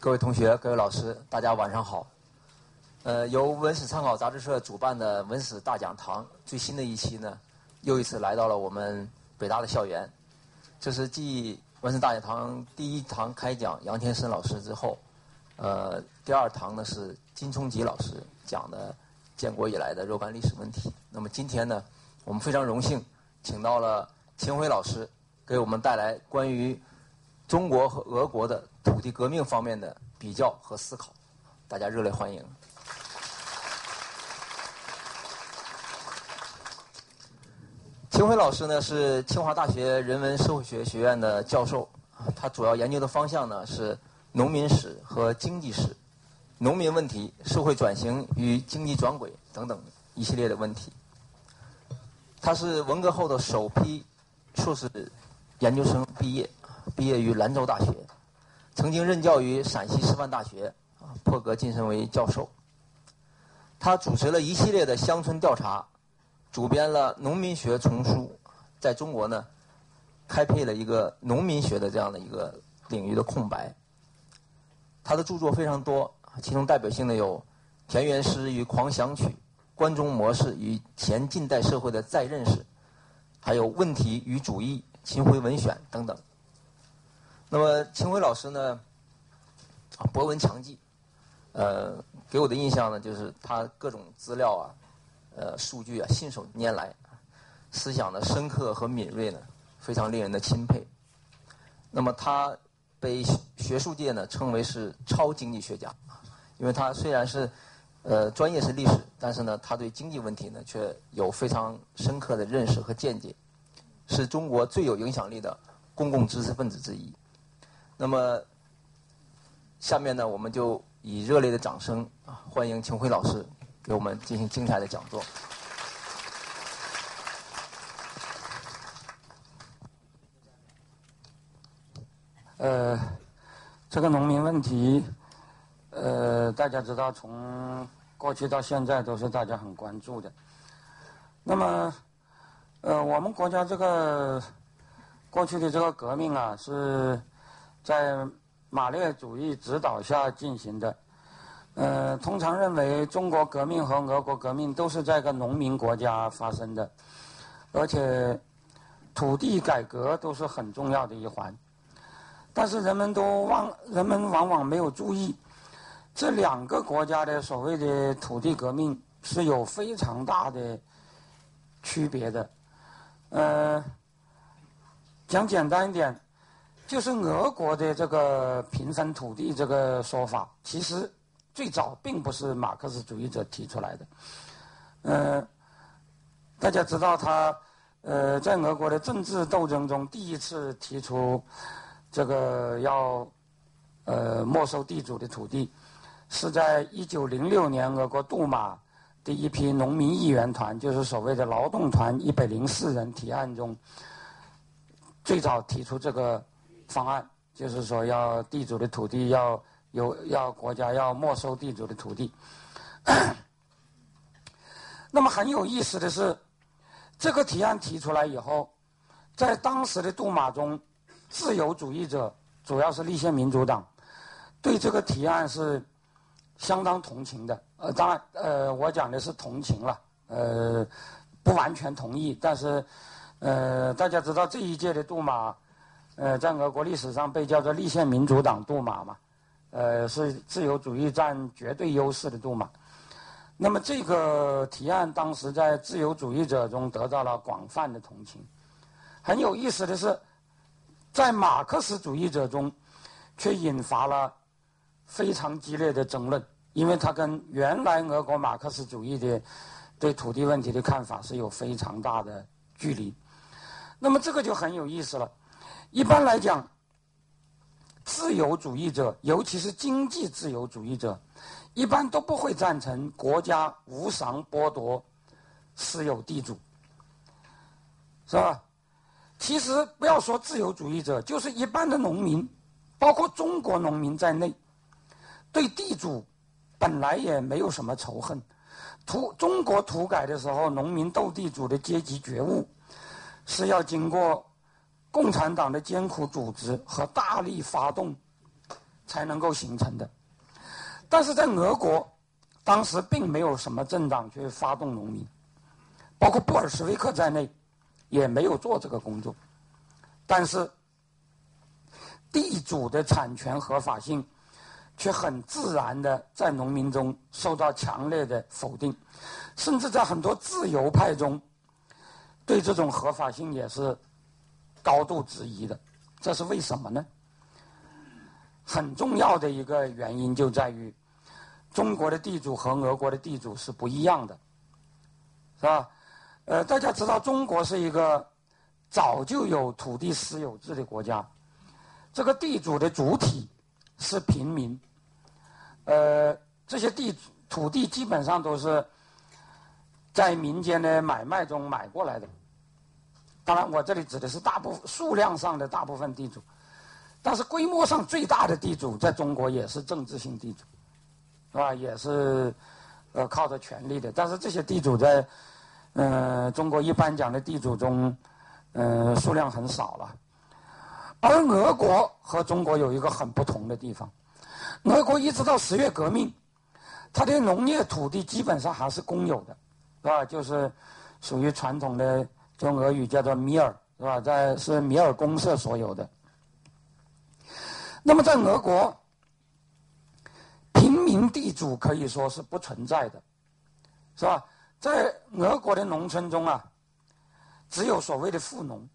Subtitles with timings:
[0.00, 2.06] 各位同学、各位老师，大家晚上好。
[3.02, 7.36] 呃，由文史参考杂志社主办的文史大讲堂最新的一期呢，
[7.82, 10.08] 又一次来到了我们北大的校园。
[10.78, 14.96] 这是继文史大讲堂第一堂开讲杨天申老师之后，
[15.56, 18.94] 呃，第二堂呢是金冲吉老师讲的
[19.36, 20.94] 建国以来的若干历史问题。
[21.10, 21.82] 那么今天呢，
[22.24, 23.04] 我们非常荣幸
[23.42, 25.08] 请到了秦晖老师，
[25.44, 26.80] 给我们带来关于
[27.48, 31.08] 中国和俄国的土地革命方面的比较和思考。
[31.66, 32.44] 大家热烈欢迎。
[38.10, 41.88] 秦晖老师呢是清华大学人文社会学学院的教授，
[42.36, 43.98] 他主要研究的方向呢是
[44.30, 45.96] 农民史和经济史、
[46.58, 49.82] 农民问题、社会转型与经济转轨等等
[50.14, 50.92] 一系列的问题。
[52.42, 54.04] 他是文革后的首批
[54.56, 54.90] 硕士
[55.60, 56.48] 研究生毕业，
[56.98, 57.94] 毕业于兰州大学，
[58.74, 60.66] 曾经任教于陕西师范大学，
[61.00, 62.50] 啊，破格晋升为教授。
[63.78, 65.86] 他主持了一系列的乡村调查。
[66.50, 68.10] 主编了《农民学丛书》，
[68.80, 69.46] 在中国呢，
[70.26, 72.52] 开辟了一个农民学的这样的一个
[72.88, 73.72] 领域的空白。
[75.04, 77.36] 他的著作非常多，其中代表性的有
[77.86, 79.24] 《田园诗与狂想曲》
[79.76, 82.56] 《关中模式与前近代社会的再认识》，
[83.38, 86.16] 还有《问题与主义》《秦晖文选》等等。
[87.50, 88.78] 那么秦晖老师呢，
[90.12, 90.78] 博闻强记，
[91.52, 94.74] 呃，给我的印象呢，就是他各种资料啊。
[95.40, 96.92] 呃，数据啊，信手拈来，
[97.70, 99.38] 思想的深刻和敏锐呢，
[99.78, 100.84] 非常令人的钦佩。
[101.92, 102.56] 那么他
[102.98, 103.22] 被
[103.56, 105.94] 学术界呢称为是超经济学家，
[106.56, 107.48] 因为他虽然是
[108.02, 113.32] 呃专业是历史，但是呢，他对经济问题呢却有非常深刻的认识和见解，
[114.08, 115.56] 是中国最有影响力的
[115.94, 117.14] 公共知识分子之一。
[118.00, 118.40] 那么
[119.80, 123.44] 下面呢，我们就以热烈的掌声啊，欢迎秦晖老师。
[123.82, 125.22] 给我们进行精彩的讲座。
[132.58, 133.00] 呃，
[133.88, 135.02] 这个农民问题，
[135.90, 137.88] 呃，大家知道，从
[138.18, 140.30] 过去到现在都是大家很关注的。
[141.42, 141.94] 那么，
[142.82, 144.42] 呃，我们国家这个
[145.30, 147.18] 过去的这个革命啊，是
[147.88, 148.22] 在
[148.68, 150.94] 马列主义指导下进行的。
[151.72, 156.90] 呃，通常认为中国革命和俄国革命都是在一个农民国家发生的，
[157.72, 158.38] 而且
[159.14, 161.56] 土地改革都是很重要的一环。
[162.52, 165.34] 但是人们都忘，人们往往没有注意，
[166.14, 170.78] 这两个国家的所谓的土地革命是有非常大的
[171.82, 172.50] 区别的。
[173.30, 173.82] 呃，
[175.26, 176.14] 讲简单一点，
[176.88, 181.08] 就是俄国的这个平分土地这个说法，其实。
[181.54, 184.06] 最早并不是马克思主义者提出来的，
[185.02, 185.48] 呃，
[186.60, 187.52] 大家知道他
[188.02, 191.42] 呃在俄国的政治斗争中第一次提出
[192.12, 193.26] 这个要
[194.04, 195.68] 呃没收地主的土地，
[196.28, 198.78] 是在一九零六年俄国杜马
[199.24, 203.76] 的一批农民议员团，就是所谓的劳动团一百零四人提案中，
[205.24, 206.40] 最早提出这个
[206.88, 209.62] 方案，就是说要地主的土地要。
[209.92, 212.30] 有要国家要没收地主的土地，
[215.10, 216.36] 那么很有意思的是，
[217.18, 218.70] 这个提案提出来以后，
[219.34, 220.78] 在当时的杜马中，
[221.30, 222.32] 自由主义者
[222.62, 223.82] 主要是立宪民主党，
[224.60, 225.82] 对这个提案是
[226.58, 227.62] 相当同情的。
[227.78, 230.86] 呃，当然，呃，我讲的是同情了，呃，
[231.42, 232.38] 不完全同意。
[232.38, 232.84] 但是，
[233.38, 235.56] 呃，大家知道这一届的杜马，
[236.18, 239.16] 呃，在俄国历史上被叫做立宪民主党杜马嘛。
[239.70, 242.68] 呃，是自由主义占绝对优势的杜马。
[243.56, 248.44] 那么这个提案当时在自由主义者中得到了广泛的同情。
[249.22, 250.18] 很有意思的是，
[251.12, 252.72] 在马克思主义者中，
[253.36, 254.32] 却引发了
[255.06, 259.40] 非常激烈的争论，因为它跟原来俄国马克思主义的
[260.00, 262.44] 对土地问题的看法是有非常大的
[262.74, 263.14] 距离。
[264.00, 265.30] 那么这个就很有意思了。
[265.90, 266.66] 一般来讲。
[268.04, 271.20] 自由主义者，尤其是经济自由主义者，
[271.74, 275.04] 一般都不会赞成国家无偿剥夺
[275.76, 276.58] 私有地主，
[278.26, 278.62] 是吧？
[279.38, 282.48] 其实不要说自由主义者，就是一般的农民，
[282.98, 284.54] 包括中国农民在内，
[285.52, 286.24] 对地主
[286.78, 288.40] 本来也没有什么仇恨。
[289.04, 292.66] 土中国土改的时候，农民斗地主的阶级觉悟，
[293.44, 294.42] 是要经过。
[295.10, 298.14] 共产党的艰苦组织和大力发动，
[299.06, 300.08] 才能够形成的。
[301.08, 302.06] 但是在俄国，
[302.62, 305.26] 当时并没有什么政党去发动农民，
[306.18, 307.50] 包括布尔什维克在内，
[308.10, 309.34] 也没有做这个工作。
[310.26, 310.70] 但是，
[312.30, 314.22] 地主的产权合法性，
[314.98, 318.94] 却很自然的在农民中受到强烈的否定，
[319.56, 321.40] 甚至在很多自由派中，
[322.44, 323.96] 对这种合法性也是
[324.82, 325.78] 高度质疑的。
[326.20, 327.04] 这是为什么呢？
[328.64, 330.94] 很重要的一个原因就在于，
[331.72, 334.38] 中国的地主和俄国的地主是不一样的，
[335.58, 335.88] 是吧？
[336.44, 338.26] 呃，大家知道，中国是一个
[338.90, 341.26] 早就有土地私有制的国家，
[342.12, 343.48] 这个地主的主体
[343.98, 344.78] 是平民，
[345.84, 346.36] 呃，
[346.66, 347.16] 这些地
[347.48, 348.84] 土地基本上都是
[350.12, 352.28] 在民间的买卖中买过来的。
[353.48, 356.38] 当然，我这里指的是大部分数量上的大部分地主。
[357.22, 360.64] 但是规模上最大的地主在中国也是政治性地主，
[361.52, 361.72] 是吧？
[361.72, 362.54] 也是
[363.14, 364.12] 呃靠着权力的。
[364.12, 365.26] 但是这些地主在
[365.94, 368.14] 呃中国一般讲的地主中，
[368.72, 370.14] 呃数量很少了。
[371.20, 374.10] 而俄国和中国有一个很不同的地方，
[374.82, 376.30] 俄国一直到十月革命，
[377.14, 379.56] 它的农业土地基本上还是公有的，
[380.02, 380.22] 是吧？
[380.26, 380.70] 就是
[381.22, 382.28] 属于传统的
[382.58, 384.20] 中俄语叫做米尔，是吧？
[384.20, 386.06] 在是米尔公社所有的。
[388.02, 388.94] 那么，在俄国，
[390.72, 393.22] 平民地主可以说是不存在的，
[394.16, 394.44] 是吧？
[394.80, 396.64] 在俄国的农村中啊，
[397.70, 398.86] 只有所谓的富农。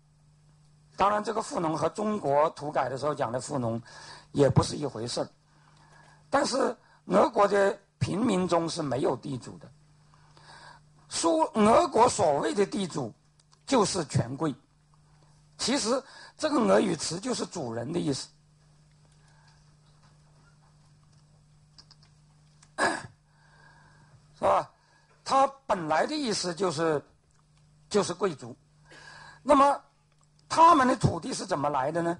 [0.96, 3.82] 当然，这个富农和中国土改的时候讲的富农
[4.32, 5.28] 也不是一回事儿。
[6.30, 6.76] 但是，
[7.06, 9.70] 俄国的平民中是没有地主的。
[11.10, 13.14] 说俄国所谓的地主，
[13.66, 14.54] 就是权贵。
[15.58, 16.04] 其实，
[16.38, 18.28] 这个俄语词就是主人的意思。
[24.36, 24.70] 是吧？
[25.24, 27.02] 他本来的意思就是，
[27.90, 28.56] 就是贵族。
[29.42, 29.82] 那么，
[30.50, 32.18] 他们的土地是怎么来的呢？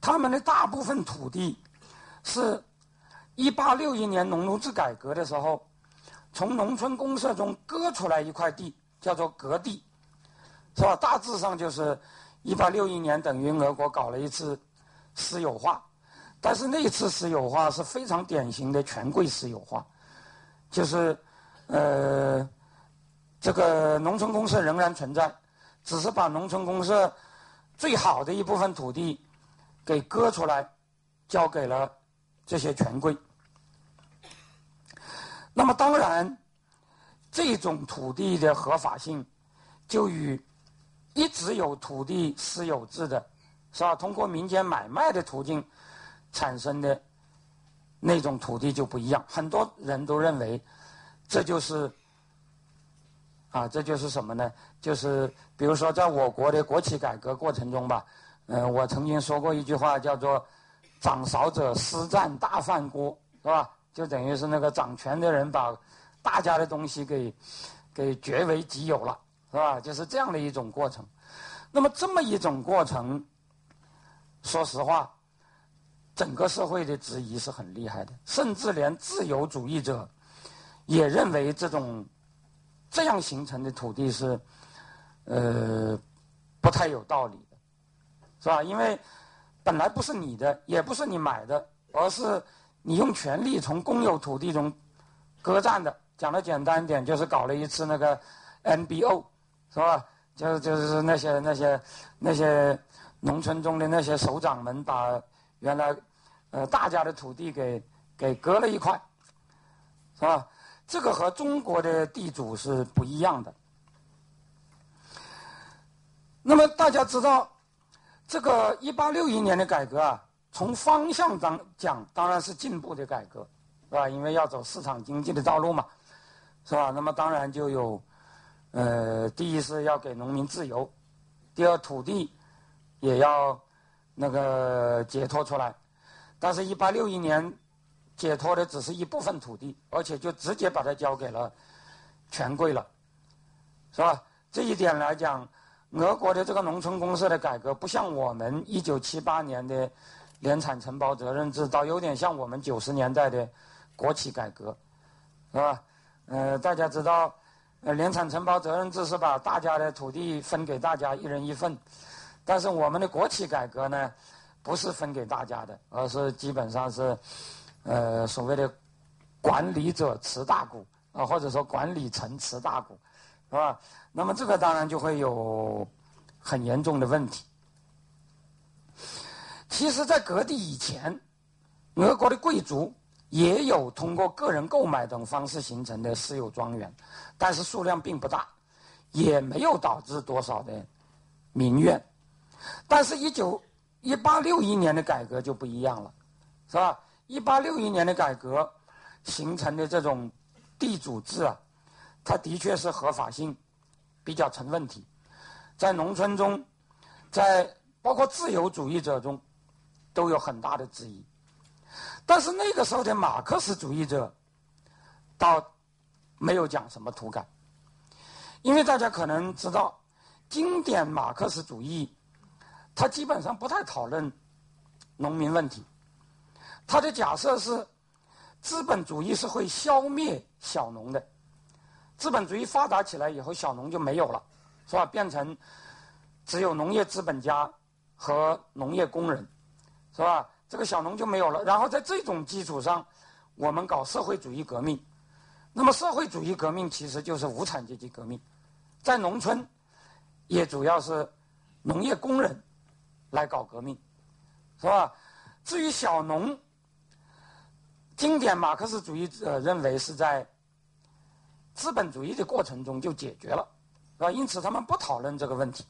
[0.00, 1.56] 他们的大部分土地，
[2.24, 2.62] 是
[3.36, 5.64] 一八六一年农奴制改革的时候，
[6.32, 9.82] 从农村公社中割出来一块地，叫做割地，
[10.76, 10.96] 是吧？
[10.96, 11.98] 大致上就是
[12.42, 14.58] 一八六一年等于俄国搞了一次
[15.14, 15.84] 私有化，
[16.40, 19.86] 但是那一次私有化是非常典型的权贵私有化，
[20.70, 21.18] 就是。
[21.66, 22.46] 呃，
[23.40, 25.34] 这个农村公社仍然存在，
[25.82, 27.10] 只是把农村公社
[27.78, 29.18] 最好的一部分土地
[29.82, 30.68] 给割出来，
[31.26, 31.90] 交给了
[32.44, 33.16] 这些权贵。
[35.54, 36.36] 那么，当然，
[37.32, 39.26] 这种土地的合法性，
[39.88, 40.38] 就与
[41.14, 43.24] 一直有土地私有制的，
[43.72, 43.94] 是吧？
[43.94, 45.64] 通过民间买卖的途径
[46.32, 47.00] 产生的
[47.98, 49.24] 那种土地就不一样。
[49.26, 50.60] 很多人都认为。
[51.26, 51.90] 这就是，
[53.50, 54.52] 啊，这就是什么呢？
[54.82, 55.26] 就是
[55.56, 58.04] 比如说，在我国的国企改革过程中吧，
[58.46, 60.46] 嗯，我曾经说过一句话，叫做
[61.00, 63.70] “掌勺者私占大饭锅”，是吧？
[63.94, 65.74] 就等于是那个掌权的人把
[66.20, 67.34] 大家的东西给
[67.94, 69.18] 给据为己有了，
[69.54, 69.80] 是吧？
[69.80, 71.06] 就是这样的一种过程。
[71.70, 73.24] 那么这么一种过程，
[74.42, 75.08] 说实话，
[76.16, 80.08] 整个社会的质疑是很厉害的，甚至连自由主义者。
[80.86, 82.04] 也认为这种
[82.90, 84.38] 这样形成的土地是
[85.24, 85.96] 呃
[86.60, 87.56] 不太有道理的，
[88.40, 88.60] 是吧？
[88.60, 88.98] 因为
[89.62, 92.42] 本来不是你的，也不是你买的，而是
[92.82, 94.70] 你用权力从公有土地中
[95.40, 95.96] 割占的。
[96.18, 98.20] 讲的简单一点，就是搞了一次那个
[98.62, 99.24] NBO，
[99.74, 100.04] 是吧？
[100.36, 101.80] 就就是那些那些
[102.20, 102.78] 那些
[103.18, 105.20] 农村中的那些首长们，把
[105.58, 105.94] 原来
[106.50, 107.82] 呃大家的土地给
[108.16, 109.00] 给割了一块，
[110.14, 110.46] 是吧？
[110.86, 113.52] 这个和中国的地主是不一样的。
[116.40, 117.50] 那么大家知道，
[118.28, 123.44] 这个一八六一年的改革啊，从方向上讲当然是进步的改革，
[123.88, 124.08] 是吧？
[124.08, 125.84] 因为要走市场经济的道路嘛，
[126.64, 126.92] 是吧？
[126.94, 128.00] 那么当然就有，
[128.74, 130.90] 呃，第一是要给农民自由，
[131.54, 132.30] 第二土地
[133.00, 133.58] 也要
[134.14, 135.74] 那个解脱出来，
[136.38, 137.52] 但是，一八六一年。
[138.16, 141.52] 解脱的只是一部分土地，而且就直接把它交给了
[142.30, 142.86] 权贵了，
[143.90, 144.22] 是吧？
[144.52, 145.48] 这一点来讲，
[145.90, 149.90] 俄国的这个农村公社的改革不像我们一九七八年的
[150.38, 153.48] 联产承包责任制，倒有点像我们九十年代的
[153.96, 154.66] 国企改革，
[155.52, 155.82] 是吧？
[156.26, 157.34] 呃，大家知道，
[157.84, 161.76] 呃，联产承包责任制是把大家的土地分给大家一人一份，
[162.42, 164.10] 但是我们的国企改革呢，
[164.62, 167.16] 不是分给大家的，而是基本上是，
[167.82, 168.72] 呃，所谓的
[169.42, 172.98] 管理者持大股啊，或者说管理层持大股，
[173.50, 173.78] 是吧？
[174.12, 175.86] 那么这个当然就会有
[176.38, 177.44] 很严重的问题。
[179.68, 181.20] 其实，在割地以前，
[181.96, 182.94] 俄国的贵族
[183.30, 186.94] 也有通过个人购买等方式形成的私有庄园，
[187.36, 188.46] 但是数量并不大，
[189.12, 190.86] 也没有导致多少的
[191.52, 192.00] 民怨。
[192.86, 193.60] 但是，一九
[194.02, 196.12] 一八六一年的改革就不一样了，
[196.68, 196.98] 是吧？
[197.26, 198.70] 一八六一年的改革
[199.24, 200.30] 形成的这种
[200.78, 201.58] 地主制啊，
[202.22, 203.56] 它的确是合法性
[204.22, 205.06] 比较成问题，
[205.76, 206.62] 在农村中，
[207.30, 207.68] 在
[208.00, 209.40] 包括自由主义者中，
[210.12, 211.24] 都有很大的质疑。
[212.26, 214.34] 但是那个时候的马克思主义者
[215.36, 215.64] 倒
[216.38, 217.46] 没有讲什么土改，
[218.62, 219.98] 因为大家可能知道，
[220.48, 222.14] 经典马克思主义。
[222.96, 224.30] 他基本上不太讨论
[225.16, 225.84] 农民问题，
[226.86, 227.84] 他的假设是
[228.60, 231.26] 资本主义是会消灭小农的，
[232.16, 234.40] 资本主义发达起来以后，小农就没有了，
[234.86, 235.04] 是吧？
[235.04, 235.56] 变成
[236.46, 237.68] 只有农业资本家
[238.14, 239.44] 和农业工人，
[240.12, 240.48] 是吧？
[240.74, 241.62] 这个小农就没有了。
[241.62, 243.06] 然后在这种基础上，
[243.54, 245.00] 我们搞社会主义革命。
[245.72, 248.40] 那么社会主义革命其实就是无产阶级革命，
[249.00, 249.64] 在农村
[250.48, 251.32] 也主要是
[251.82, 252.60] 农业工人。
[253.30, 253.96] 来搞革命，
[254.80, 255.12] 是吧？
[255.64, 256.58] 至于小农，
[258.16, 260.44] 经典马克思主义者认为是在
[261.72, 263.64] 资本主义的过程中就解决了，
[264.18, 264.30] 是吧？
[264.32, 265.84] 因此他们不讨论这个问题。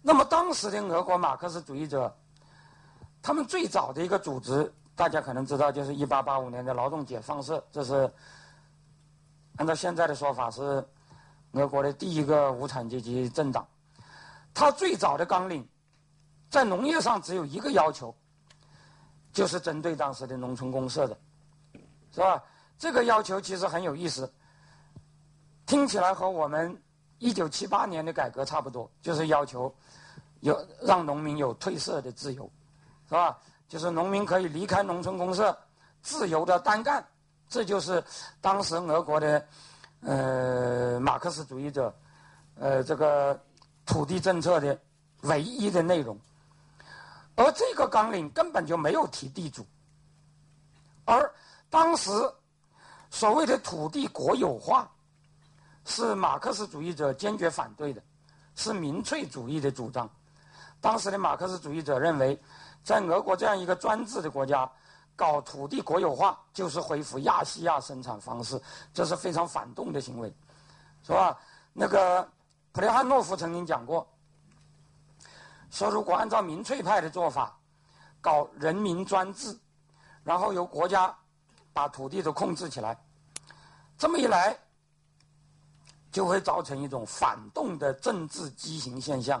[0.00, 2.16] 那么当时的俄国马克思主义者，
[3.24, 8.12] 他们最早的一个组织，大家可能知道，就是一八八五年的劳动解放社，这是
[9.56, 10.86] 按照现在的说法是
[11.52, 13.66] 俄国的第一个无产阶级政党。
[14.52, 15.66] 他最早的纲领，
[16.50, 18.14] 在农业上只有一个要求，
[19.32, 21.18] 就是针对当时的农村公社的，
[22.12, 22.44] 是吧？
[22.76, 24.30] 这个要求其实很有意思，
[25.64, 26.78] 听起来和我们
[27.20, 29.74] 一九七八年的改革差不多，就是要求
[30.40, 32.50] 有让农民有退社的自由，
[33.08, 33.38] 是吧？
[33.68, 35.56] 就是农民可以离开农村公社，
[36.02, 37.06] 自由的单干，
[37.48, 38.02] 这就是
[38.40, 39.46] 当时俄国的
[40.00, 41.94] 呃马克思主义者
[42.58, 43.38] 呃这个。
[43.86, 44.80] 土地政策的
[45.24, 46.18] 唯一的内容，
[47.36, 49.62] 而这个纲领根本就没有提地主，
[51.04, 51.30] 而
[51.68, 52.10] 当时
[53.10, 54.90] 所谓的土地国有化，
[55.84, 58.02] 是马克思主义者坚决反对的，
[58.56, 60.08] 是民粹主义的主张。
[60.80, 62.40] 当时的马克思主义者认为，
[62.84, 64.70] 在俄国这样一个专制的国家，
[65.16, 68.60] 搞土地国有化就是恢复亚细亚生产方式，
[68.92, 70.32] 这是非常反动的行为，
[71.02, 71.36] 是吧？
[71.72, 72.28] 那个。
[72.74, 74.04] 普列汉诺夫曾经讲过，
[75.70, 77.56] 说如果按照民粹派的做法，
[78.20, 79.56] 搞人民专制，
[80.24, 81.16] 然后由国家
[81.72, 83.00] 把土地都控制起来，
[83.96, 84.58] 这么一来，
[86.10, 89.40] 就会造成一种反动的政治畸形现象，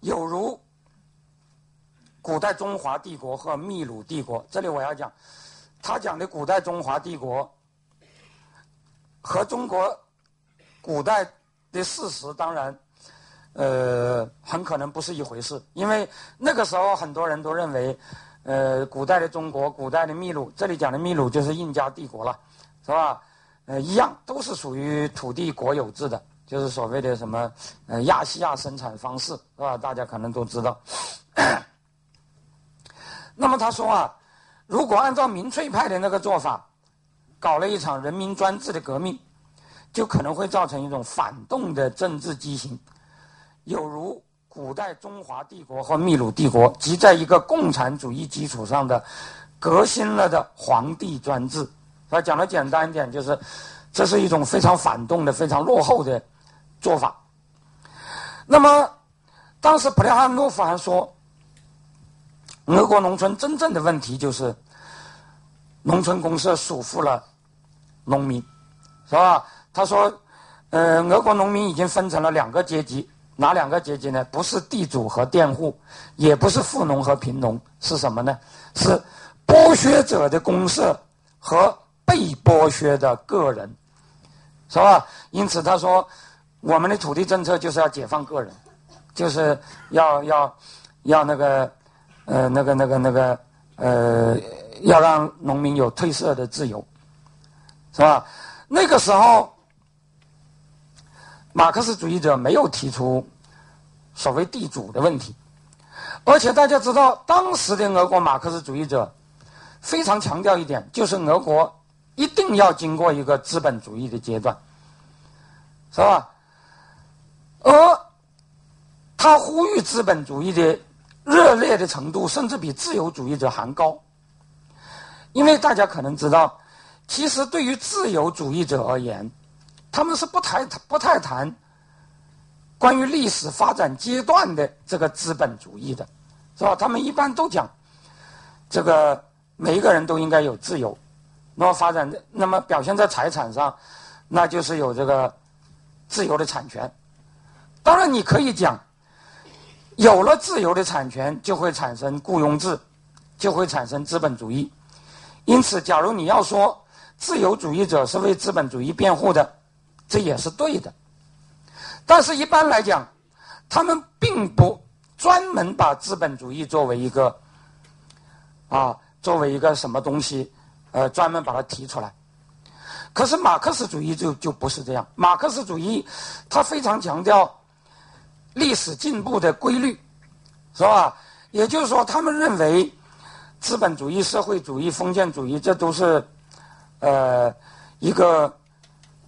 [0.00, 0.60] 有如
[2.24, 4.42] 古代中华帝国和秘鲁帝国。
[4.50, 5.12] 这里我要讲，
[5.82, 7.54] 他讲的古代中华帝国
[9.20, 9.94] 和中国
[10.80, 11.30] 古代。
[11.74, 12.78] 的事实当然，
[13.54, 17.98] 呃，很可能不是一回事，因为那个时候很多人都认为，
[18.44, 22.38] 呃，古代的中国、古代的秘鲁，这里讲的秘鲁就是印加帝国了，
[22.86, 23.20] 是吧？
[23.66, 27.50] 呃，一样都是属于土地国有制的，就是所谓的什么
[27.88, 29.76] 呃亚细亚生产方式，是吧？
[29.76, 30.80] 大家可能都知道。
[33.34, 34.14] 那么他说啊，
[34.66, 36.64] 如果按照民粹派的那个做法，
[37.38, 39.18] 搞了一场人民专制的革命。
[39.92, 42.76] 就可能会造成一种反动的政治畸形，
[43.62, 49.00] 有如古代中华帝国和秘鲁帝国，即在一个共产主义基础上的
[49.60, 51.64] 革新了的皇帝专制。
[52.10, 53.38] 他讲的简单一点，就是
[53.92, 56.20] 这是一种非常反动的、非常落后的
[56.80, 57.16] 做法。
[58.48, 58.90] 那么，
[59.60, 61.13] 当时普列汉诺夫还说，
[62.66, 64.54] 俄国农村真正的问题就是
[65.82, 67.22] 农村公社束缚了
[68.04, 68.42] 农民，
[69.08, 69.44] 是吧？
[69.72, 70.12] 他说
[70.70, 74.24] ：“呃，俄国农民已经分成了两个阶级，哪两个阶级呢？
[74.30, 75.76] 不是地主和佃户，
[76.16, 78.38] 也不是富农和贫农，是什么呢？
[78.76, 79.00] 是
[79.46, 80.98] 剥削者的公社
[81.38, 83.68] 和被剥削的个人，
[84.68, 85.06] 是吧？
[85.32, 86.06] 因此，他说，
[86.60, 88.50] 我们的土地政策就是要解放个人，
[89.14, 89.58] 就是
[89.90, 90.56] 要要
[91.02, 91.70] 要那个
[92.26, 93.38] 呃那个那个那个
[93.76, 94.36] 呃，
[94.82, 96.84] 要让农民有退社的自由，
[97.92, 98.26] 是吧？
[98.68, 99.50] 那个时候。”
[101.56, 103.24] 马克思主义者没有提出
[104.12, 105.32] 所谓地主的问题，
[106.24, 109.14] 而且大家知道，当时的俄国马克思主义者
[109.80, 111.72] 非常强调一点，就是俄国
[112.16, 114.56] 一定要经过一个资本主义的阶段，
[115.92, 116.28] 是吧？
[117.60, 118.00] 而
[119.16, 120.76] 他呼吁资本主义的
[121.24, 123.98] 热烈的程度，甚至比自由主义者还高。
[125.32, 126.56] 因为大家可能知道，
[127.08, 129.28] 其实对于自由主义者而言，
[129.90, 131.52] 他们是不太不太谈
[132.78, 136.06] 关于历史发展阶段的这个资本主义的，
[136.56, 136.76] 是吧？
[136.76, 137.68] 他们一般都讲
[138.68, 139.24] 这个
[139.56, 140.96] 每一个人都应该有自由，
[141.54, 143.74] 那么发展的那么表现在财产上，
[144.28, 145.34] 那就是有这个
[146.06, 146.90] 自由的产权。
[147.82, 148.78] 当然，你可以讲，
[149.96, 152.78] 有了自由的产权，就会产生雇佣制，
[153.38, 154.70] 就会产生资本主义。
[155.44, 156.84] 因此，假如你要说
[157.16, 159.54] 自由主义者是为资本主义辩护的，
[160.08, 160.92] 这也是对的。
[162.04, 163.06] 但是，一般来讲，
[163.68, 164.82] 他们并不
[165.16, 167.34] 专门把资本主义作为一个
[168.68, 170.52] 啊，作为一个什么东西，
[170.90, 172.12] 呃，专门把它提出来。
[173.12, 175.06] 可是，马克思主义就就不是这样。
[175.14, 176.04] 马克思主义，
[176.48, 177.60] 他非常强调。
[178.54, 180.00] 历史进步的规律，
[180.74, 181.14] 是吧？
[181.50, 182.92] 也就是说，他们认为
[183.60, 186.24] 资本主义、社会主义、封建主义，这都是
[187.00, 187.52] 呃
[187.98, 188.52] 一个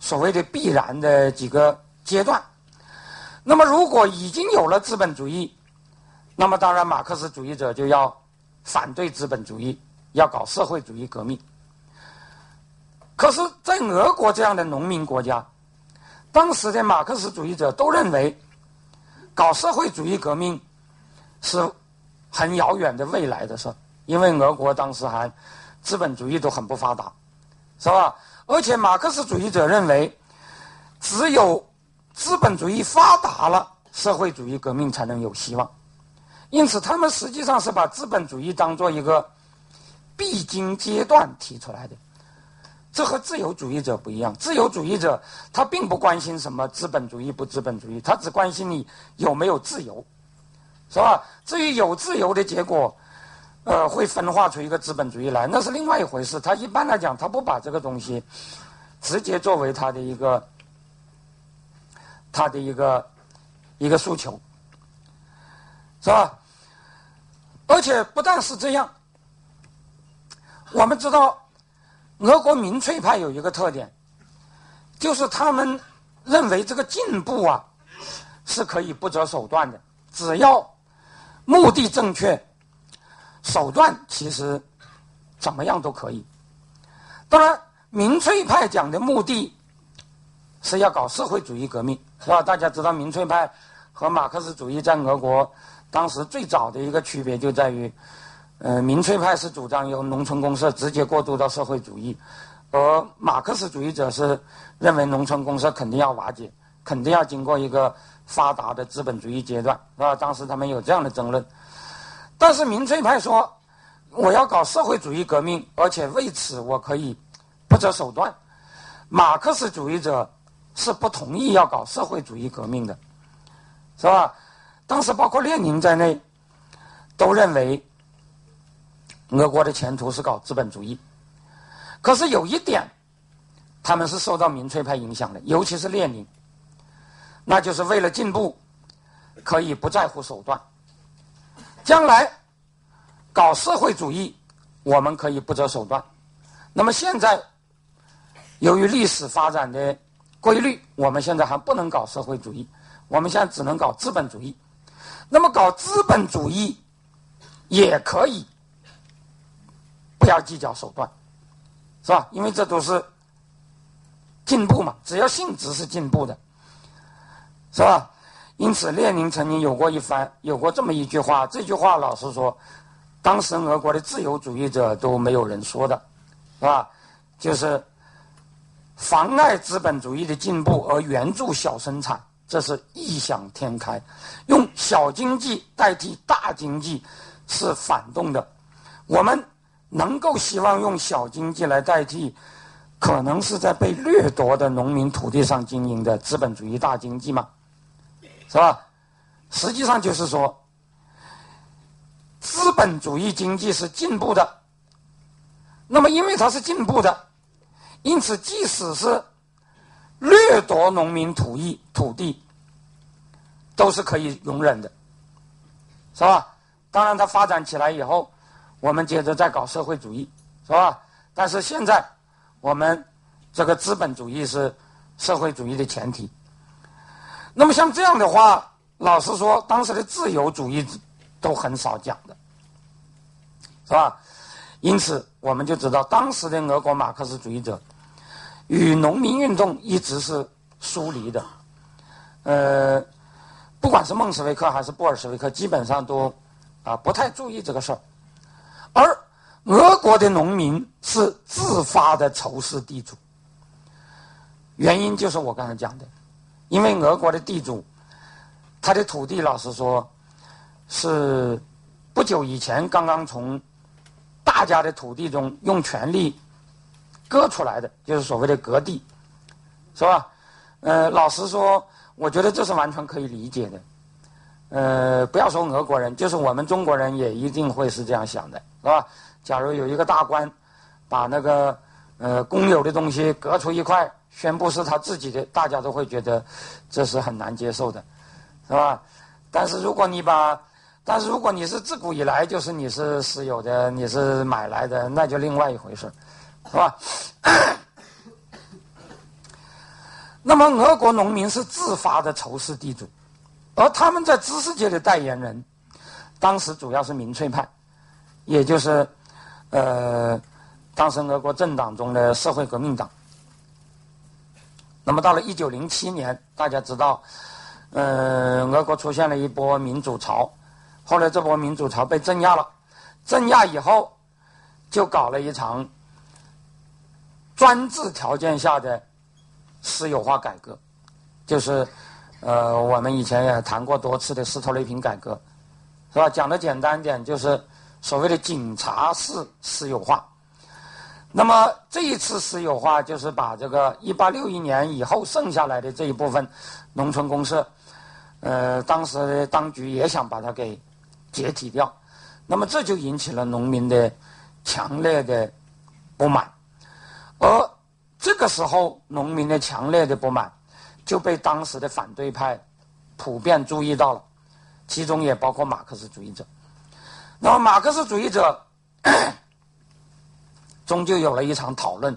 [0.00, 2.42] 所谓的必然的几个阶段。
[3.44, 5.52] 那么，如果已经有了资本主义，
[6.34, 8.12] 那么当然，马克思主义者就要
[8.64, 9.78] 反对资本主义，
[10.12, 11.38] 要搞社会主义革命。
[13.16, 15.46] 可是，在俄国这样的农民国家，
[16.32, 18.36] 当时的马克思主义者都认为。
[19.36, 20.58] 搞社会主义革命
[21.42, 21.70] 是
[22.30, 23.72] 很遥远的未来的事，
[24.06, 25.30] 因为俄国当时还
[25.82, 27.12] 资本主义都很不发达，
[27.78, 28.16] 是吧？
[28.46, 30.18] 而且马克思主义者认为，
[31.00, 31.62] 只有
[32.14, 35.70] 资本主义发达了，社会主义革命才能有希望。
[36.48, 39.28] 因此，他们实际上是把资本主义当做一个
[40.16, 41.96] 必经阶段提出来的。
[42.96, 44.34] 这和自由主义者不一样。
[44.36, 50.02] 自由主义者他并不关心什么资本主义不资本主义，他只关心你有没有自由，
[50.88, 51.22] 是吧？
[51.44, 52.96] 至于有自由的结果，
[53.64, 56.40] 呃，会分化出一个资本主义来，那是另外一回事。
[56.40, 58.22] 他一般来讲，他不把这个东西
[59.02, 60.42] 直接作为他的一个
[62.32, 63.06] 他的一个
[63.76, 64.40] 一个诉求，
[66.00, 66.32] 是吧？
[67.66, 68.90] 而且不但是这样，
[70.72, 71.38] 我们知道。
[72.18, 73.92] 俄国民粹派有一个特点，
[74.98, 75.78] 就是他们
[76.24, 77.62] 认为这个进步啊
[78.46, 79.78] 是可以不择手段的，
[80.12, 80.74] 只要
[81.44, 82.42] 目的正确，
[83.42, 84.60] 手段其实
[85.38, 86.24] 怎么样都可以。
[87.28, 89.54] 当然，民粹派讲的目的
[90.62, 92.42] 是要搞社会主义革命，是吧？
[92.42, 93.52] 大家知道，民粹派
[93.92, 95.52] 和马克思主义在俄国
[95.90, 97.92] 当时最早的一个区别就在于。
[98.58, 102.16] 呃，民粹派是主张由农村公社直接过渡到社会主义，
[102.70, 104.40] 而马克思主义者是
[104.78, 106.50] 认为农村公社肯定要瓦解，
[106.82, 110.16] 肯定要经过一个发达的资本主义阶段，是吧？
[110.16, 111.44] 当时他们有这样的争论。
[112.38, 113.46] 但是民粹派说，
[114.10, 117.14] 我要搞社会主义革命，而且为此我可以
[117.68, 118.34] 不择手段。
[119.10, 120.28] 马克思主义者
[120.74, 122.98] 是不同意要搞社会主义革命的，
[123.98, 124.32] 是吧？
[124.86, 126.18] 当时包括列宁在内，
[127.18, 127.85] 都认为。
[129.30, 130.96] 俄国的前途是搞资本主义，
[132.00, 132.88] 可是有一点，
[133.82, 136.24] 他们是受到民粹派影响的，尤其是列宁，
[137.44, 138.56] 那就是为了进步，
[139.42, 140.60] 可以不在乎手段。
[141.82, 142.30] 将来
[143.32, 144.34] 搞社会主义，
[144.84, 146.02] 我们可以不择手段。
[146.72, 147.40] 那么现在，
[148.60, 149.96] 由于历史发展的
[150.40, 152.68] 规律，我们现在还不能搞社会主义，
[153.08, 154.56] 我们现在只能搞资本主义。
[155.28, 156.78] 那么搞资本主义
[157.68, 158.46] 也可以。
[160.26, 161.08] 不要计较手段，
[162.02, 162.26] 是吧？
[162.32, 163.00] 因为这都是
[164.44, 166.36] 进步嘛，只要性质是进步的，
[167.70, 168.10] 是吧？
[168.56, 171.46] 因此，列宁曾经有过一番，有过这么一句话。
[171.46, 172.58] 这句话老实说，
[173.22, 176.02] 当时俄国的自由主义者都没有人说的，
[176.58, 176.90] 是吧？
[177.38, 177.80] 就是
[178.96, 184.02] 妨碍资本主义的进步而援助小生产，这是异想天开。
[184.46, 187.00] 用小经济代替大经济
[187.46, 188.44] 是反动的。
[189.06, 189.40] 我们。
[189.88, 192.34] 能够希望用小经济来代替，
[192.98, 197.48] 可能是在被掠夺的农民土地上经营的资本主义大经济吗？
[198.48, 198.80] 是吧？
[199.50, 200.64] 实际上就是说，
[202.40, 204.58] 资本主义经济是进步的。
[205.88, 207.26] 那么，因为它是进步的，
[208.02, 209.22] 因此即使是
[210.18, 212.42] 掠夺农民土地土地，
[213.76, 214.90] 都是可以容忍的，
[216.14, 216.46] 是吧？
[216.90, 218.28] 当然它发展起来以后，
[218.80, 220.28] 我们接着再搞社会主义，
[220.66, 220.98] 是吧？
[221.34, 222.04] 但是现在
[222.60, 223.04] 我们
[223.52, 224.74] 这个资本主义是
[225.18, 226.30] 社会主义的前提。
[227.54, 230.86] 那么像这样的话，老实说，当时的自由主义
[231.40, 232.36] 都很少讲的，
[233.86, 234.16] 是吧？
[234.80, 237.80] 因此，我们就知道当时的俄国马克思主义者
[238.66, 240.46] 与农民运动一直是
[240.80, 241.44] 疏离的。
[242.42, 243.02] 呃，
[243.80, 246.32] 不管是孟什维克还是布尔什维克，基本上都
[246.84, 247.98] 啊不太注意这个事儿。
[248.96, 249.18] 而
[249.64, 253.14] 俄国的农民是自发的仇视地主，
[254.76, 256.06] 原因就是我刚才讲的，
[256.70, 257.84] 因为俄国的地主
[258.80, 260.08] 他的土地，老实说，
[260.88, 261.60] 是
[262.14, 263.60] 不久以前刚刚从。
[264.46, 266.34] 大家的土地中用权力
[267.28, 269.02] 割出来的，就是所谓的割地，
[269.92, 270.24] 是吧？
[270.80, 273.80] 呃，老实说，我觉得这是完全可以理解的。
[274.68, 279.04] 呃，不要说俄国人，就是我们中国人也一定会是这样想的，是吧？
[279.42, 280.48] 假如有一个大官
[281.08, 281.76] 把那个
[282.18, 286.44] 呃公有的东西割出一块，宣布是他自己的，大家都会觉得
[286.88, 288.04] 这是很难接受的，
[288.68, 289.02] 是吧？
[289.50, 290.56] 但是如果你把
[291.02, 296.08] 但是如果你是自古以来就是你是私有的，你是买来的，那就另外一回事
[296.70, 296.96] 是吧？
[300.44, 303.04] 那么俄国农民是自发的仇视地主，
[303.74, 305.64] 而他们在知识界的代言人，
[306.38, 307.68] 当时主要是民粹派，
[308.46, 309.06] 也就是
[309.70, 310.40] 呃，
[310.94, 313.08] 当时俄国政党中的社会革命党。
[315.04, 317.22] 那么到了一九零七年，大家知道，
[317.90, 320.50] 呃，俄国出现了一波民主潮。
[321.04, 322.66] 后来这波民主潮被镇压了，
[323.24, 324.10] 镇压以后，
[324.90, 325.88] 就搞了一场
[327.54, 329.00] 专制条件下的
[329.82, 330.76] 私有化改革，
[331.46, 331.86] 就是
[332.40, 335.40] 呃我们以前也谈过多次的斯托雷平改革，
[336.12, 336.28] 是吧？
[336.28, 337.62] 讲的简单点，就是
[338.06, 340.24] 所谓的警察式私有化。
[341.32, 346.46] 那么这一次私有化，就是把这个一八六一年以后剩下来的这一部分
[346.92, 347.66] 农村公社，
[348.38, 350.78] 呃，当时的当局也想把它给。
[351.32, 351.94] 解体掉，
[352.46, 354.10] 那么这就引起了农民的
[354.64, 355.52] 强烈的
[356.16, 356.50] 不满，
[357.38, 357.70] 而
[358.18, 360.50] 这个时候农民的强烈的不满
[361.04, 362.58] 就被当时的反对派
[363.18, 364.22] 普遍注意到了，
[364.88, 366.42] 其中也包括马克思主义者。
[367.38, 368.60] 那么马克思主义者
[370.86, 372.16] 终究有了一场讨论，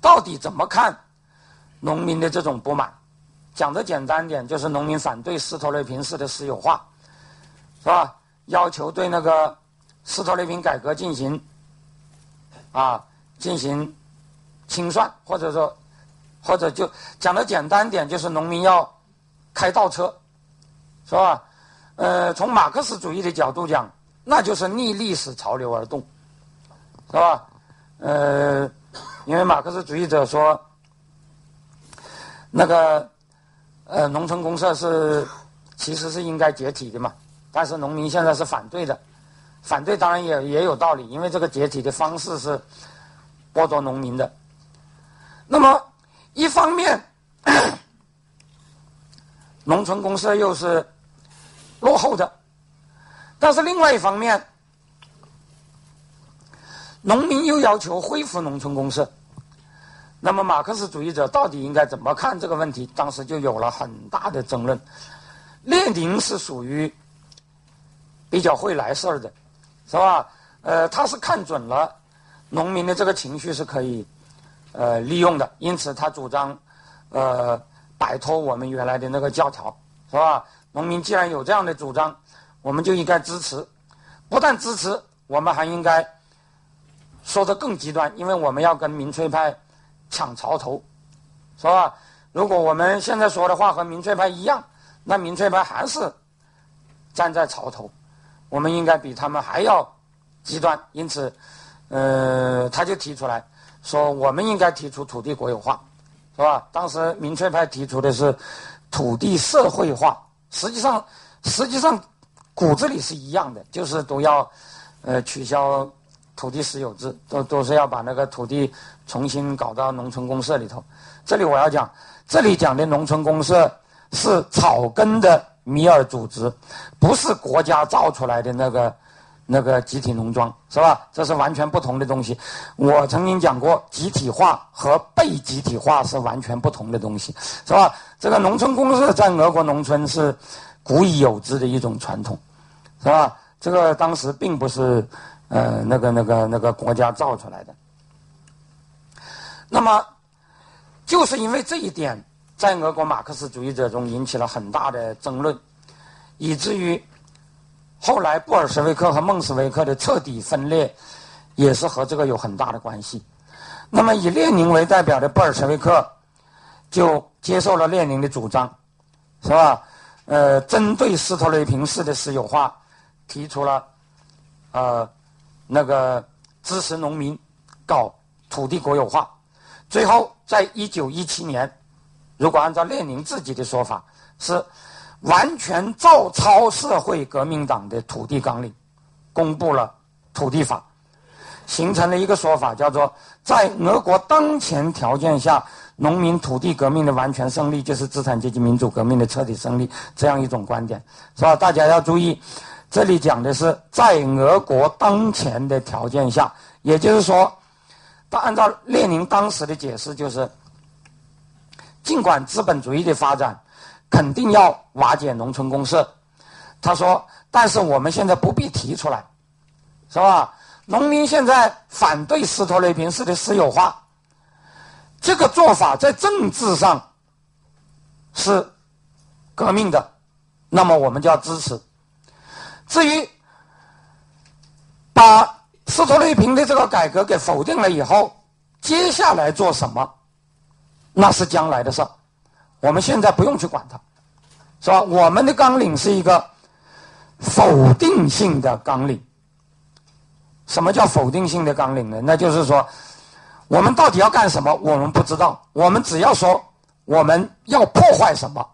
[0.00, 0.96] 到底怎么看
[1.80, 2.92] 农民的这种不满？
[3.54, 6.84] 讲的简单点，就是农民反对斯托雷平式的私有化，
[7.82, 8.16] 是吧？
[8.46, 9.56] 要求对那个
[10.04, 11.40] 斯托雷平改革进行
[12.72, 13.02] 啊
[13.38, 13.94] 进行
[14.66, 15.74] 清算，或者说
[16.42, 16.90] 或者就
[17.20, 18.92] 讲的简单点，就是农民要
[19.54, 20.14] 开倒车，
[21.06, 21.42] 是吧？
[21.96, 23.88] 呃，从马克思主义的角度讲，
[24.24, 26.04] 那就是逆历史潮流而动，
[27.10, 27.46] 是吧？
[27.98, 28.68] 呃，
[29.26, 30.60] 因为马克思主义者说，
[32.50, 33.08] 那个
[33.84, 35.26] 呃农村公社是
[35.76, 37.12] 其实是应该解体的嘛。
[37.52, 38.98] 但是农民现在是反对的，
[39.62, 42.60] 反对当然也也有道理，因为这个解体的方式是
[43.52, 44.32] 剥夺农民的。
[45.46, 45.80] 那么
[46.32, 47.00] 一方面，
[49.62, 50.84] 农村公社又是
[51.80, 52.30] 落后的，
[53.44, 54.42] 但是另外一方面，
[57.02, 59.06] 农民又要求恢复农村公社。
[60.18, 62.88] 那么马克思主义者到底应该怎么看这个问题？
[62.96, 64.80] 当时就有了很大的争论。
[65.64, 66.90] 列宁是属于。
[68.30, 69.30] 比较会来事儿的，
[69.86, 70.26] 是吧？
[70.62, 71.94] 呃，他是看准了
[72.48, 74.04] 农民的这个情绪是可以
[74.72, 76.58] 呃利用的，因此他主张
[77.10, 77.60] 呃
[77.98, 79.76] 摆脱我们原来的那个教条，
[80.10, 80.42] 是吧？
[80.72, 82.16] 农民既然有这样的主张，
[82.64, 83.64] 我们就应该支持。
[84.30, 86.06] 不但支持，我们还应该
[87.22, 89.54] 说的更极端，因为我们要跟民粹派
[90.08, 90.82] 抢潮头，
[91.58, 91.94] 是吧？
[92.32, 94.64] 如果我们现在说的话和民粹派一样，
[95.04, 96.10] 那民粹派还是
[97.12, 97.90] 站在潮头。
[98.48, 99.86] 我们应该比他们还要
[100.42, 101.30] 极端，因此，
[101.90, 103.46] 呃，他就提出来
[103.82, 105.78] 说，我们应该提出土地国有化，
[106.34, 106.66] 是吧？
[106.72, 108.34] 当时民粹派提出的是
[108.90, 110.18] 土地社会化，
[110.50, 111.04] 实际上，
[111.44, 112.02] 实际上
[112.54, 114.48] 骨子里是一样的，就是都要
[115.02, 115.86] 呃取消
[116.36, 118.72] 土地私有制，都都是要把那个土地
[119.06, 120.82] 重新搞到农村公社里头。
[121.26, 121.90] 这里我要讲，
[122.26, 123.70] 这里讲的农村公社
[124.12, 125.44] 是草根的。
[125.66, 126.52] 米尔组织
[126.98, 128.94] 不是国家造出来的那个
[129.46, 131.08] 那个集体农庄，是吧？
[131.10, 132.38] 这是完全不同的东西。
[132.76, 137.94] 我曾经讲过，集体化和被集体化是完全不同的东西，是吧？
[138.20, 140.36] 这个农村公社在俄国农村是
[140.84, 142.38] 古已有之的一种传统，
[143.02, 143.36] 是吧？
[143.58, 145.02] 这个当时并不是
[145.48, 147.74] 呃那个那个那个国家造出来的。
[149.70, 150.06] 那么，
[151.06, 152.22] 就是因为这一点，
[152.56, 155.58] 在俄国马克思主义者中引起了很大的争论，
[156.36, 157.02] 以至于
[157.98, 160.94] 后来布尔什维克和孟什维克的彻底分裂，
[161.54, 163.24] 也是和这个有很大的关系。
[163.88, 166.06] 那么，以列宁为代表的布尔什维克
[166.90, 168.70] 就接受了列宁的主张，
[169.42, 169.82] 是吧？
[170.26, 172.74] 呃，针对斯托雷平式的私有化，
[173.28, 173.84] 提出了
[174.72, 175.06] 呃
[175.66, 176.26] 那个
[176.62, 177.38] 支持农民
[177.84, 178.10] 搞
[178.48, 179.30] 土地国有化。
[179.90, 181.70] 最后，在一九一七年，
[182.38, 184.02] 如果按照列宁自己的说法，
[184.38, 184.64] 是
[185.20, 188.74] 完全照抄社会革命党的土地纲领，
[189.32, 189.94] 公布了
[190.32, 190.82] 土地法，
[191.66, 195.62] 形成了一个说法，叫做在俄国当前条件下。
[195.96, 201.02] 农民土地革命的完全胜利，就是资产阶级民主革命的彻底胜利，这样一种观点，
[201.36, 201.54] 是吧？
[201.54, 202.40] 大家要注意，
[202.90, 206.52] 这里讲的是在俄国当前的条件下，
[206.82, 207.52] 也就是说，
[208.28, 210.50] 他按照列宁当时的解释，就是
[212.02, 213.58] 尽管资本主义的发展
[214.10, 216.08] 肯定要瓦解农村公社，
[216.82, 219.24] 他说，但是我们现在不必提出来，
[220.08, 220.52] 是吧？
[220.86, 223.96] 农民现在反对斯托雷平式的私有化。
[225.24, 227.02] 这个做法在政治上
[228.34, 228.70] 是
[229.54, 230.12] 革命的，
[230.68, 231.80] 那么我们就要支持。
[232.86, 233.26] 至于
[235.14, 235.46] 把
[235.86, 238.36] 斯托雷平的这个改革给否定了以后，
[238.82, 240.14] 接下来做什么，
[241.14, 242.06] 那是将来的事，
[242.80, 243.98] 我们现在不用去管它，
[244.82, 245.00] 是吧？
[245.00, 246.44] 我们的纲领是一个
[247.38, 249.18] 否定性的纲领。
[250.66, 252.20] 什么叫否定性的纲领呢？
[252.22, 252.86] 那就是说。
[253.68, 254.74] 我们到底要干什么？
[254.76, 255.60] 我们不知道。
[255.72, 256.62] 我们只要说
[257.06, 258.66] 我们要破坏什么，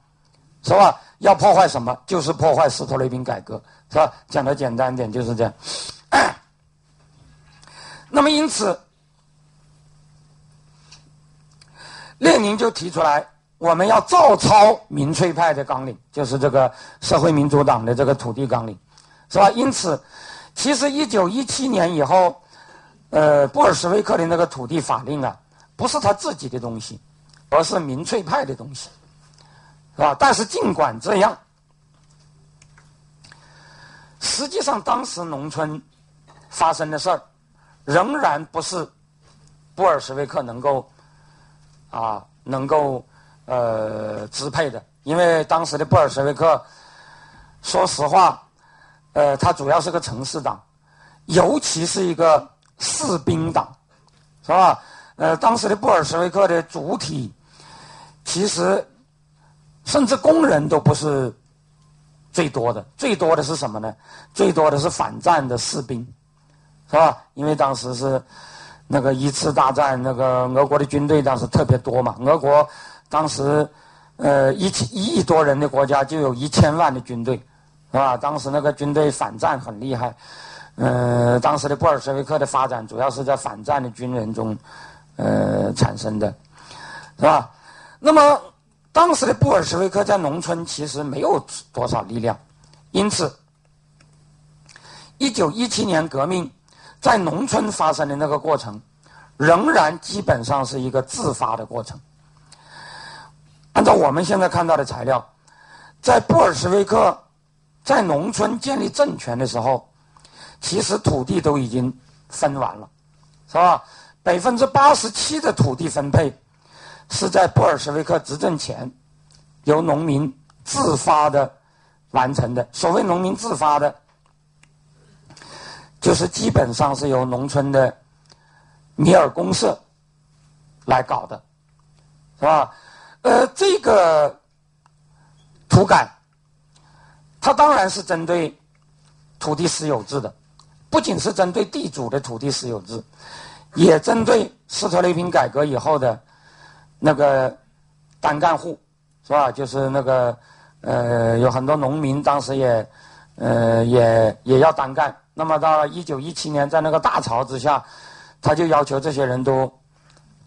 [0.63, 1.01] 是吧？
[1.19, 4.13] 要破坏什么，就是破坏斯托雷宾改革，是吧？
[4.29, 5.53] 讲的简单点就是这样。
[8.11, 8.79] 那么因此，
[12.19, 13.25] 列宁就提出来，
[13.59, 18.77] 我们要照抄民粹派的纲领，就是这个社会民主党的这个土地纲领，
[19.29, 19.51] 是吧？
[19.51, 20.03] 因此，
[20.55, 22.35] 其实一九一七年以后。
[23.11, 25.37] 呃，布尔什维克的那个土地法令啊，
[25.75, 27.01] 不是他自己的东西，
[27.49, 28.89] 而是民粹派的东西，
[29.97, 30.15] 是吧？
[30.17, 31.37] 但是尽管这样，
[34.21, 35.83] 实际上当时农村
[36.49, 37.21] 发生的事儿，
[37.85, 38.89] 仍然不是
[39.75, 40.89] 布尔什维克能够
[41.91, 43.05] 啊能够
[43.47, 46.65] 呃支配的，因为当时的布尔什维克，
[47.61, 48.41] 说实话，
[49.15, 50.63] 呃，他主要是个城市党，
[51.27, 52.49] 尤其是一个。
[52.81, 53.69] 士兵党，
[54.43, 54.83] 是吧？
[55.17, 57.33] 呃，当时的布尔什维克的主体，
[58.25, 58.85] 其实
[59.85, 61.33] 甚至工人都不是
[62.33, 63.95] 最多的，最多的是什么呢？
[64.33, 66.01] 最多的是反战的士兵，
[66.91, 67.19] 是吧？
[67.35, 68.23] 因为当时是
[68.87, 72.17] 那个一次大战，那个俄国的军队当时特别多嘛。
[72.21, 72.67] 俄国
[73.11, 73.69] 当时
[74.17, 77.37] 呃一千一亿多人的国家就有一千万的军队，
[77.93, 78.17] 是吧？
[78.17, 80.17] 当时那个军队反战很厉害。
[80.81, 84.57] 呃，当时的布尔什维克的发展主要是在反战的军人中，
[85.17, 86.35] 呃产生的，
[87.19, 87.51] 是吧？
[87.99, 88.41] 那么
[88.91, 91.39] 当时的布尔什维克在农村其实没有
[91.71, 92.35] 多少力量，
[92.93, 93.31] 因此，
[95.19, 96.51] 一九一七年革命
[96.99, 98.81] 在农村发生的那个过程，
[99.37, 102.01] 仍然基本上是一个自发的过程。
[103.75, 105.23] 按照我们现在看到的材料，
[106.01, 107.15] 在布尔什维克
[107.85, 109.87] 在农村建立政权的时候。
[110.61, 111.93] 其实土地都已经
[112.29, 112.89] 分完了，
[113.49, 113.83] 是吧？
[114.23, 116.31] 百分之八十七的土地分配
[117.11, 118.91] 是在布尔什维克执政前
[119.65, 121.51] 由农民自发的
[122.11, 122.69] 完成的。
[122.71, 123.95] 所谓农民自发的，
[126.01, 127.97] 就是基本上是由农村的
[128.95, 129.77] 米尔公社
[130.85, 131.43] 来搞的，
[132.39, 132.75] 是吧？
[133.23, 134.39] 呃，这个
[135.69, 136.07] 土改，
[137.41, 138.55] 它当然是针对
[139.39, 140.35] 土地私有制的。
[140.91, 143.01] 不仅是针对地主的土地私有制，
[143.75, 146.21] 也针对斯特雷平改革以后的
[146.99, 147.57] 那个
[148.21, 148.77] 单干户，
[149.25, 149.51] 是吧？
[149.53, 150.37] 就是那个
[150.81, 152.87] 呃，有很多农民当时也
[153.37, 155.17] 呃也也要单干。
[155.33, 157.83] 那么到一九一七年，在那个大潮之下，
[158.43, 159.73] 他就要求这些人都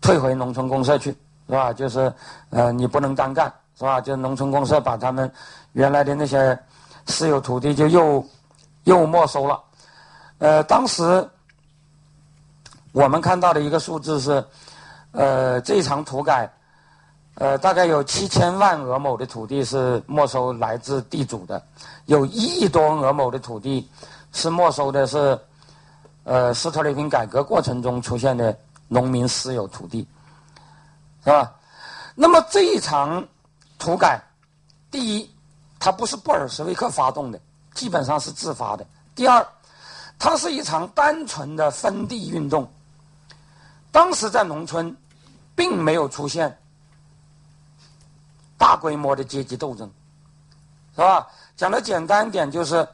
[0.02, 1.10] 退回农村公社去，
[1.48, 1.72] 是吧？
[1.72, 2.14] 就是
[2.50, 4.02] 呃，你不能单干，是吧？
[4.02, 5.32] 就农村公社把他们
[5.72, 6.58] 原来的那些
[7.08, 8.24] 私有土地就又
[8.84, 9.60] 又没收了。
[10.40, 11.30] 呃，当时
[12.92, 14.46] 我们看到的一个数字是，
[15.12, 16.52] 呃，这一场土改，
[17.36, 21.64] 呃，大概有七千万俄亩的土地是没收来自地主的，
[22.06, 23.90] 有一亿多俄亩的土地
[24.32, 25.40] 是没收的是，
[26.24, 30.06] 呃，斯特雷平改革过程中出现的农民私有土地，
[31.24, 31.52] 是吧？
[32.16, 33.26] 那么这一场
[33.80, 34.22] 土改，
[34.92, 35.32] 第一，
[35.80, 37.40] 它不是布尔什维克发动的，
[37.74, 39.44] 基本上是自发的；第二，
[40.24, 42.66] 它是一场单纯的分地运动。
[43.92, 44.96] 当时在农村，
[45.54, 46.58] 并没有出现
[48.58, 49.92] 大规模的阶级斗争，
[50.96, 51.28] 是吧？
[51.58, 52.88] 讲的简单一点，就是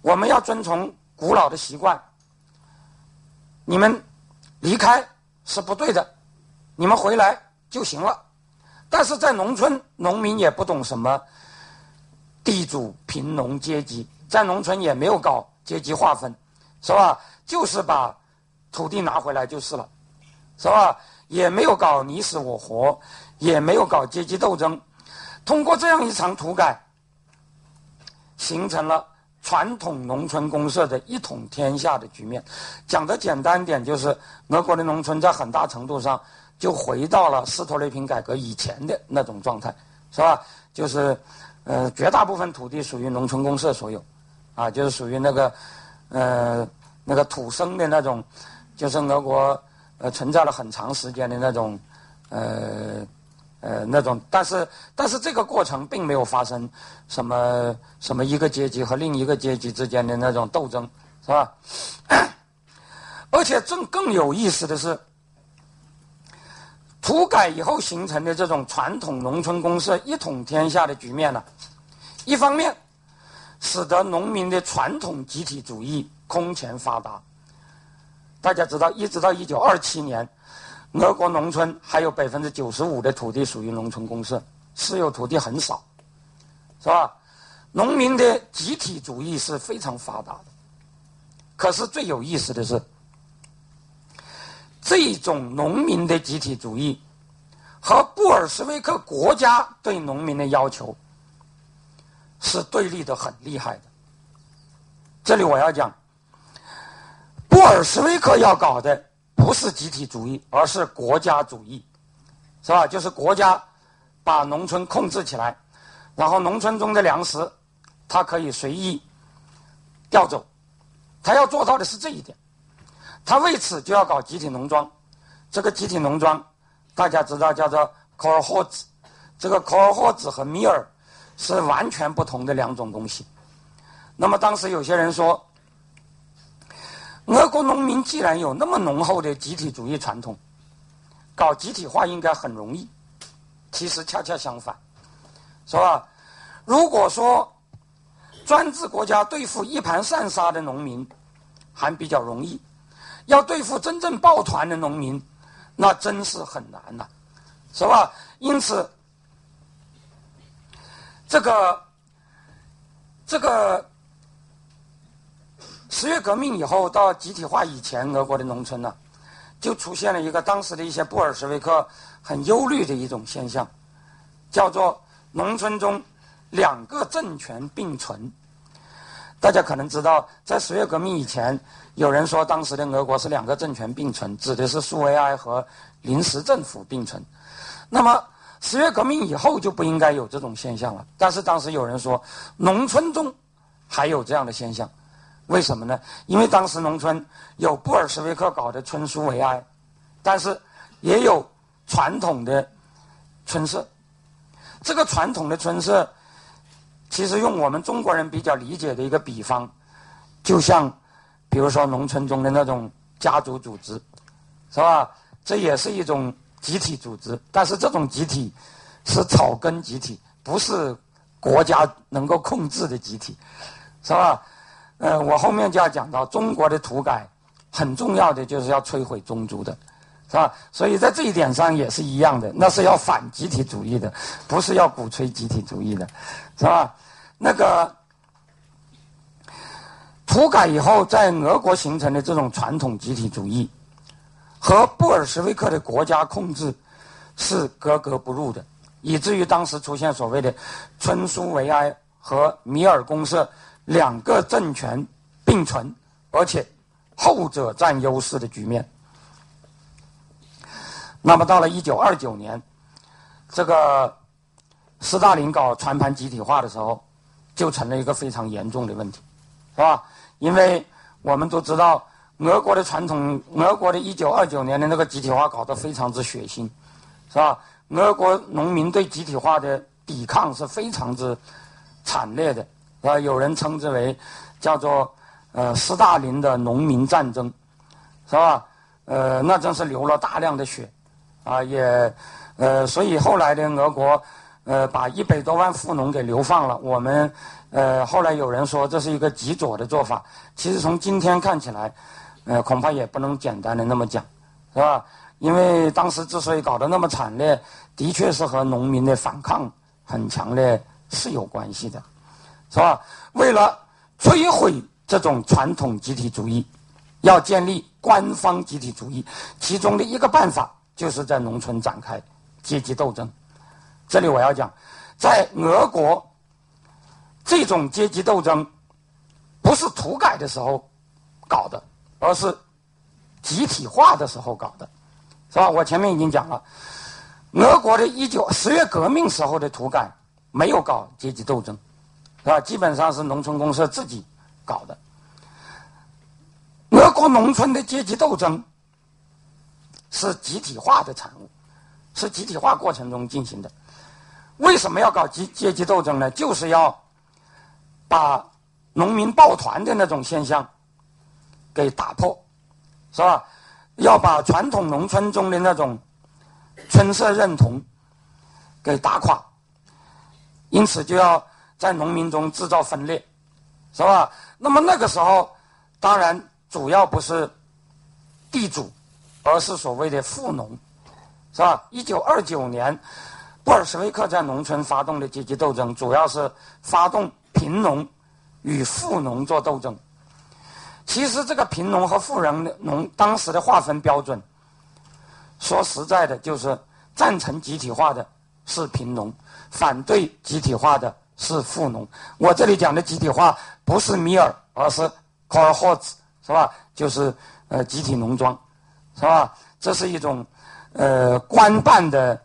[0.00, 2.00] 我们要遵从古老的习惯。
[3.64, 4.00] 你们
[4.60, 5.04] 离开
[5.44, 6.08] 是不对的，
[6.76, 7.36] 你们回来
[7.68, 8.16] 就行了。
[8.88, 11.20] 但是在农村，农民也不懂什么
[12.44, 16.34] 地主贫农阶级，在农村也没有搞阶级划分，
[16.80, 17.20] 是吧？
[17.44, 18.16] 就是把
[18.72, 19.86] 土地拿回来就是了，
[20.56, 20.96] 是吧？
[21.28, 22.98] 也没有搞你死我活，
[23.38, 24.80] 也没有搞阶级斗争。
[25.44, 26.80] 通过这样一场土改。
[28.38, 29.04] 形成了
[29.42, 32.40] 传统农村公社的一统天下的局面。
[32.86, 36.18] 讲的简单点，就是俄国的农村在很大程度上
[36.56, 39.74] 就回到了斯托雷平改革以前的那种状态，
[40.12, 40.40] 是吧？
[40.72, 41.18] 就是
[41.64, 44.02] 呃，绝大部分土地属于农村公社所有，
[44.58, 45.52] 啊，就是属于那个
[46.08, 46.68] 呃
[47.04, 48.22] 那个土生的那种，
[48.76, 49.62] 就是俄国
[49.98, 51.78] 呃存在了很长时间的那种
[52.30, 53.06] 呃。
[53.60, 56.70] 呃，那种，但是，但是这个过程并没有发生
[57.08, 60.88] 什么什么一个阶级和另一个阶级之间的那种斗争，
[61.26, 61.52] 是吧？
[63.32, 64.96] 而且，更更有意思的是，
[67.02, 71.42] 土改以后形成的这种传统农村公社一统天下的局面呢，
[72.26, 72.72] 一方面
[73.60, 77.20] 使得农民的传统集体主义空前发达。
[78.40, 80.28] 大家知道，一直到一九二七年。
[80.92, 84.42] 俄国农村还有百分之九十五的土地属于农村公社，
[84.74, 85.84] 私有土地很少，
[86.82, 87.14] 是吧？
[87.72, 90.44] 农民的集体主义是非常发达的。
[91.56, 92.80] 可是最有意思的是，
[94.80, 96.98] 这种农民的集体主义
[97.78, 100.96] 和布尔什维克国家对农民的要求
[102.40, 103.82] 是对立的很厉害的。
[105.24, 105.92] 这里我要讲，
[107.48, 109.04] 布尔什维克要搞的。
[109.34, 111.82] 不是集体主义，而是国家主义，
[112.60, 112.86] 是吧？
[112.86, 113.62] 就是国家
[114.24, 115.56] 把农村控制起来，
[116.16, 117.50] 然后农村中的粮食，
[118.08, 119.00] 它可以随意
[120.10, 120.44] 调走。
[121.22, 122.36] 他要做到的是这一点，
[123.24, 124.90] 他为此就要搞集体农庄。
[125.50, 126.44] 这个集体农庄，
[126.94, 128.84] 大家知道叫做科尔霍兹，
[129.38, 130.86] 这个科尔霍兹和米尔
[131.38, 133.24] 是完全不同的两种东西。
[134.16, 135.42] 那么当时有些人说。
[137.30, 140.34] 俄国农民既然有那么浓厚的集体主义传统，
[141.34, 142.88] 搞集体化应该很容易。
[143.70, 144.74] 其实恰恰相反，
[145.66, 146.08] 是吧？
[146.64, 147.46] 如果说
[148.46, 151.06] 专制国家对付一盘散沙的农民
[151.74, 152.58] 还比较容易，
[153.26, 155.22] 要对付真正抱团的农民，
[155.76, 157.06] 那真是很难呐，
[157.74, 158.10] 是吧？
[158.38, 158.90] 因此，
[161.28, 161.82] 这个
[163.26, 163.84] 这个。
[165.90, 168.94] 十月革命以后到集体化以前，俄国的农村呢，
[169.58, 171.84] 就出现了一个当时的一些布尔什维克
[172.20, 173.66] 很忧虑的一种现象，
[174.50, 176.00] 叫做农村中
[176.50, 178.30] 两个政权并存。
[179.40, 181.58] 大家可能知道，在十月革命以前，
[181.94, 185.66] 有人说当时的俄国是两个政权并存，指的是苏维埃和
[186.02, 187.20] 临时政府并存。
[187.88, 188.22] 那么
[188.60, 191.06] 十月革命以后就不应该有这种现象了。
[191.16, 192.20] 但是当时有人说，
[192.56, 193.32] 农村中
[193.86, 194.88] 还有这样的现象。
[195.46, 195.98] 为什么呢？
[196.26, 197.24] 因为当时农村
[197.56, 199.64] 有布尔什维克搞的村苏维埃，
[200.22, 200.60] 但是
[201.00, 201.48] 也有
[201.86, 202.68] 传统的
[203.46, 203.86] 村社。
[204.82, 206.06] 这个传统的村社，
[207.08, 209.70] 其实用我们中国人比较理解的一个比方，
[210.42, 210.92] 就像
[211.48, 213.94] 比如说农村中的那种家族组织，
[214.70, 215.08] 是吧？
[215.44, 218.52] 这也是一种集体组织，但是这种集体
[219.04, 220.96] 是草根集体，不是
[221.40, 223.36] 国家能够控制的集体，
[224.02, 224.42] 是吧？
[224.98, 227.26] 呃，我后面就要讲到中国的土改，
[227.70, 229.76] 很重要的就是要摧毁宗族的，
[230.28, 230.52] 是吧？
[230.72, 234.12] 所以在这一点上也是一样的，那是要反集体主义的，
[234.48, 236.06] 不是要鼓吹集体主义的，
[236.58, 236.92] 是吧？
[237.38, 237.94] 那个
[240.26, 243.70] 土改以后，在俄国形成的这种传统集体主义，
[244.58, 246.74] 和布尔什维克的国家控制
[247.36, 248.64] 是格格不入的，
[249.02, 250.54] 以至于当时出现所谓的
[250.98, 253.48] 村苏维埃和米尔公社。
[253.88, 255.02] 两个政权
[255.46, 255.94] 并存，
[256.30, 256.62] 而且
[257.16, 258.86] 后者占优势的局面。
[261.22, 262.62] 那么到了一九二九年，
[263.48, 264.14] 这个
[265.00, 267.02] 斯大林搞全盘集体化的时候，
[267.54, 269.22] 就成了一个非常严重的问题，
[269.74, 270.04] 是吧？
[270.38, 270.84] 因为
[271.22, 272.06] 我们都知道，
[272.38, 276.68] 俄国的传统，俄国的一九二九年的那个集体化搞得非常之血腥，
[277.32, 277.58] 是吧？
[277.90, 281.36] 俄国农民对集体化的抵抗是非常之
[282.04, 282.66] 惨烈的，
[283.02, 284.16] 啊，有人称之为
[284.60, 285.10] 叫做
[285.52, 287.52] 呃斯大林的农民战争，
[288.28, 288.64] 是吧？
[289.06, 290.88] 呃，那真是流了大量的血，
[291.42, 292.14] 啊，也
[292.56, 294.22] 呃，所以后来的俄国
[294.64, 296.76] 呃把一百多万富农给流放了。
[296.78, 297.32] 我们
[297.70, 300.22] 呃后来有人说这是一个极左的做法，
[300.54, 301.90] 其实从今天看起来，
[302.48, 304.24] 呃，恐怕也不能简单的那么讲，
[304.72, 305.04] 是吧？
[305.38, 307.60] 因为当时之所以搞得那么惨烈，
[307.94, 309.70] 的确是和农民的反抗
[310.02, 312.02] 很强烈是有关系的，
[312.70, 312.98] 是吧？
[313.34, 313.78] 为了
[314.18, 316.66] 摧毁这种传统集体主义，
[317.20, 319.22] 要建立官方集体主义，
[319.60, 322.20] 其中的一个办法就是在农村展开
[322.62, 323.30] 阶级斗争。
[324.08, 324.72] 这里我要讲，
[325.18, 326.26] 在俄国，
[327.44, 328.66] 这种阶级斗争
[329.60, 330.82] 不是土改的时候
[331.46, 331.82] 搞的，
[332.18, 332.56] 而是
[333.42, 334.88] 集体化的时候搞的。
[335.50, 335.70] 是吧？
[335.70, 336.62] 我前面已经讲了，
[337.52, 340.06] 俄国的一九十月革命时候的土改
[340.50, 341.74] 没有搞阶级斗争，
[342.44, 342.60] 是吧？
[342.60, 344.22] 基本上是农村公社自己
[344.66, 344.98] 搞的。
[346.90, 348.62] 俄国农村的阶级斗争
[350.10, 351.48] 是集体化的产物，
[352.14, 353.70] 是集体化过程中进行的。
[354.58, 356.30] 为什么要搞阶阶级斗争呢？
[356.32, 356.94] 就是要
[358.06, 358.44] 把
[358.92, 360.68] 农民抱团的那种现象
[361.78, 362.36] 给打破，
[363.12, 363.44] 是吧？
[363.98, 365.96] 要把传统农村中的那种
[366.88, 367.80] 村社认同
[368.82, 369.40] 给打垮，
[370.70, 371.40] 因此就要
[371.76, 373.24] 在农民中制造分裂，
[373.92, 374.28] 是吧？
[374.58, 375.48] 那么那个时候，
[376.00, 377.48] 当然主要不是
[378.50, 378.90] 地主，
[379.44, 380.76] 而是所谓的富农，
[381.52, 381.84] 是吧？
[381.90, 382.98] 一九二九年，
[383.62, 386.50] 布尔什维克在农村发动的阶级斗争，主要是
[386.82, 388.04] 发动贫农
[388.62, 389.96] 与富农做斗争。
[391.08, 394.40] 其实这个贫农和富人的农当时的划分标准，
[395.58, 396.78] 说实在的，就是
[397.16, 398.24] 赞成集体化的
[398.66, 399.32] 是贫农，
[399.70, 402.06] 反对集体化的是富农。
[402.36, 405.08] 我这里讲的集体化不是米尔，而是
[405.48, 406.02] c o r h o t
[406.46, 406.70] 是吧？
[406.94, 407.32] 就是
[407.68, 408.56] 呃集体农庄，
[409.16, 409.56] 是吧？
[409.80, 410.44] 这是一种
[410.92, 412.38] 呃官办的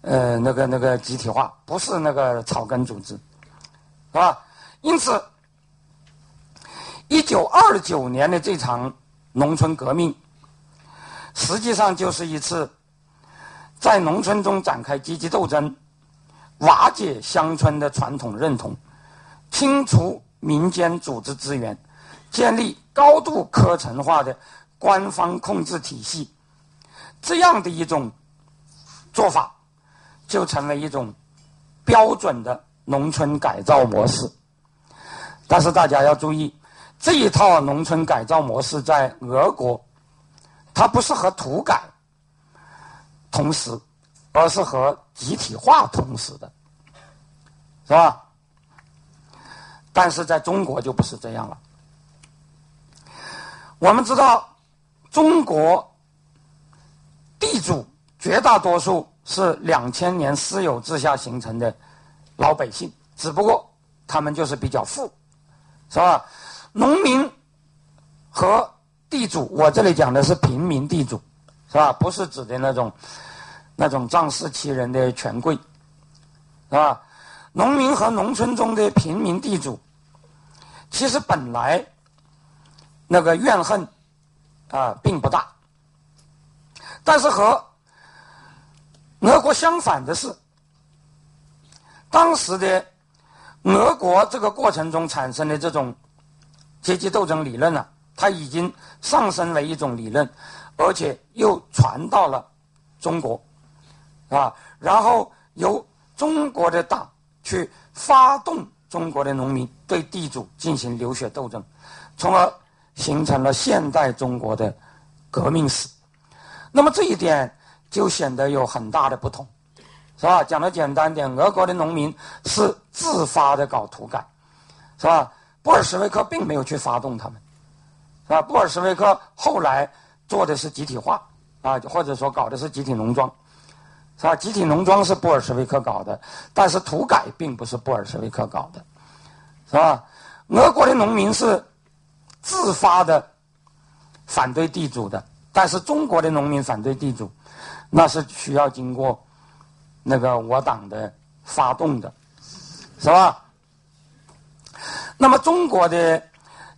[0.00, 4.36] 呃那个那个集体化，不是那个草根组织，是吧？
[4.80, 5.22] 因此。
[7.12, 8.90] 一九二九年的这场
[9.32, 10.14] 农村革命，
[11.34, 12.70] 实际上就是一次
[13.78, 15.76] 在农村中展开阶级斗争、
[16.60, 18.74] 瓦解乡村的传统认同、
[19.50, 21.76] 清除民间组织资源、
[22.30, 24.34] 建立高度科层化的
[24.78, 26.30] 官方控制体系，
[27.20, 28.10] 这样的一种
[29.12, 29.54] 做法，
[30.26, 31.12] 就成为一种
[31.84, 34.32] 标准的农村改造模式。
[35.46, 36.50] 但是大家要注意。
[37.02, 39.84] 这一套农村改造模式在俄国，
[40.72, 41.82] 它不是和土改
[43.32, 43.76] 同时，
[44.30, 46.50] 而是和集体化同时的，
[47.88, 48.22] 是吧？
[49.92, 51.58] 但是在中国就不是这样了。
[53.80, 54.48] 我们知道，
[55.10, 55.92] 中国
[57.40, 57.84] 地主
[58.20, 61.74] 绝大多数是两千年私有制下形成的
[62.36, 63.68] 老百姓，只不过
[64.06, 65.12] 他们就是比较富，
[65.90, 66.24] 是吧？
[66.72, 67.30] 农民
[68.30, 68.68] 和
[69.10, 71.20] 地主，我这里讲的是平民地主，
[71.68, 71.92] 是吧？
[71.92, 72.90] 不是指的那种
[73.76, 75.60] 那种仗势欺人的权贵，是
[76.70, 76.98] 吧？
[77.52, 79.78] 农民和农村中的平民地主，
[80.90, 81.84] 其实本来
[83.06, 83.86] 那个怨恨
[84.70, 85.46] 啊并不大，
[87.04, 87.62] 但是和
[89.20, 90.34] 俄国相反的是，
[92.08, 92.82] 当时的
[93.64, 95.94] 俄国这个过程中产生的这种。
[96.82, 98.70] 阶级斗争理论呢，它已经
[99.00, 100.28] 上升为一种理论，
[100.76, 102.44] 而且又传到了
[103.00, 103.40] 中国，
[104.28, 105.84] 啊，然后由
[106.16, 107.08] 中国的党
[107.44, 111.64] 去发动中国的农民对地主进行流血斗争，
[112.16, 112.52] 从而
[112.96, 114.74] 形成了现代中国的
[115.30, 115.88] 革命史。
[116.72, 117.56] 那么这一点
[117.90, 119.46] 就显得有很大的不同，
[120.16, 120.42] 是吧？
[120.42, 122.12] 讲的简单点，俄国的农民
[122.44, 124.24] 是自发的搞土改，
[124.98, 125.32] 是吧？
[125.62, 127.40] 布尔什维克并没有去发动他们，
[128.26, 128.42] 是吧？
[128.42, 129.88] 布尔什维克后来
[130.26, 131.22] 做的是集体化，
[131.62, 133.30] 啊，或者说搞的是集体农庄，
[134.18, 134.34] 是吧？
[134.34, 136.20] 集体农庄是布尔什维克搞的，
[136.52, 138.84] 但是土改并不是布尔什维克搞的，
[139.70, 140.04] 是吧？
[140.48, 141.64] 俄国的农民是
[142.42, 143.24] 自发的
[144.26, 147.30] 反对地主的，但是中国的农民反对地主，
[147.88, 149.18] 那是需要经过
[150.02, 152.12] 那个我党的发动的，
[152.98, 153.38] 是吧？
[155.22, 156.20] 那么中国的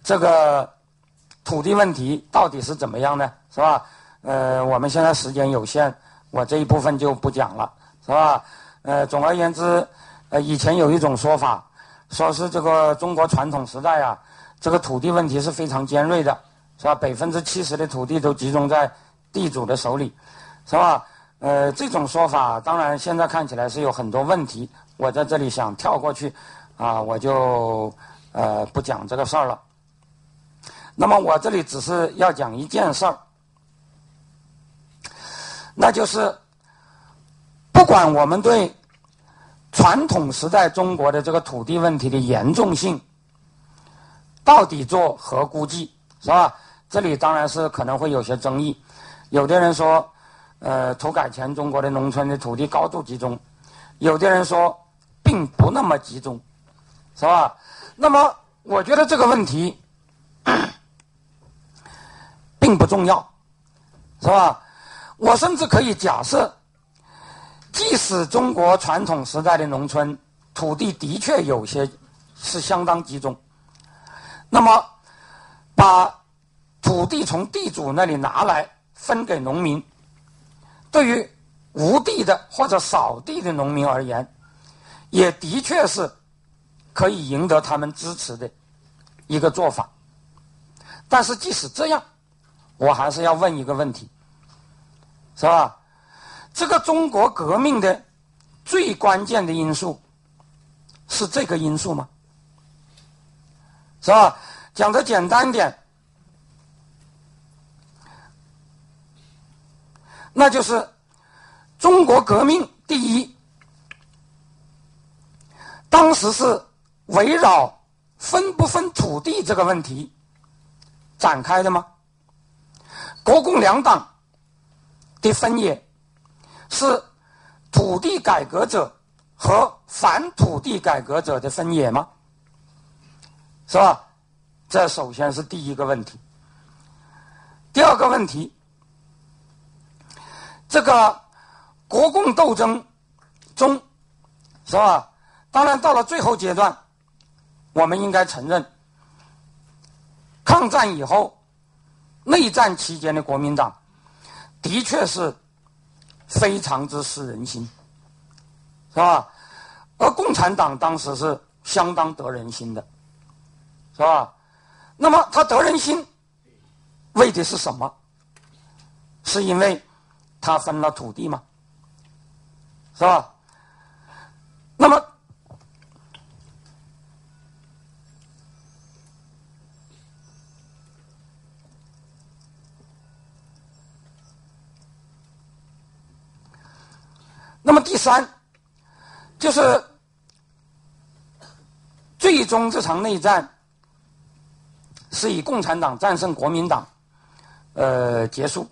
[0.02, 0.68] 这个
[1.44, 3.32] 土地问题到底是怎么样呢？
[3.50, 3.82] 是吧？
[4.20, 5.94] 呃，我们现在时间有限，
[6.30, 7.72] 我这一部分就不讲了，
[8.04, 8.44] 是吧？
[8.82, 9.88] 呃，总而言之，
[10.28, 11.64] 呃，以前有一种说法，
[12.10, 14.18] 说是这个中国传统时代啊，
[14.60, 16.38] 这个土地问题是非常尖锐的，
[16.76, 16.94] 是吧？
[16.94, 18.92] 百分之七十的土地都集中在
[19.32, 20.14] 地主的手里，
[20.66, 21.02] 是吧？
[21.38, 24.68] 呃，这种说法当然现在看起来是有很多问题，
[24.98, 26.30] 我在这里想跳过去，
[26.76, 27.90] 啊，我就
[28.34, 29.58] 呃不讲这个事儿了。
[30.94, 33.18] 那么我这里只是要讲一件事儿，
[35.74, 36.36] 那就是
[37.72, 38.70] 不管我们对
[39.72, 43.00] 传统时代中国的这个土地问题的严重性
[44.44, 46.54] 到底作何估计，是吧？
[46.90, 48.76] 这里当然是可能会有些争议，
[49.30, 50.06] 有的人说。
[50.60, 53.38] 呃，土改前中国的农村的土地高度集中，
[53.98, 54.74] 有的人说
[55.22, 56.40] 并不那么集中，
[57.14, 57.54] 是吧？
[57.96, 59.78] 那么我觉得这个问题
[62.58, 63.26] 并不重要，
[64.20, 64.60] 是吧？
[65.16, 66.54] 我甚至可以假设，
[67.72, 70.18] 即使中国传统时代的农村
[70.54, 71.88] 土地的确有些
[72.36, 73.36] 是相当集中，
[74.50, 74.84] 那么
[75.74, 76.12] 把
[76.82, 79.82] 土地从地主那里拿来分给农民。
[80.90, 81.30] 对于
[81.72, 84.34] 无地的或者少地的农民而言，
[85.10, 86.10] 也的确是
[86.94, 88.50] 可以赢得他们支持的
[89.26, 89.90] 一个做法。
[91.06, 92.02] 但是即使这样，
[92.78, 94.08] 我还是要问一个问题，
[95.36, 95.76] 是吧？
[96.54, 98.02] 这个中国革命的
[98.64, 100.00] 最关键的因素
[101.08, 102.08] 是这个因素吗？
[104.00, 104.36] 是吧？
[104.72, 105.78] 讲的简单点。
[110.32, 110.88] 那就是
[111.78, 113.36] 中国革命第一，
[115.88, 116.60] 当时是
[117.06, 117.72] 围绕
[118.16, 120.12] 分不分土地这个问题
[121.18, 121.86] 展开的吗？
[123.22, 124.06] 国共两党
[125.20, 125.86] 的分野
[126.68, 127.02] 是
[127.72, 128.94] 土地改革者
[129.34, 132.08] 和反土地改革者的分野吗？
[133.66, 134.04] 是吧？
[134.68, 136.18] 这首先是第一个问题。
[137.72, 138.52] 第二个问题。
[140.68, 141.20] 这个
[141.86, 142.84] 国共斗争
[143.54, 143.80] 中，
[144.64, 145.08] 是吧？
[145.50, 146.76] 当然，到了最后阶段，
[147.74, 148.64] 我们应该承认，
[150.42, 151.38] 抗战以后，
[152.24, 153.70] 内战期间的国民党
[154.62, 155.36] 的确是
[156.26, 157.68] 非常之失人心，
[158.90, 159.28] 是吧？
[159.98, 162.86] 而共产党当时是相当得人心的，
[163.92, 164.32] 是吧？
[164.96, 166.06] 那么他得人心，
[167.12, 167.94] 为的是什么？
[169.24, 169.82] 是因为。
[170.40, 171.42] 他分了土地吗？
[172.94, 173.32] 是吧？
[174.76, 175.02] 那么，
[187.66, 188.28] 那么第三，
[189.38, 189.82] 就是
[192.18, 193.48] 最终这场内战
[195.10, 196.86] 是以共产党战胜国民党，
[197.72, 198.68] 呃，结束。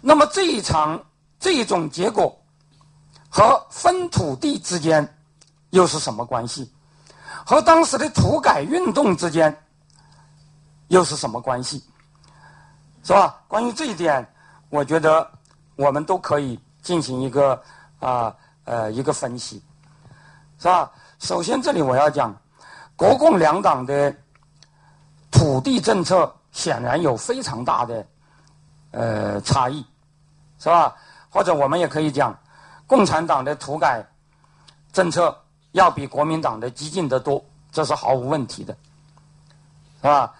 [0.00, 0.98] 那么这一场
[1.38, 2.34] 这种结果
[3.28, 5.06] 和分土地之间
[5.68, 6.72] 又是什么关系？
[7.44, 9.54] 和当时的土改运动之间
[10.88, 11.84] 又是什么关系？
[13.02, 13.38] 是吧？
[13.46, 14.26] 关于这一点，
[14.70, 15.30] 我觉得
[15.76, 17.62] 我们都可以进行一个
[18.00, 18.34] 啊
[18.64, 19.62] 呃一个分析，
[20.58, 20.90] 是吧？
[21.18, 22.34] 首先，这里我要讲，
[22.96, 24.14] 国共两党的
[25.30, 28.06] 土地政策显然有非常大的。
[28.90, 29.84] 呃，差异，
[30.58, 30.96] 是吧？
[31.28, 32.34] 或者我们也可以讲，
[32.86, 34.02] 共产党的土改
[34.94, 35.36] 政策
[35.72, 38.74] 要比国民党的激进得多，这是毫无问题的，
[40.00, 40.34] 是吧？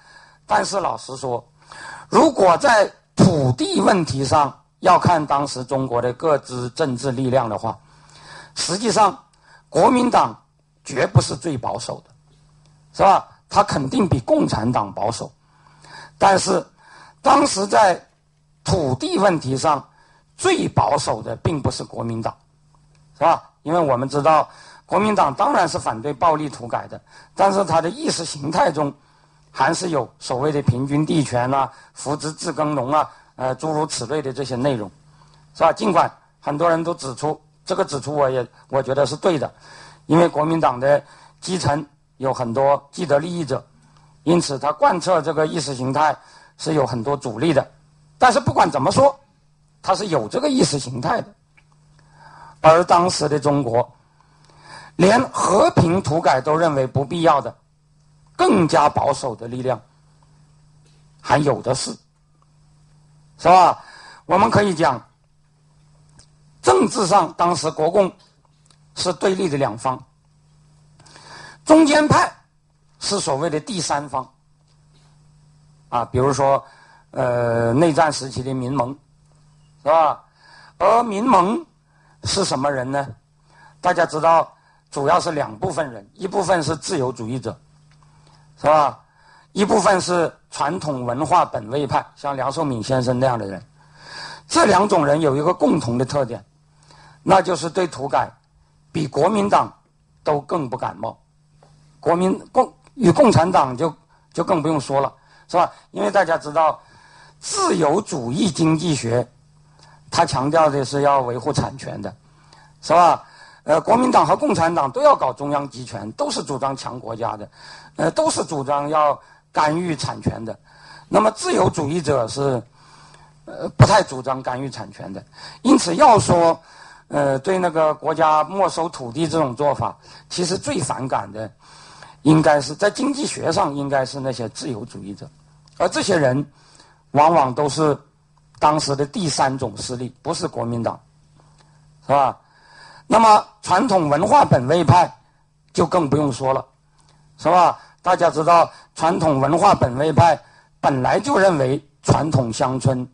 [0.47, 1.47] 但是老实说，
[2.09, 7.77] 如果在土地问题上要看当时中国的各支政治力量的话，
[8.55, 9.17] 实际上
[9.69, 10.37] 国民党
[10.85, 12.15] 绝不是最保守的，
[12.93, 13.29] 是吧？
[13.49, 15.33] 他肯定比共产党保守，
[16.19, 16.65] 但是
[17.23, 17.99] 当时在
[18.63, 19.83] 土地问题上，
[20.37, 22.37] 最保守的并不是国民党，
[23.15, 23.43] 是吧？
[23.63, 24.49] 因为我们知道，
[24.85, 27.01] 国民党当然是反对暴力土改的，
[27.35, 28.93] 但是他的意识形态中，
[29.51, 34.91] 还是有所谓的平均地权啊、扶植自耕农啊，呃，诸如此类的这些内容，
[35.55, 35.73] 是吧？
[35.73, 36.11] 尽管
[36.41, 39.49] 很多人都指出，这个指出我也我觉得是对的，
[40.07, 41.01] 因为国民党的
[41.41, 41.87] 基层
[42.17, 43.65] 有很多既得利益者，
[44.25, 46.17] 因此他贯彻这个意识形态
[46.57, 47.65] 是有很多阻力的。
[48.19, 49.17] 但是不管怎么说，
[49.83, 51.29] 他是有这个意识形态的。
[52.61, 53.89] 而当时的中国，
[54.97, 57.55] 连和平土改都认为不必要的，
[58.35, 59.81] 更加保守的力量
[61.21, 61.97] 还有的是，
[63.39, 63.83] 是吧？
[64.27, 65.01] 我们可以讲，
[66.61, 68.13] 政治上当时国共
[68.95, 69.99] 是对立的两方，
[71.65, 72.31] 中间派
[72.99, 74.29] 是所谓的第三方，
[75.89, 76.63] 啊，比如说，
[77.13, 78.91] 呃，内战时期的民盟，
[79.83, 80.23] 是吧？
[80.79, 81.65] 而民盟
[82.25, 83.09] 是什么人呢？
[83.81, 84.53] 大家知道，
[84.91, 87.59] 主要是两部分人，一部分是自由主义者，
[88.59, 89.01] 是吧？
[89.59, 93.61] 一部分是传统文化本位派，像梁漱溟先生那样的人。
[94.47, 96.45] 这两种人有一个共同的特点，
[97.25, 98.31] 那就是对土改
[98.93, 99.69] 比国民党
[100.23, 101.19] 都更不感冒。
[101.99, 103.93] 国民共与共产党就
[104.33, 105.13] 就更不用说了，
[105.49, 105.73] 是吧？
[105.91, 106.81] 因为大家知道，
[107.41, 109.27] 自由主义经济学，
[110.09, 112.15] 它强调的是要维护产权的，
[112.81, 113.25] 是吧？
[113.65, 117.51] 呃，国民党和共产党都要搞中央集权，都是主张强国家的，
[117.97, 119.21] 呃，都是主张要
[119.53, 120.59] 干预产权的。
[121.09, 122.63] 那么自由主义者是。
[123.51, 125.25] 呃，不太主张干预产权的，
[125.63, 126.61] 因此要说，
[127.09, 129.97] 呃，对那个国家没收土地这种做法，
[130.29, 131.51] 其实最反感的，
[132.25, 135.27] 应该是在经济学上应该是那些自由主义者，
[135.79, 136.47] 而这些人，
[137.13, 137.97] 往往都是
[138.59, 141.01] 当时的第三种势力，不是国民党，
[142.07, 142.39] 是吧？
[143.07, 145.11] 那么传统文化本位派
[145.73, 146.63] 就更不用说了，
[147.39, 147.79] 是吧？
[148.09, 150.41] 大家知道，传统文化本位派
[150.81, 153.07] 本来就认为传统乡村。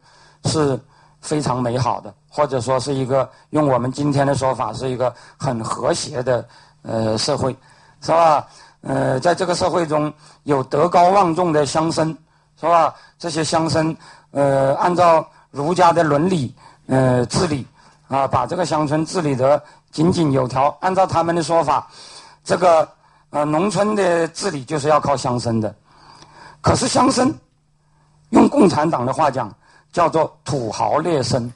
[0.45, 0.79] 是
[1.21, 6.47] 非常美好的，或者说是一个用我们今天的说法，是一个很和谐的
[6.83, 7.57] 呃社会，
[8.03, 8.47] 是吧？
[8.83, 12.15] 呃，在这个社会中有德高望重的乡绅，
[12.61, 12.95] 是吧？
[13.19, 13.97] 这些乡绅
[14.33, 16.55] 呃，按照儒家的伦理
[16.87, 17.67] 呃治理
[18.07, 20.77] 啊，把这个乡村治理得井井有条。
[20.81, 21.89] 按照他们的说法，
[22.45, 22.87] 这个
[23.35, 25.75] 呃农村的治理就是要靠乡绅的。
[26.63, 27.31] 可是乡绅，
[28.31, 29.53] 用共产党的话讲。
[29.95, 31.49] 叫做土豪劣绅，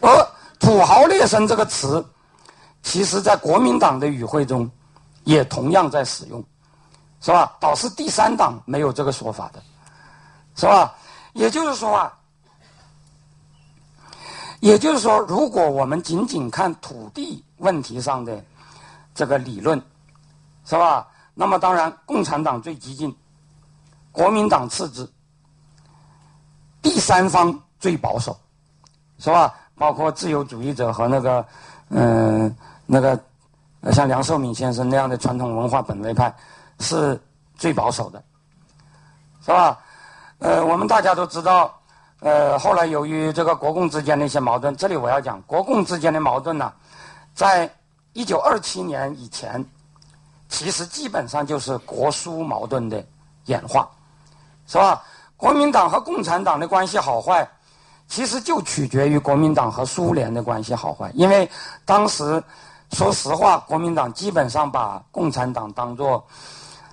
[0.00, 0.10] 而
[0.58, 2.04] 土豪劣绅这个词，
[2.82, 4.68] 其实在国民党的语汇中，
[5.22, 6.44] 也同样在使用，
[7.20, 7.56] 是吧？
[7.60, 9.62] 倒是第三党没有这个说法的，
[10.56, 10.92] 是吧？
[11.34, 12.12] 也就是说啊，
[14.58, 18.44] 也就是说，如果我们仅仅看土地问题上的
[19.14, 19.80] 这个理论，
[20.64, 21.06] 是吧？
[21.34, 23.14] 那么当然，共产党最激进，
[24.10, 25.08] 国民党次之，
[26.80, 27.60] 第三方。
[27.80, 28.34] 最保守，
[29.18, 29.54] 是吧？
[29.76, 31.44] 包括自由主义者和那个，
[31.90, 32.56] 嗯，
[32.86, 33.22] 那个
[33.92, 36.34] 像梁漱溟先生那样的传统文化本位派，
[36.78, 37.20] 是
[37.56, 38.24] 最保守的，
[39.42, 39.78] 是吧？
[40.38, 41.78] 呃，我们大家都知道，
[42.20, 46.72] 呃，后来由于这个国共之间的一些矛盾，这里我要讲国共之间的矛盾呢，
[47.34, 47.70] 在
[48.14, 49.62] 一九二七年以前，
[50.48, 53.04] 其实基本上就是国苏矛盾的
[53.46, 53.88] 演化，
[54.66, 55.02] 是吧？
[55.36, 57.48] 国民党和共产党的关系好坏。
[58.06, 61.50] 其实就取决于国民党和苏联的关系好坏，因为
[61.86, 62.40] 当时
[62.92, 66.22] 说实话，国民党基本上把共产党当做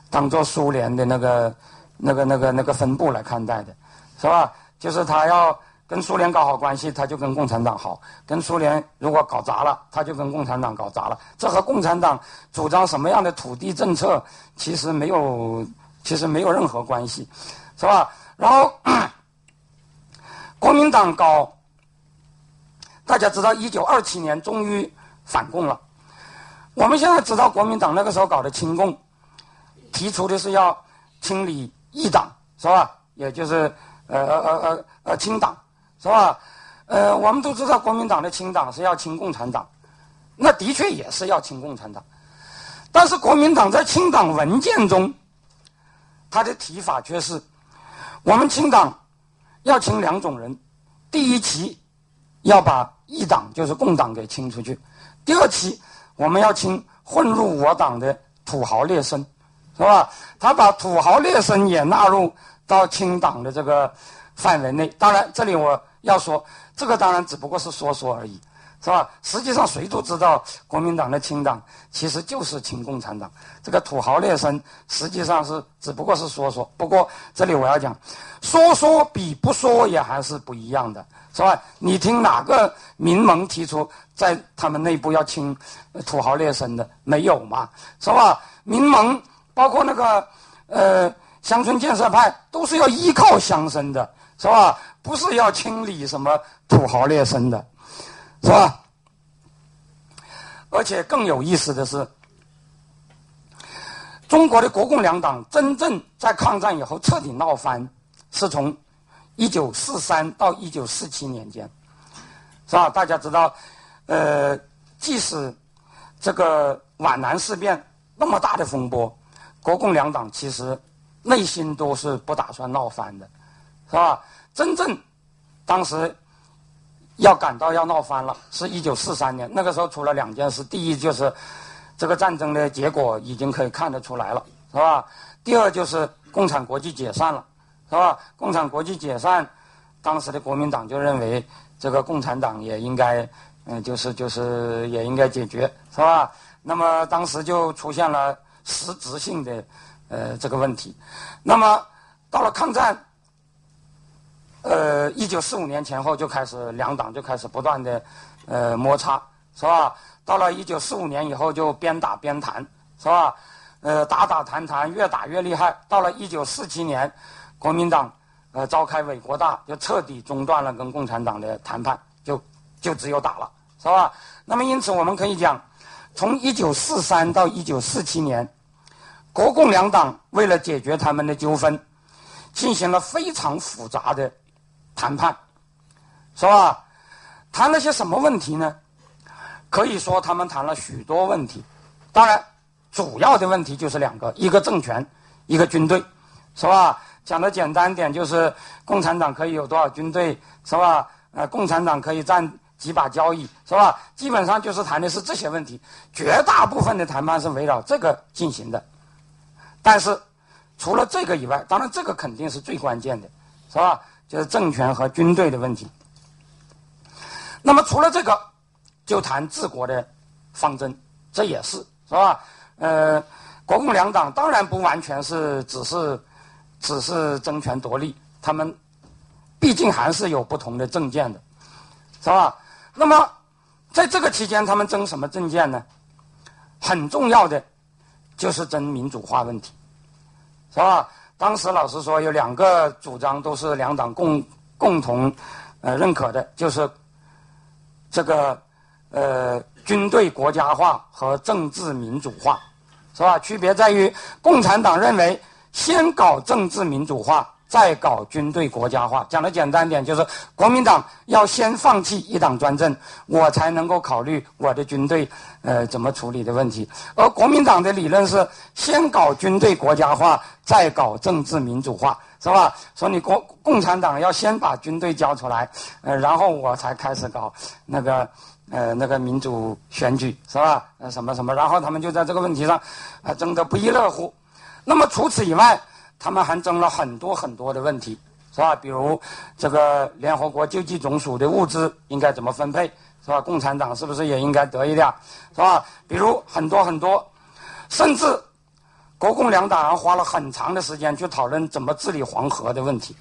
[0.10, 1.54] 当做苏联的那个
[1.98, 3.76] 那个那个那个分部来看待的，
[4.22, 4.54] 是吧？
[4.80, 5.60] 就是他要
[5.92, 11.20] 跟苏联搞好关系，他就跟共产党好；跟苏联如果搞砸了，他就跟共产党搞砸了。
[11.38, 12.18] 这和共产党
[12.54, 14.24] 主张什么样的土地政策
[14.56, 15.66] 其实没有，
[16.02, 17.28] 其实没有任何关系，
[17.76, 18.10] 是吧？
[18.38, 18.74] 然后。
[20.60, 21.52] 国民党搞，
[23.04, 24.94] 大家知道，一九二七年终于
[25.26, 25.78] 反共了。
[26.76, 28.98] 我们现在知道，国民党那个时候搞的清共，
[29.92, 30.78] 提出的是要
[31.20, 32.92] 清理异党，是吧？
[33.16, 33.74] 也就是
[34.06, 35.58] 呃呃呃呃呃清党，
[36.02, 36.40] 是吧？
[36.88, 39.68] 呃，我们都知道，国民党的清党是要清共产党，
[40.36, 42.04] 那的确也是要清共产党。
[42.92, 45.14] 但是国民党在清党文件中，
[46.30, 47.42] 他的提法却是
[48.24, 48.98] 我们清党。
[49.64, 50.58] 要清两种人，
[51.12, 51.80] 第一期
[52.42, 54.76] 要把一党就是共党给清出去，
[55.24, 55.80] 第二期
[56.16, 59.24] 我们要清混入我党的土豪劣绅，
[59.78, 60.10] 是吧？
[60.40, 62.34] 他把土豪劣绅也纳入
[62.66, 63.94] 到清党的这个
[64.34, 64.88] 范围内。
[64.98, 66.44] 当然，这里我要说，
[66.76, 68.40] 这个当然只不过是说说而已。
[68.84, 69.08] 是吧？
[69.22, 73.32] 实际上，谁都知道，国民党的清党其实就是清共产党。
[73.62, 76.68] 这个土豪劣绅，实际上是只不过是说说。
[76.78, 77.96] 不过，这里我要讲，
[78.42, 81.62] 说说比不说也还是不一样的，是吧？
[81.78, 85.56] 你听哪个民盟提出在他们内部要清
[86.08, 86.90] 土豪劣绅的？
[87.04, 88.42] 没有嘛，是吧？
[88.64, 89.22] 民盟
[89.54, 90.28] 包括那个
[90.66, 94.76] 呃乡村建设派，都是要依靠乡绅的，是吧？
[95.02, 97.66] 不是要清理什么土豪劣绅的。
[98.44, 98.80] 是吧？
[100.72, 102.08] 而且更有意思的是，
[104.28, 107.88] 中国的国共两党真正在抗战以后彻底闹翻，
[108.32, 108.76] 是从
[109.36, 111.70] 一九四三到一九四七年间，
[112.66, 112.90] 是吧？
[112.90, 113.54] 大家知道，
[114.08, 114.58] 呃，
[114.98, 115.54] 即使
[116.20, 117.86] 这个皖南事变
[118.16, 119.16] 那么大的风波，
[119.62, 120.76] 国共两党其实
[121.22, 123.30] 内心都是不打算闹翻的，
[123.88, 124.20] 是吧？
[124.54, 124.98] 真正
[125.66, 126.14] 当时
[127.18, 129.50] 要赶到要闹翻了，是一九四三年。
[129.54, 131.32] 那个时候出了两件事：第一，就是
[131.98, 135.06] 这个战争的结果已经可以看得出来了，是吧？
[135.44, 137.46] 第二，就是共产国际解散了，
[137.90, 138.18] 是吧？
[138.36, 139.48] 共产国际解散，
[140.02, 141.46] 当时的国民党就认为
[141.80, 143.28] 这个共产党也应该，
[143.66, 146.32] 嗯，就是就是也应该解决，是吧？
[146.64, 149.64] 那么当时就出现了实质性的
[150.10, 150.96] 呃这个问题。
[151.44, 151.82] 那么
[152.30, 152.98] 到了抗战。
[154.64, 158.02] 呃，一九四五年前后就开始两党就开始不断的
[158.46, 159.22] 呃摩擦，
[159.56, 159.96] 是吧？
[160.24, 162.66] 到了一九四五年以后就边打边谈，
[163.00, 163.34] 是吧？
[163.82, 165.76] 呃，打打谈谈越打越厉害。
[165.90, 167.12] 到了一九四七年，
[167.58, 168.14] 国民党
[168.52, 172.40] 呃召开伪国大，就彻底中断了跟共产党的谈判，就
[172.80, 173.50] 就只有打了，
[173.82, 174.14] 是吧？
[174.46, 175.60] 那么因此我们可以讲，
[176.14, 178.48] 从一九四三到一九四七年，
[179.34, 181.84] 国共两党为了解决他们的纠纷，
[182.54, 184.32] 进行了非常复杂的。
[184.96, 185.36] 谈判，
[186.36, 186.84] 是吧？
[187.52, 188.76] 谈了些什么问题呢？
[189.70, 191.64] 可以说他们谈了许多问题。
[192.12, 192.44] 当然，
[192.92, 195.06] 主要的问题就是两个：一个政权，
[195.48, 196.04] 一个军队，
[196.56, 197.02] 是吧？
[197.24, 201.08] 讲的简单点，就是共产党可以有多少军队，是吧？
[201.32, 204.00] 呃，共产党可以占几把交椅，是吧？
[204.16, 205.80] 基本上就是谈的是这些问题。
[206.12, 208.84] 绝大部分的谈判是围绕这个进行的。
[209.82, 210.20] 但是，
[210.78, 213.30] 除了这个以外，当然这个肯定是最关键的，
[213.70, 214.02] 是吧？
[214.32, 215.86] 就是政权和军队的问题。
[217.62, 218.40] 那么除了这个，
[219.06, 220.08] 就谈治国的
[220.54, 220.98] 方针，
[221.34, 222.40] 这也是是吧？
[222.78, 223.22] 呃，
[223.66, 226.18] 国共两党当然不完全是只是
[226.80, 228.74] 只是争权夺利，他们
[229.60, 231.42] 毕竟还是有不同的政见的，
[232.22, 232.56] 是吧？
[232.96, 233.30] 那么
[233.92, 235.84] 在这个期间，他们争什么政见呢？
[236.80, 237.62] 很重要的
[238.38, 239.74] 就是争民主化问题，
[240.74, 241.10] 是吧？
[241.42, 244.44] 当时老师说，有两个主张都是两党共
[244.78, 245.34] 共同
[245.82, 246.88] 呃认可的，就是
[248.12, 248.62] 这个
[249.10, 252.60] 呃军队国家化和政治民主化，
[253.16, 253.40] 是吧？
[253.40, 257.52] 区别在于，共产党认为先搞政治民主化。
[257.72, 262.94] 再搞军队国家化，讲的简单点，就是国民党要先放弃一党专政，
[263.28, 265.26] 我才能够考虑我的军队
[265.62, 266.86] 呃怎么处理的问题。
[267.16, 268.46] 而国民党的理论是
[268.76, 272.76] 先搞军队国家化，再搞政治民主化，是吧？
[272.94, 275.70] 说你国共产党要先把军队交出来，
[276.02, 277.54] 呃，然后我才开始搞
[277.86, 278.28] 那个
[278.70, 280.84] 呃那个民主选举，是吧？
[280.98, 282.78] 呃什么什么，然后他们就在这个问题上
[283.22, 284.34] 啊争得不亦乐乎。
[284.84, 285.80] 那么除此以外。
[286.22, 288.16] 他们还争了很多很多的问题，
[288.54, 288.76] 是吧？
[288.76, 289.20] 比如
[289.58, 292.86] 这个联合国救济总署的物资应该怎么分配，
[293.26, 293.42] 是吧？
[293.42, 295.12] 共产党是不是也应该得一点，
[295.56, 295.84] 是吧？
[296.08, 297.28] 比如很多很多，
[297.90, 298.40] 甚至
[299.18, 303.16] 国共两党还花了很长的时间去讨论怎么治理黄河的问题，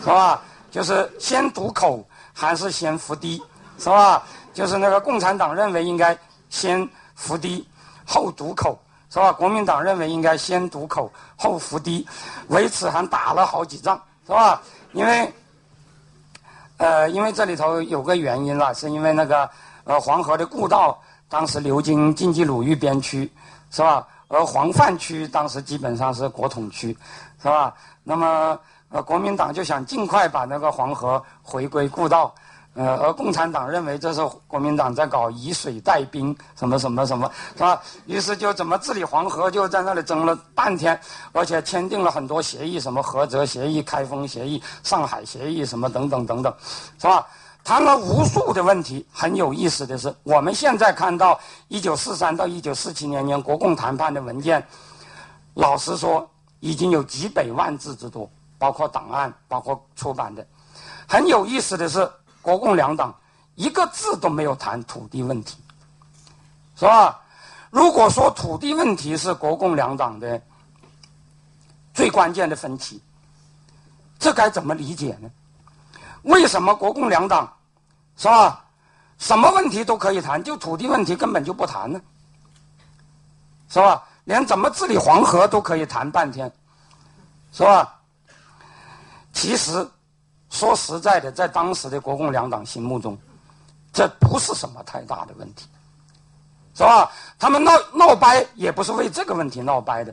[0.00, 0.42] 是吧？
[0.72, 3.40] 就是先堵口还是先伏堤，
[3.78, 4.24] 是吧？
[4.52, 7.64] 就是那个共产党认为应该先伏堤
[8.04, 8.76] 后堵口。
[9.10, 9.32] 是吧？
[9.32, 12.06] 国民党认为应该先堵口后伏堤，
[12.46, 14.62] 为此还打了好几仗，是吧？
[14.92, 15.34] 因为，
[16.76, 19.50] 呃，因为这里头有个原因了，是因为那个
[19.82, 20.96] 呃黄河的故道
[21.28, 23.28] 当时流经晋冀鲁豫边区，
[23.72, 24.06] 是吧？
[24.28, 26.96] 而黄泛区当时基本上是国统区，
[27.42, 27.74] 是吧？
[28.04, 28.56] 那么
[28.90, 32.32] 呃国民党就想尽快把那个黄河回归故道。
[32.74, 37.82] 呃，而共产党认为这是国民党在搞以水带兵，什么什么什么，是吧？
[38.06, 40.98] 于是就怎么治理黄河，就在那里争了半天，
[41.32, 46.54] 而且签订了很多协议，什么菏泽协议、开封协议、上海协议，什么等等等等，
[46.96, 47.26] 是吧？
[47.64, 49.04] 谈了无数的问题。
[49.12, 54.64] 很有意思的是，我们现在看到一九四三到一九四七年年国共谈判的文件，
[55.54, 56.26] 老实说
[56.60, 60.46] 已经有几百万字之多，包括档案，包括出版的。
[61.08, 62.08] 很有意思的是。
[62.42, 63.14] 国共两党
[63.54, 65.58] 一个字都没有谈土地问题，
[66.74, 67.20] 是吧？
[67.70, 70.40] 如果说土地问题是国共两党的
[71.92, 73.00] 最关键的分歧，
[74.18, 75.30] 这该怎么理解呢？
[76.22, 77.52] 为什么国共两党
[78.16, 78.64] 是吧？
[79.18, 82.00] 什么问题都可以谈，就土地问题根本就不谈呢？
[83.68, 84.02] 是吧？
[84.24, 86.50] 连怎么治理黄河都可以谈半天，
[87.52, 88.00] 是吧？
[89.32, 89.86] 其实。
[90.50, 93.16] 说实在的，在当时的国共两党心目中，
[93.92, 95.66] 这不是什么太大的问题，
[96.74, 97.10] 是吧？
[97.38, 100.12] 他们闹闹掰也不是为这个问题闹掰的，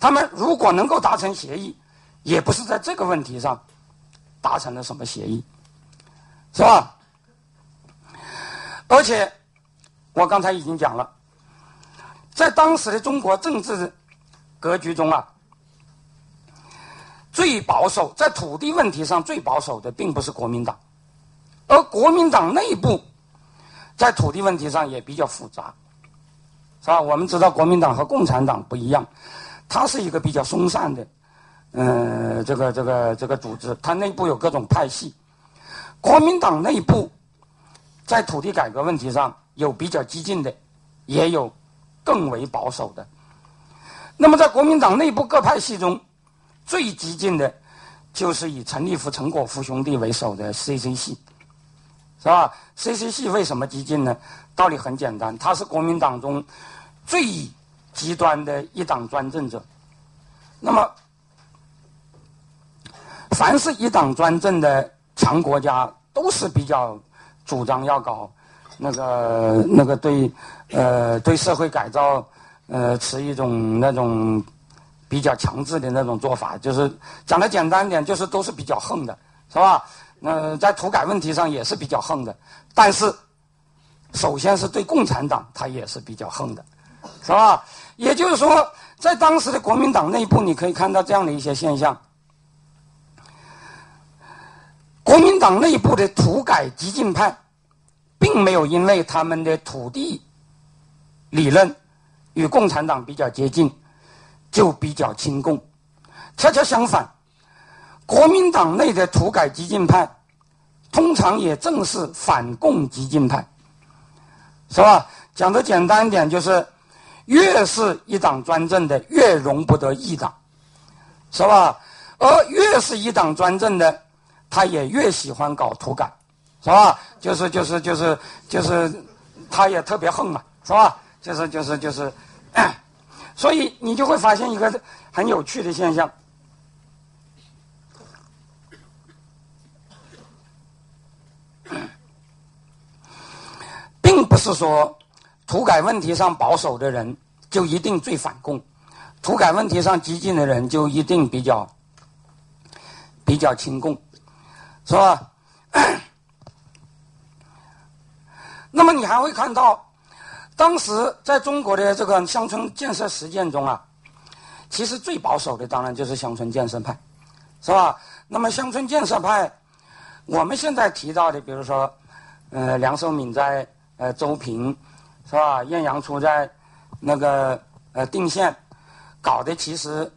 [0.00, 1.78] 他们如果能够达成协议，
[2.22, 3.62] 也不是在这个问题上
[4.40, 5.44] 达成了什么协议，
[6.52, 6.96] 是吧？
[8.88, 9.30] 而且
[10.14, 11.08] 我刚才已经讲了，
[12.34, 13.92] 在当时的中国政治
[14.58, 15.28] 格局中啊，
[17.32, 20.78] 最保守在土地问题上最保守的并不是国民党，
[21.66, 23.00] 而国民党内部
[23.96, 25.72] 在土地问题上也比较复杂，
[26.80, 27.00] 是吧？
[27.00, 29.06] 我们知道国民党和共产党不一样，
[29.68, 31.06] 它是一个比较松散的。
[31.72, 35.14] 嗯，这个这个这个组织，它内部有各种派系。
[36.00, 37.08] 国民党内部
[38.04, 40.52] 在土地改革问题上有比较激进的，
[41.06, 41.52] 也有
[42.02, 43.06] 更为保守的。
[44.16, 46.00] 那么，在国民党内部各派系中，
[46.70, 47.52] 最激进的，
[48.12, 51.18] 就是以陈立夫、陈果夫兄弟为首的 CC 系，
[52.22, 54.16] 是吧？CC 系为什么激进呢？
[54.54, 56.44] 道理很简单，他是国民党中
[57.04, 57.24] 最
[57.92, 59.60] 极端的一党专政者。
[60.60, 60.88] 那么，
[63.30, 66.96] 凡是一党专政的强国家，都是比较
[67.44, 68.30] 主张要搞
[68.78, 70.30] 那个那个对
[70.70, 72.24] 呃对社会改造
[72.68, 74.40] 呃持一种那种
[75.10, 76.88] 比较强制的那种做法，就是
[77.26, 79.18] 讲的简单点，就是都是比较横的，
[79.52, 79.84] 是吧？
[80.20, 82.32] 那在土改问题上也是比较横的，
[82.72, 83.12] 但是
[84.14, 86.64] 首先是对共产党，他也是比较横的，
[87.24, 87.64] 是吧？
[87.96, 88.64] 也就是说，
[88.98, 92.00] 在当时的国民党内部，你可以看到这样的一些现象。
[95.02, 97.36] 国民党内部的土改激进派，
[98.16, 100.22] 并没有因为他们的土地
[101.30, 101.74] 理论
[102.34, 103.68] 与共产党比较接近，
[104.50, 105.62] 就比较亲共。
[106.36, 107.08] 恰恰相反，
[108.06, 110.08] 国民党内的土改激进派，
[110.90, 113.46] 通常也正是反共激进派，
[114.70, 115.06] 是吧？
[115.34, 116.66] 讲的简单一点，就是
[117.26, 120.34] 越是一党专政的，越容不得异党，
[121.30, 121.78] 是吧？
[122.18, 124.02] 而越是一党专政的。
[124.52, 126.12] 他也越喜欢搞土改，
[126.60, 126.98] 是吧？
[127.20, 128.92] 就是就是就是就是，
[129.48, 130.98] 他也特别横嘛，是吧？
[131.22, 132.12] 就是就是就是，
[133.34, 136.10] 所以你就会发现一个很有趣的现象，
[144.00, 144.98] 并不是说
[145.46, 147.16] 土改问题上保守的人
[147.50, 148.62] 就一定最反共，
[149.22, 151.68] 土改问题上激进的人就一定比较
[153.24, 154.00] 比较亲共。
[154.86, 155.30] 是吧？
[158.72, 159.89] 那么你还会看到，
[160.60, 160.92] 当时
[161.24, 163.82] 在中国的这个乡村建设实践中啊，
[164.68, 166.94] 其实最保守的当然就是乡村建设派，
[167.62, 167.98] 是吧？
[168.28, 169.50] 那么乡村建设派，
[170.26, 171.90] 我们现在提到的，比如说，
[172.50, 174.76] 呃，梁漱溟在呃周平，
[175.30, 175.64] 是吧？
[175.64, 176.46] 晏阳初在
[177.00, 177.58] 那个
[177.92, 178.54] 呃定县
[179.22, 180.12] 搞的，其实。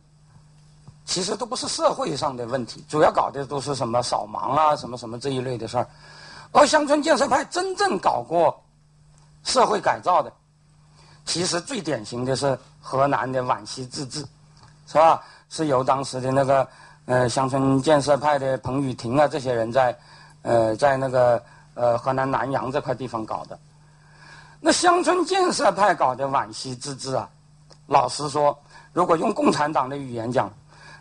[1.05, 5.87] 其实都不是社会上的问题，主要搞的都是什么扫盲啊，什么什么这一类的事儿。
[6.51, 8.57] 而乡村建设派真正搞过
[9.43, 10.31] 社会改造的，
[11.25, 14.19] 其实最典型的是河南的皖西自治，
[14.87, 15.21] 是吧？
[15.49, 16.67] 是由当时的那个
[17.05, 19.97] 呃乡村建设派的彭雨婷啊这些人在
[20.41, 21.43] 呃在那个
[21.75, 23.57] 呃河南南阳这块地方搞的。
[24.59, 27.29] 那乡村建设派搞的皖西自治啊，
[27.87, 28.57] 老实说，
[28.93, 30.51] 如果用共产党的语言讲。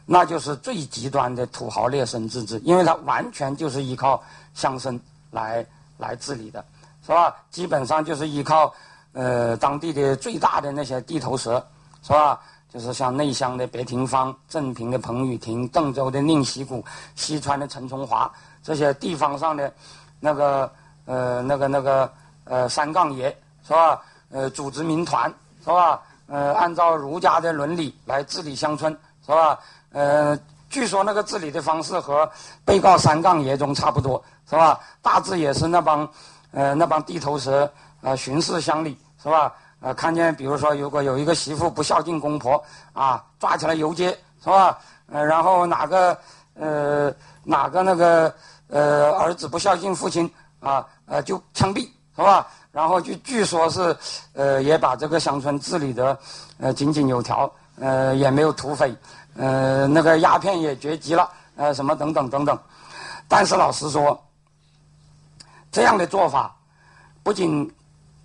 [0.04, 4.20] 那就是最极端的土豪劣绅自治，因为它完全就是依靠
[4.52, 4.98] 乡绅
[5.30, 5.64] 来
[5.96, 6.62] 来治理的，
[7.04, 7.34] 是吧？
[7.50, 8.72] 基本上就是依靠
[9.12, 11.64] 呃当地的最大的那些地头蛇，
[12.02, 12.40] 是吧？
[12.72, 16.82] 就是像内乡的白廷芳、镇平的彭雨婷、邓州的宁锡谷、
[17.14, 18.32] 西川的陈崇华
[18.62, 19.70] 这些地方上的
[20.20, 20.72] 那个
[21.04, 22.10] 呃那个那个
[22.44, 23.28] 呃三杠爷，
[23.66, 24.00] 是吧？
[24.30, 25.30] 呃，组织民团，
[25.62, 26.00] 是吧？
[26.28, 28.90] 呃，按照儒家的伦理来治理乡村，
[29.26, 29.58] 是吧？
[29.90, 30.38] 呃，
[30.70, 32.30] 据说那个治理的方式和
[32.64, 34.80] 被告三杠爷中差不多，是吧？
[35.02, 36.08] 大致也是那帮，
[36.52, 39.52] 呃，那帮地头蛇呃巡视乡里，是吧？
[39.80, 44.10] 呃，看见比如说如果有一个媳妇不孝敬公婆，啊，抓起来游街，
[44.42, 44.78] 是吧？
[45.10, 46.16] 呃，然后哪个
[46.54, 48.32] 呃哪个那个
[48.68, 50.30] 呃儿子不孝敬父亲，
[50.60, 52.46] 啊呃就枪毙，是吧？
[52.70, 53.96] 然后就据说是
[54.34, 56.16] 呃也把这个乡村治理的
[56.58, 57.50] 呃井井有条，
[57.80, 58.94] 呃也没有土匪。
[59.34, 61.26] 呃，那个鸦片也绝迹了，
[61.56, 62.58] 呃，什么等等等等。
[63.26, 64.22] 但是老实说，
[65.72, 66.54] 这样的做法
[67.24, 67.68] 不仅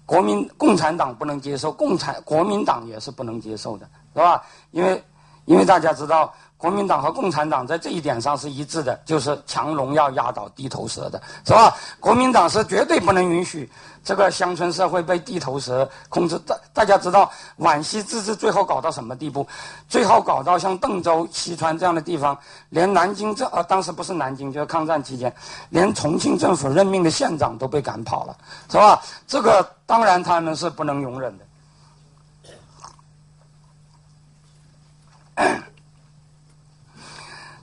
[0.05, 4.43] 国民共产党不能接受，共产国民党也是不能接受的，是吧？
[4.71, 5.03] 因为
[5.45, 11.75] 因为大家知道，国民党和共产党在这一点上是一致的，就是强龙要压倒地头蛇的，是吧？
[11.99, 13.69] 国民党是绝对不能允许
[14.07, 16.39] 这个乡村社会被地头蛇控制。
[16.39, 19.45] 大大家知道，皖西自治最后搞到什么地步？
[19.89, 22.39] 最后搞到像邓州、西川这样的地方，
[22.69, 25.35] 连南京政呃当时不是南京，就是抗战期间，
[25.71, 28.37] 连重庆政府任命的县长都被赶跑了，
[28.71, 29.03] 是吧？
[29.27, 31.45] 这个当然他们是不能容忍的。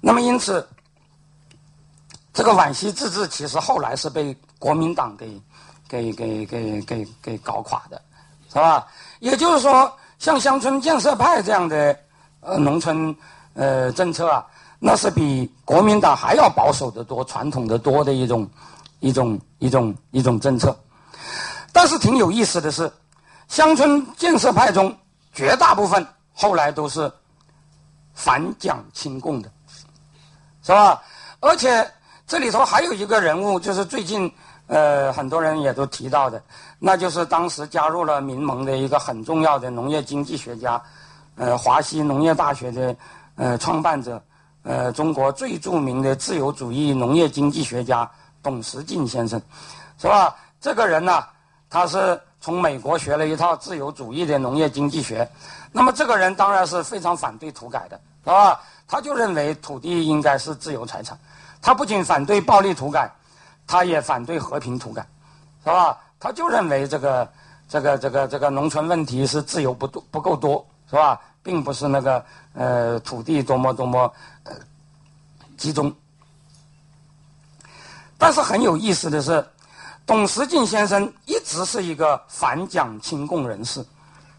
[0.03, 0.69] 那么，因此，
[2.35, 5.41] 这个皖西自治其实后来是被国民党给、
[5.89, 8.01] 给、给、给、给、给搞垮的，
[8.49, 8.87] 是吧？
[9.21, 11.99] 也就是说，像乡村建设派这样的
[12.41, 13.15] 呃农村
[13.55, 14.47] 呃政策啊，
[14.79, 18.49] 那是比国民党还要保守的多、传统的多的一种、
[19.01, 20.77] 一种、一种、一种政策。
[21.73, 22.91] 但是挺有意思的是，
[23.49, 24.97] 乡村建设派中
[25.33, 27.11] 绝大部分后来都是
[28.15, 29.51] 反蒋亲共的。
[30.67, 31.03] 是吧？
[31.41, 31.87] 而且
[32.27, 34.33] 这里头还有一个人物，就是最近
[34.67, 36.43] 呃很多人也都提到的，
[36.79, 40.81] 那就是当时加入了民盟的一个很重要的农业经济学家，
[41.37, 42.97] 呃，华西农业大学的
[43.37, 44.23] 呃创办者，
[44.63, 48.11] 呃，中国最著名的自由主义农业经济学家
[48.43, 49.41] 董时进先生，
[49.99, 50.35] 是吧？
[50.61, 51.25] 这个人呢，
[51.69, 55.29] 他是从美国学了一套自由主义的农业经济学，
[55.73, 58.61] 那么这个人当然是非常反对土改的，是吧？
[58.87, 61.19] 他就认为土地应该是自由财产，
[61.61, 63.11] 他不仅反对暴力土改，
[63.67, 65.07] 他也反对和平土改，
[65.63, 65.99] 是吧？
[66.19, 67.33] 他就认为这个
[67.69, 71.21] 这个这个这个农村问题是自由不多不够多，是吧？
[71.43, 74.13] 并不是那个呃土地多么多么
[74.45, 74.53] 呃
[75.57, 75.93] 集中。
[78.17, 79.47] 但是很有意思的是，
[80.07, 83.85] 董时进先生一直是一个反蒋亲共人士，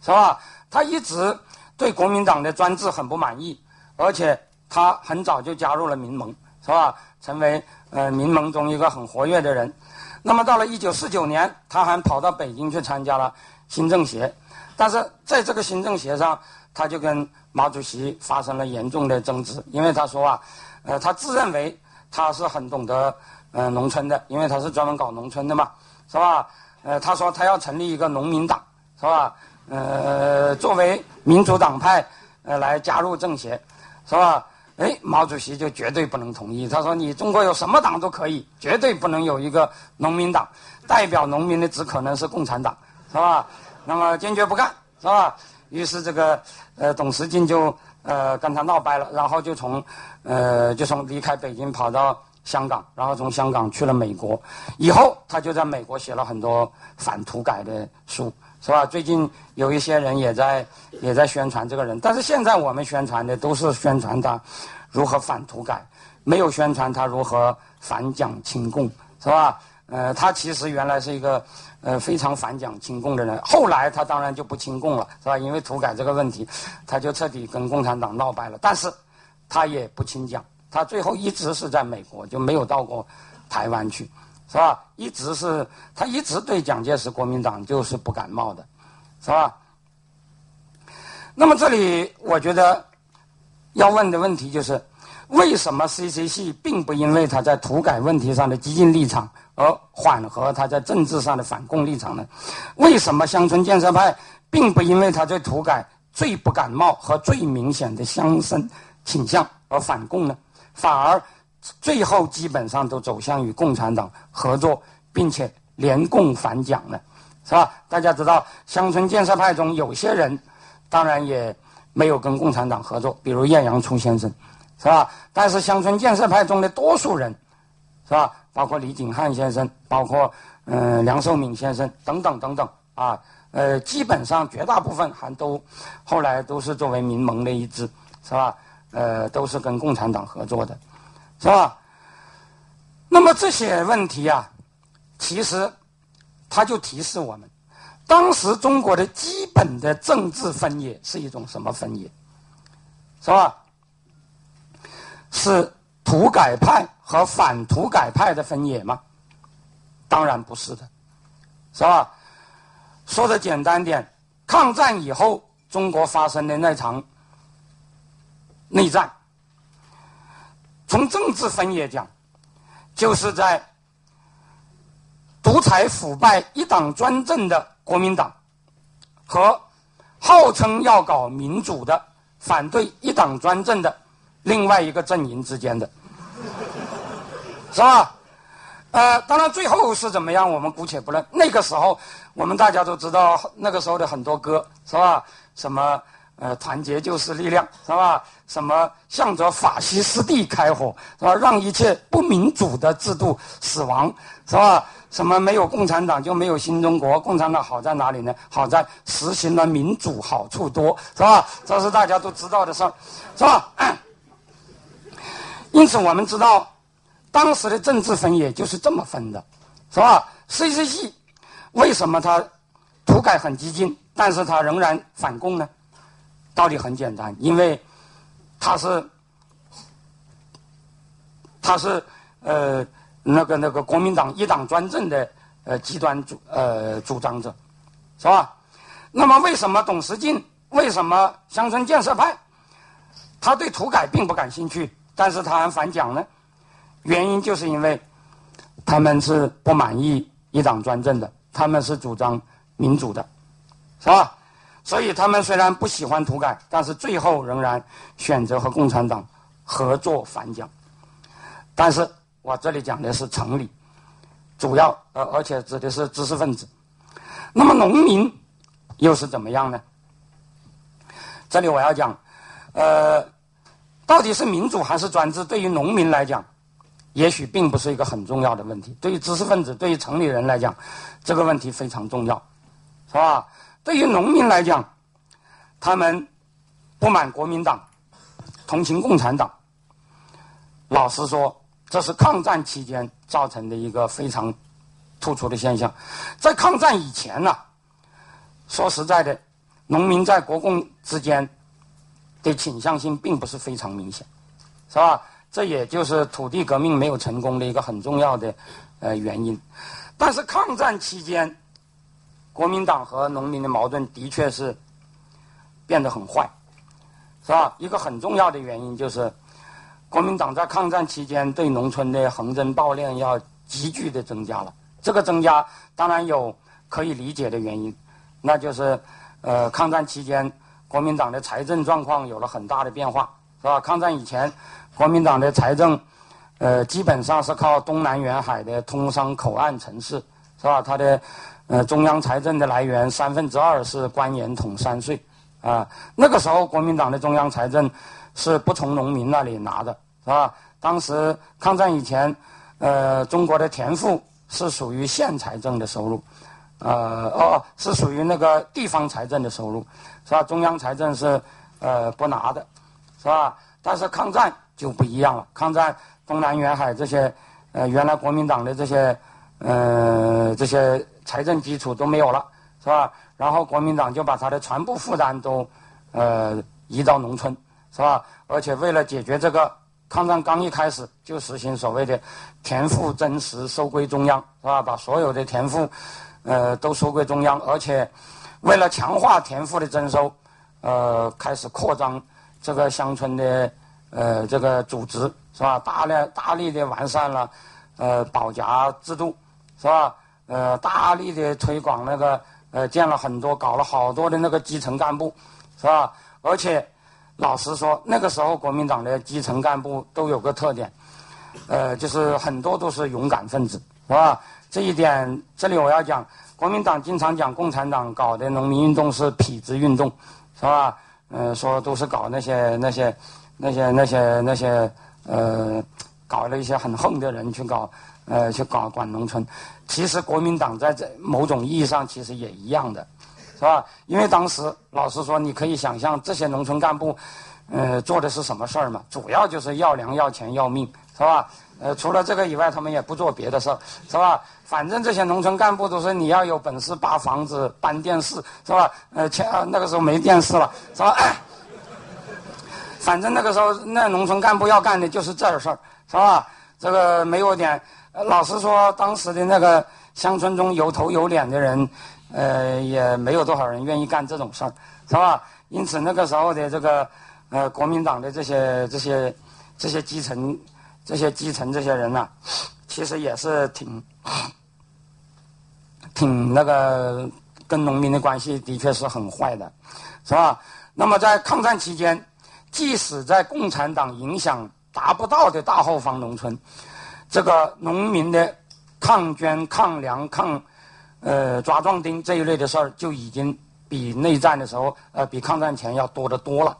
[0.01, 0.39] 是吧？
[0.69, 1.37] 他一直
[1.77, 3.59] 对国民党的专制很不满意。
[3.97, 6.27] 而且他很早就加入了民盟，
[6.61, 6.93] 是吧？
[7.25, 9.73] 成为呃民盟中一个很活跃的人。
[10.21, 13.33] 那么到了一九四九年，他还跑到北京去参加了
[13.67, 14.31] 新政协。
[14.77, 16.37] 但是在这个新政协上，
[16.71, 20.39] 他就跟毛主席发生了严重的争执，因为他说啊，
[20.83, 21.75] 呃，他自认为
[22.11, 23.15] 他是很懂得
[23.53, 25.71] 呃农村的，因为他是专门搞农村的嘛，
[26.07, 26.47] 是吧？
[26.83, 28.61] 呃，他说他要成立一个农民党，
[28.99, 29.33] 是吧？
[29.67, 32.05] 呃，作为民主党派
[32.43, 33.59] 呃来加入政协。
[34.07, 34.45] 是吧？
[34.77, 36.67] 哎，毛主席就绝对不能同意。
[36.67, 40.47] 他说：“你中国有什么党都可以，绝对不能有一个农民党，
[40.85, 42.75] 代表农民的只可能是共产党，
[43.09, 43.47] 是吧？”
[43.85, 44.69] 那么坚决不干，
[44.99, 45.35] 是吧？
[45.69, 46.41] 于是这个
[46.75, 49.83] 呃董时进就呃跟他闹掰了，然后就从
[50.23, 54.41] 呃就从离开北京跑到香港，然后从香港去了美国。
[54.77, 58.31] 以后他就在美国写了很多反土改的书。
[58.65, 58.83] 是吧？
[58.83, 60.65] 最近有一些人也在
[60.99, 64.41] 也在宣传这个人，但是现在我们宣传的都是宣传他
[64.89, 65.85] 如何反土改，
[66.23, 68.89] 没有宣传他如何反蒋亲共，
[69.21, 69.59] 是吧？
[69.85, 71.45] 呃，他其实原来是一个
[71.81, 75.37] 呃非常反蒋亲共的人，后来他当然就不亲共了，是吧？
[75.37, 76.47] 因为土改这个问题，
[76.87, 78.57] 他就彻底跟共产党闹掰了。
[78.59, 78.91] 但是
[79.47, 83.05] 他也不亲蒋，他最后一直是在美国，就没有到过
[83.47, 84.09] 台湾去。
[84.55, 84.85] 是吧？
[84.95, 88.65] 一直是他一直对蒋介石国民党就是不感冒的，
[89.21, 89.53] 是吧？
[91.35, 92.85] 那么这里我觉得
[93.73, 94.81] 要问的问题就是：
[95.27, 102.25] 为什么 CCC 并不因为他在土改问题上的激进立场而缓和他在政治上的反共立场呢？
[102.75, 104.15] 为什么乡村建设派
[104.49, 108.65] 并不因为他对土改最不感冒和最明显的乡绅
[109.03, 110.37] 倾向而反共呢？
[110.73, 111.21] 反而？
[111.81, 117.01] 最后基本上都走向与共产党合作，并且联共反蒋了，
[117.43, 117.71] 是吧？
[117.89, 120.37] 大家知道，乡村建设派中有些人，
[120.89, 121.55] 当然也
[121.93, 124.31] 没有跟共产党合作，比如晏阳初先生，
[124.77, 125.09] 是吧？
[125.33, 127.33] 但是乡村建设派中的多数人，
[128.07, 128.31] 是吧？
[128.53, 130.31] 包括李景汉先生，包括
[130.65, 133.19] 嗯梁寿敏先生等等等等啊，
[133.51, 135.61] 呃，基本上绝大部分还都
[136.03, 137.89] 后来都是作为民盟的一支，
[138.23, 138.55] 是吧？
[138.91, 140.77] 呃，都是跟共产党合作的。
[141.39, 141.77] 是吧？
[143.09, 144.49] 那么这些问题啊，
[145.19, 145.71] 其实
[146.49, 147.49] 它就提示我们，
[148.07, 152.09] 当时中国的基本的政治分野是一种什么分野？
[153.21, 153.55] 是吧？
[155.31, 155.71] 是
[156.03, 158.99] 土改派和反土改派的分野吗？
[160.07, 160.87] 当然不是的，
[161.73, 162.11] 是吧？
[163.05, 164.13] 说的简单点，
[164.47, 167.03] 抗战以后中国发生的那场
[168.67, 169.11] 内战。
[170.87, 172.07] 从政治分野讲，
[172.95, 173.63] 就是在
[175.41, 178.33] 独裁腐败、一党专政的国民党
[179.25, 179.59] 和
[180.19, 182.01] 号称要搞民主的
[182.39, 183.95] 反对一党专政的
[184.43, 185.89] 另外一个阵营之间的，
[187.71, 188.15] 是吧？
[188.91, 191.25] 呃，当然最后是怎么样，我们姑且不论。
[191.31, 191.99] 那个时候，
[192.33, 195.23] 我们大家都知道，那个时候的很多歌，是吧？
[195.55, 196.01] 什么
[196.37, 198.23] 呃，团结就是力量，是吧？
[198.47, 201.33] 什么向着法西斯地开火，是吧？
[201.33, 204.13] 让一切不民主的制度死亡，
[204.45, 204.85] 是吧？
[205.11, 207.17] 什么没有共产党就没有新中国？
[207.19, 208.35] 共产党好在哪里呢？
[208.49, 211.47] 好在实行了民主，好处多，是吧？
[211.65, 212.93] 这是大家都知道的事儿，
[213.37, 213.71] 是吧？
[215.71, 216.69] 因此，我们知道
[217.31, 219.41] 当时的政治分野就是这么分的，
[219.89, 220.85] 是吧？C.C.
[220.85, 221.15] 系
[221.71, 222.43] 为什么他
[223.05, 225.67] 土改很激进，但是他仍然反共呢？
[226.55, 227.79] 道理很简单，因为
[228.59, 229.07] 他是
[231.61, 232.03] 他是
[232.39, 232.83] 呃。
[233.27, 235.27] 那个那个国民党一党专政的
[235.63, 237.51] 呃极端主呃主张者，
[238.19, 238.53] 是吧？
[239.11, 242.37] 那么为什么董时进为什么乡村建设派
[243.41, 246.23] 他对土改并不感兴趣，但是他还反蒋呢？
[247.01, 247.99] 原因就是因为
[248.85, 252.39] 他们是不满意一党专政的，他们是主张
[252.77, 253.27] 民主的，
[253.99, 254.34] 是吧？
[254.85, 257.83] 所以他们虽然不喜欢土改，但是最后仍然
[258.15, 259.27] 选择和共产党
[259.65, 260.69] 合作反蒋，
[261.75, 262.09] 但是。
[262.45, 263.67] 我这里讲的是城里，
[264.59, 266.69] 主要呃，而且指的是知识分子。
[267.53, 268.31] 那么农民
[268.97, 269.81] 又是怎么样呢？
[271.49, 272.15] 这里我要讲，
[272.73, 273.27] 呃，
[274.05, 275.43] 到底是民主还是专制？
[275.43, 276.45] 对于农民来讲，
[277.13, 278.95] 也许并不是一个很重要的问题。
[279.01, 280.75] 对于知识分子、对于城里人来讲，
[281.23, 282.39] 这个问题非常重要，
[283.07, 283.43] 是吧？
[283.85, 284.83] 对于农民来讲，
[285.79, 286.27] 他们
[286.99, 287.81] 不满国民党，
[288.67, 289.49] 同情共产党。
[290.89, 291.55] 老实说。
[291.87, 294.53] 这是抗战期间造成的一个非常
[295.19, 295.93] 突出的现象。
[296.37, 297.55] 在抗战以前呢，
[298.67, 299.39] 说实在的，
[299.85, 301.47] 农民在国共之间
[302.41, 304.25] 的倾向性并不是非常明显，
[304.89, 305.21] 是吧？
[305.51, 308.53] 这也就是土地革命没有成功的一个很重要的
[308.99, 309.57] 呃原因。
[310.17, 311.55] 但是抗战期间，
[312.55, 314.73] 国民党和农民的矛盾的确是
[315.85, 316.49] 变得很坏，
[317.45, 317.75] 是吧？
[317.79, 319.29] 一个很重要的原因就是。
[320.07, 326.55] 国民党在抗战期间对农村的横征暴敛要急剧的增加了，这个增加当然有
[326.87, 327.93] 可以理解的原因，
[328.39, 328.97] 那就是，
[329.41, 330.49] 呃，抗战期间
[330.87, 333.29] 国民党的财政状况有了很大的变化，
[333.61, 333.81] 是吧？
[333.81, 334.49] 抗战以前，
[334.95, 335.99] 国民党的财政，
[336.59, 340.23] 呃，基本上是靠东南沿海的通商口岸城市，
[340.61, 340.81] 是吧？
[340.81, 341.19] 它的，
[341.67, 345.19] 呃，中央财政的来源三分之二是官盐统三税，
[345.61, 347.89] 啊，那个时候国民党的中央财政
[348.35, 349.97] 是不从农民那里拿的。
[350.25, 350.51] 是吧？
[350.79, 352.35] 当时抗战以前，
[352.79, 356.19] 呃，中国的田赋是属于县财政的收入，
[356.79, 359.85] 呃，哦，是属于那个地方财政的收入，
[360.25, 360.41] 是吧？
[360.41, 361.39] 中央财政是
[361.77, 362.65] 呃不拿的，
[363.21, 363.55] 是吧？
[363.83, 365.95] 但是抗战就不一样了，抗战
[366.25, 367.31] 东南沿海这些，
[367.73, 369.15] 呃，原来国民党的这些，
[369.59, 372.45] 呃，这些财政基础都没有了，
[372.81, 373.11] 是吧？
[373.35, 375.67] 然后国民党就把他的全部负担都，
[376.13, 377.55] 呃，移到农村，
[377.91, 378.23] 是吧？
[378.47, 379.69] 而且为了解决这个。
[380.07, 382.17] 抗战刚一开始就实行所谓的
[382.61, 384.79] 田赋增实收归中央，是吧？
[384.79, 385.89] 把所有的田赋，
[386.43, 388.09] 呃，都收归中央，而且
[388.61, 390.31] 为了强化田赋的征收，
[390.81, 392.21] 呃，开始扩张
[392.61, 393.69] 这个乡村的
[394.11, 395.19] 呃这个组织，
[395.53, 395.79] 是吧？
[395.79, 397.49] 大量大力的完善了
[397.97, 399.35] 呃保甲制度，
[399.81, 400.15] 是吧？
[400.47, 402.41] 呃，大力的推广那个
[402.71, 405.33] 呃建了很多，搞了好多的那个基层干部，
[405.79, 406.11] 是吧？
[406.41, 406.85] 而且。
[407.37, 410.89] 老实说，那个时候国民党的基层干部都有个特点，
[411.67, 413.77] 呃，就是很多都是勇敢分子，
[414.07, 414.39] 是吧？
[414.71, 420.09] 这一点，这里我要讲，国民党经常讲共产党搞的农民运动是痞子运动，
[420.57, 420.97] 是吧？
[421.27, 423.13] 呃，说都是搞那些那些
[423.57, 424.89] 那些那些那些
[425.25, 425.83] 呃，
[426.27, 427.91] 搞了一些很横的人去搞，
[428.25, 429.45] 呃，去搞管农村。
[429.87, 433.05] 其实国民党在这某种意义上其实也一样的。
[433.57, 433.85] 是吧？
[434.07, 434.61] 因为当时
[434.91, 437.17] 老实说，你可以想象这些农村干部，
[437.71, 439.01] 呃，做的是什么事儿嘛？
[439.09, 440.85] 主要就是要粮、要钱、要命，
[441.17, 441.47] 是吧？
[441.79, 443.79] 呃，除了这个以外，他们也不做别的事儿，
[444.09, 444.41] 是吧？
[444.65, 448.35] 反正这些农村干部都是你要有本事扒房子、搬电视，
[448.65, 448.91] 是吧？
[449.13, 451.15] 呃，前那个时候没电视了，是吧？
[452.99, 455.79] 反正那个时候那农村干部要干的就是这事儿，
[456.11, 456.45] 是吧？
[456.77, 457.81] 这个没有点，
[458.23, 461.89] 老实说，当时的那个乡村中有头有脸的人。
[462.33, 464.73] 呃，也没有多少人愿意干这种事儿，
[465.07, 465.41] 是吧？
[465.69, 467.07] 因此那个时候的这个
[467.49, 469.33] 呃，国民党的这些这些
[469.77, 470.57] 这些基层
[471.05, 472.27] 这些基层这些人呐，
[472.87, 474.03] 其实也是挺
[476.13, 477.29] 挺那个
[477.67, 479.71] 跟农民的关系的确是很坏的，
[480.25, 480.59] 是吧？
[480.93, 482.21] 那么在抗战期间，
[482.71, 486.57] 即使在共产党影响达不到的大后方农村，
[487.35, 488.55] 这个农民的
[488.97, 490.63] 抗捐、抗粮、抗
[491.19, 493.59] 呃抓壮丁这一类的事儿，就已经
[493.89, 496.77] 比内战的时候，呃，比抗战前要多得多了，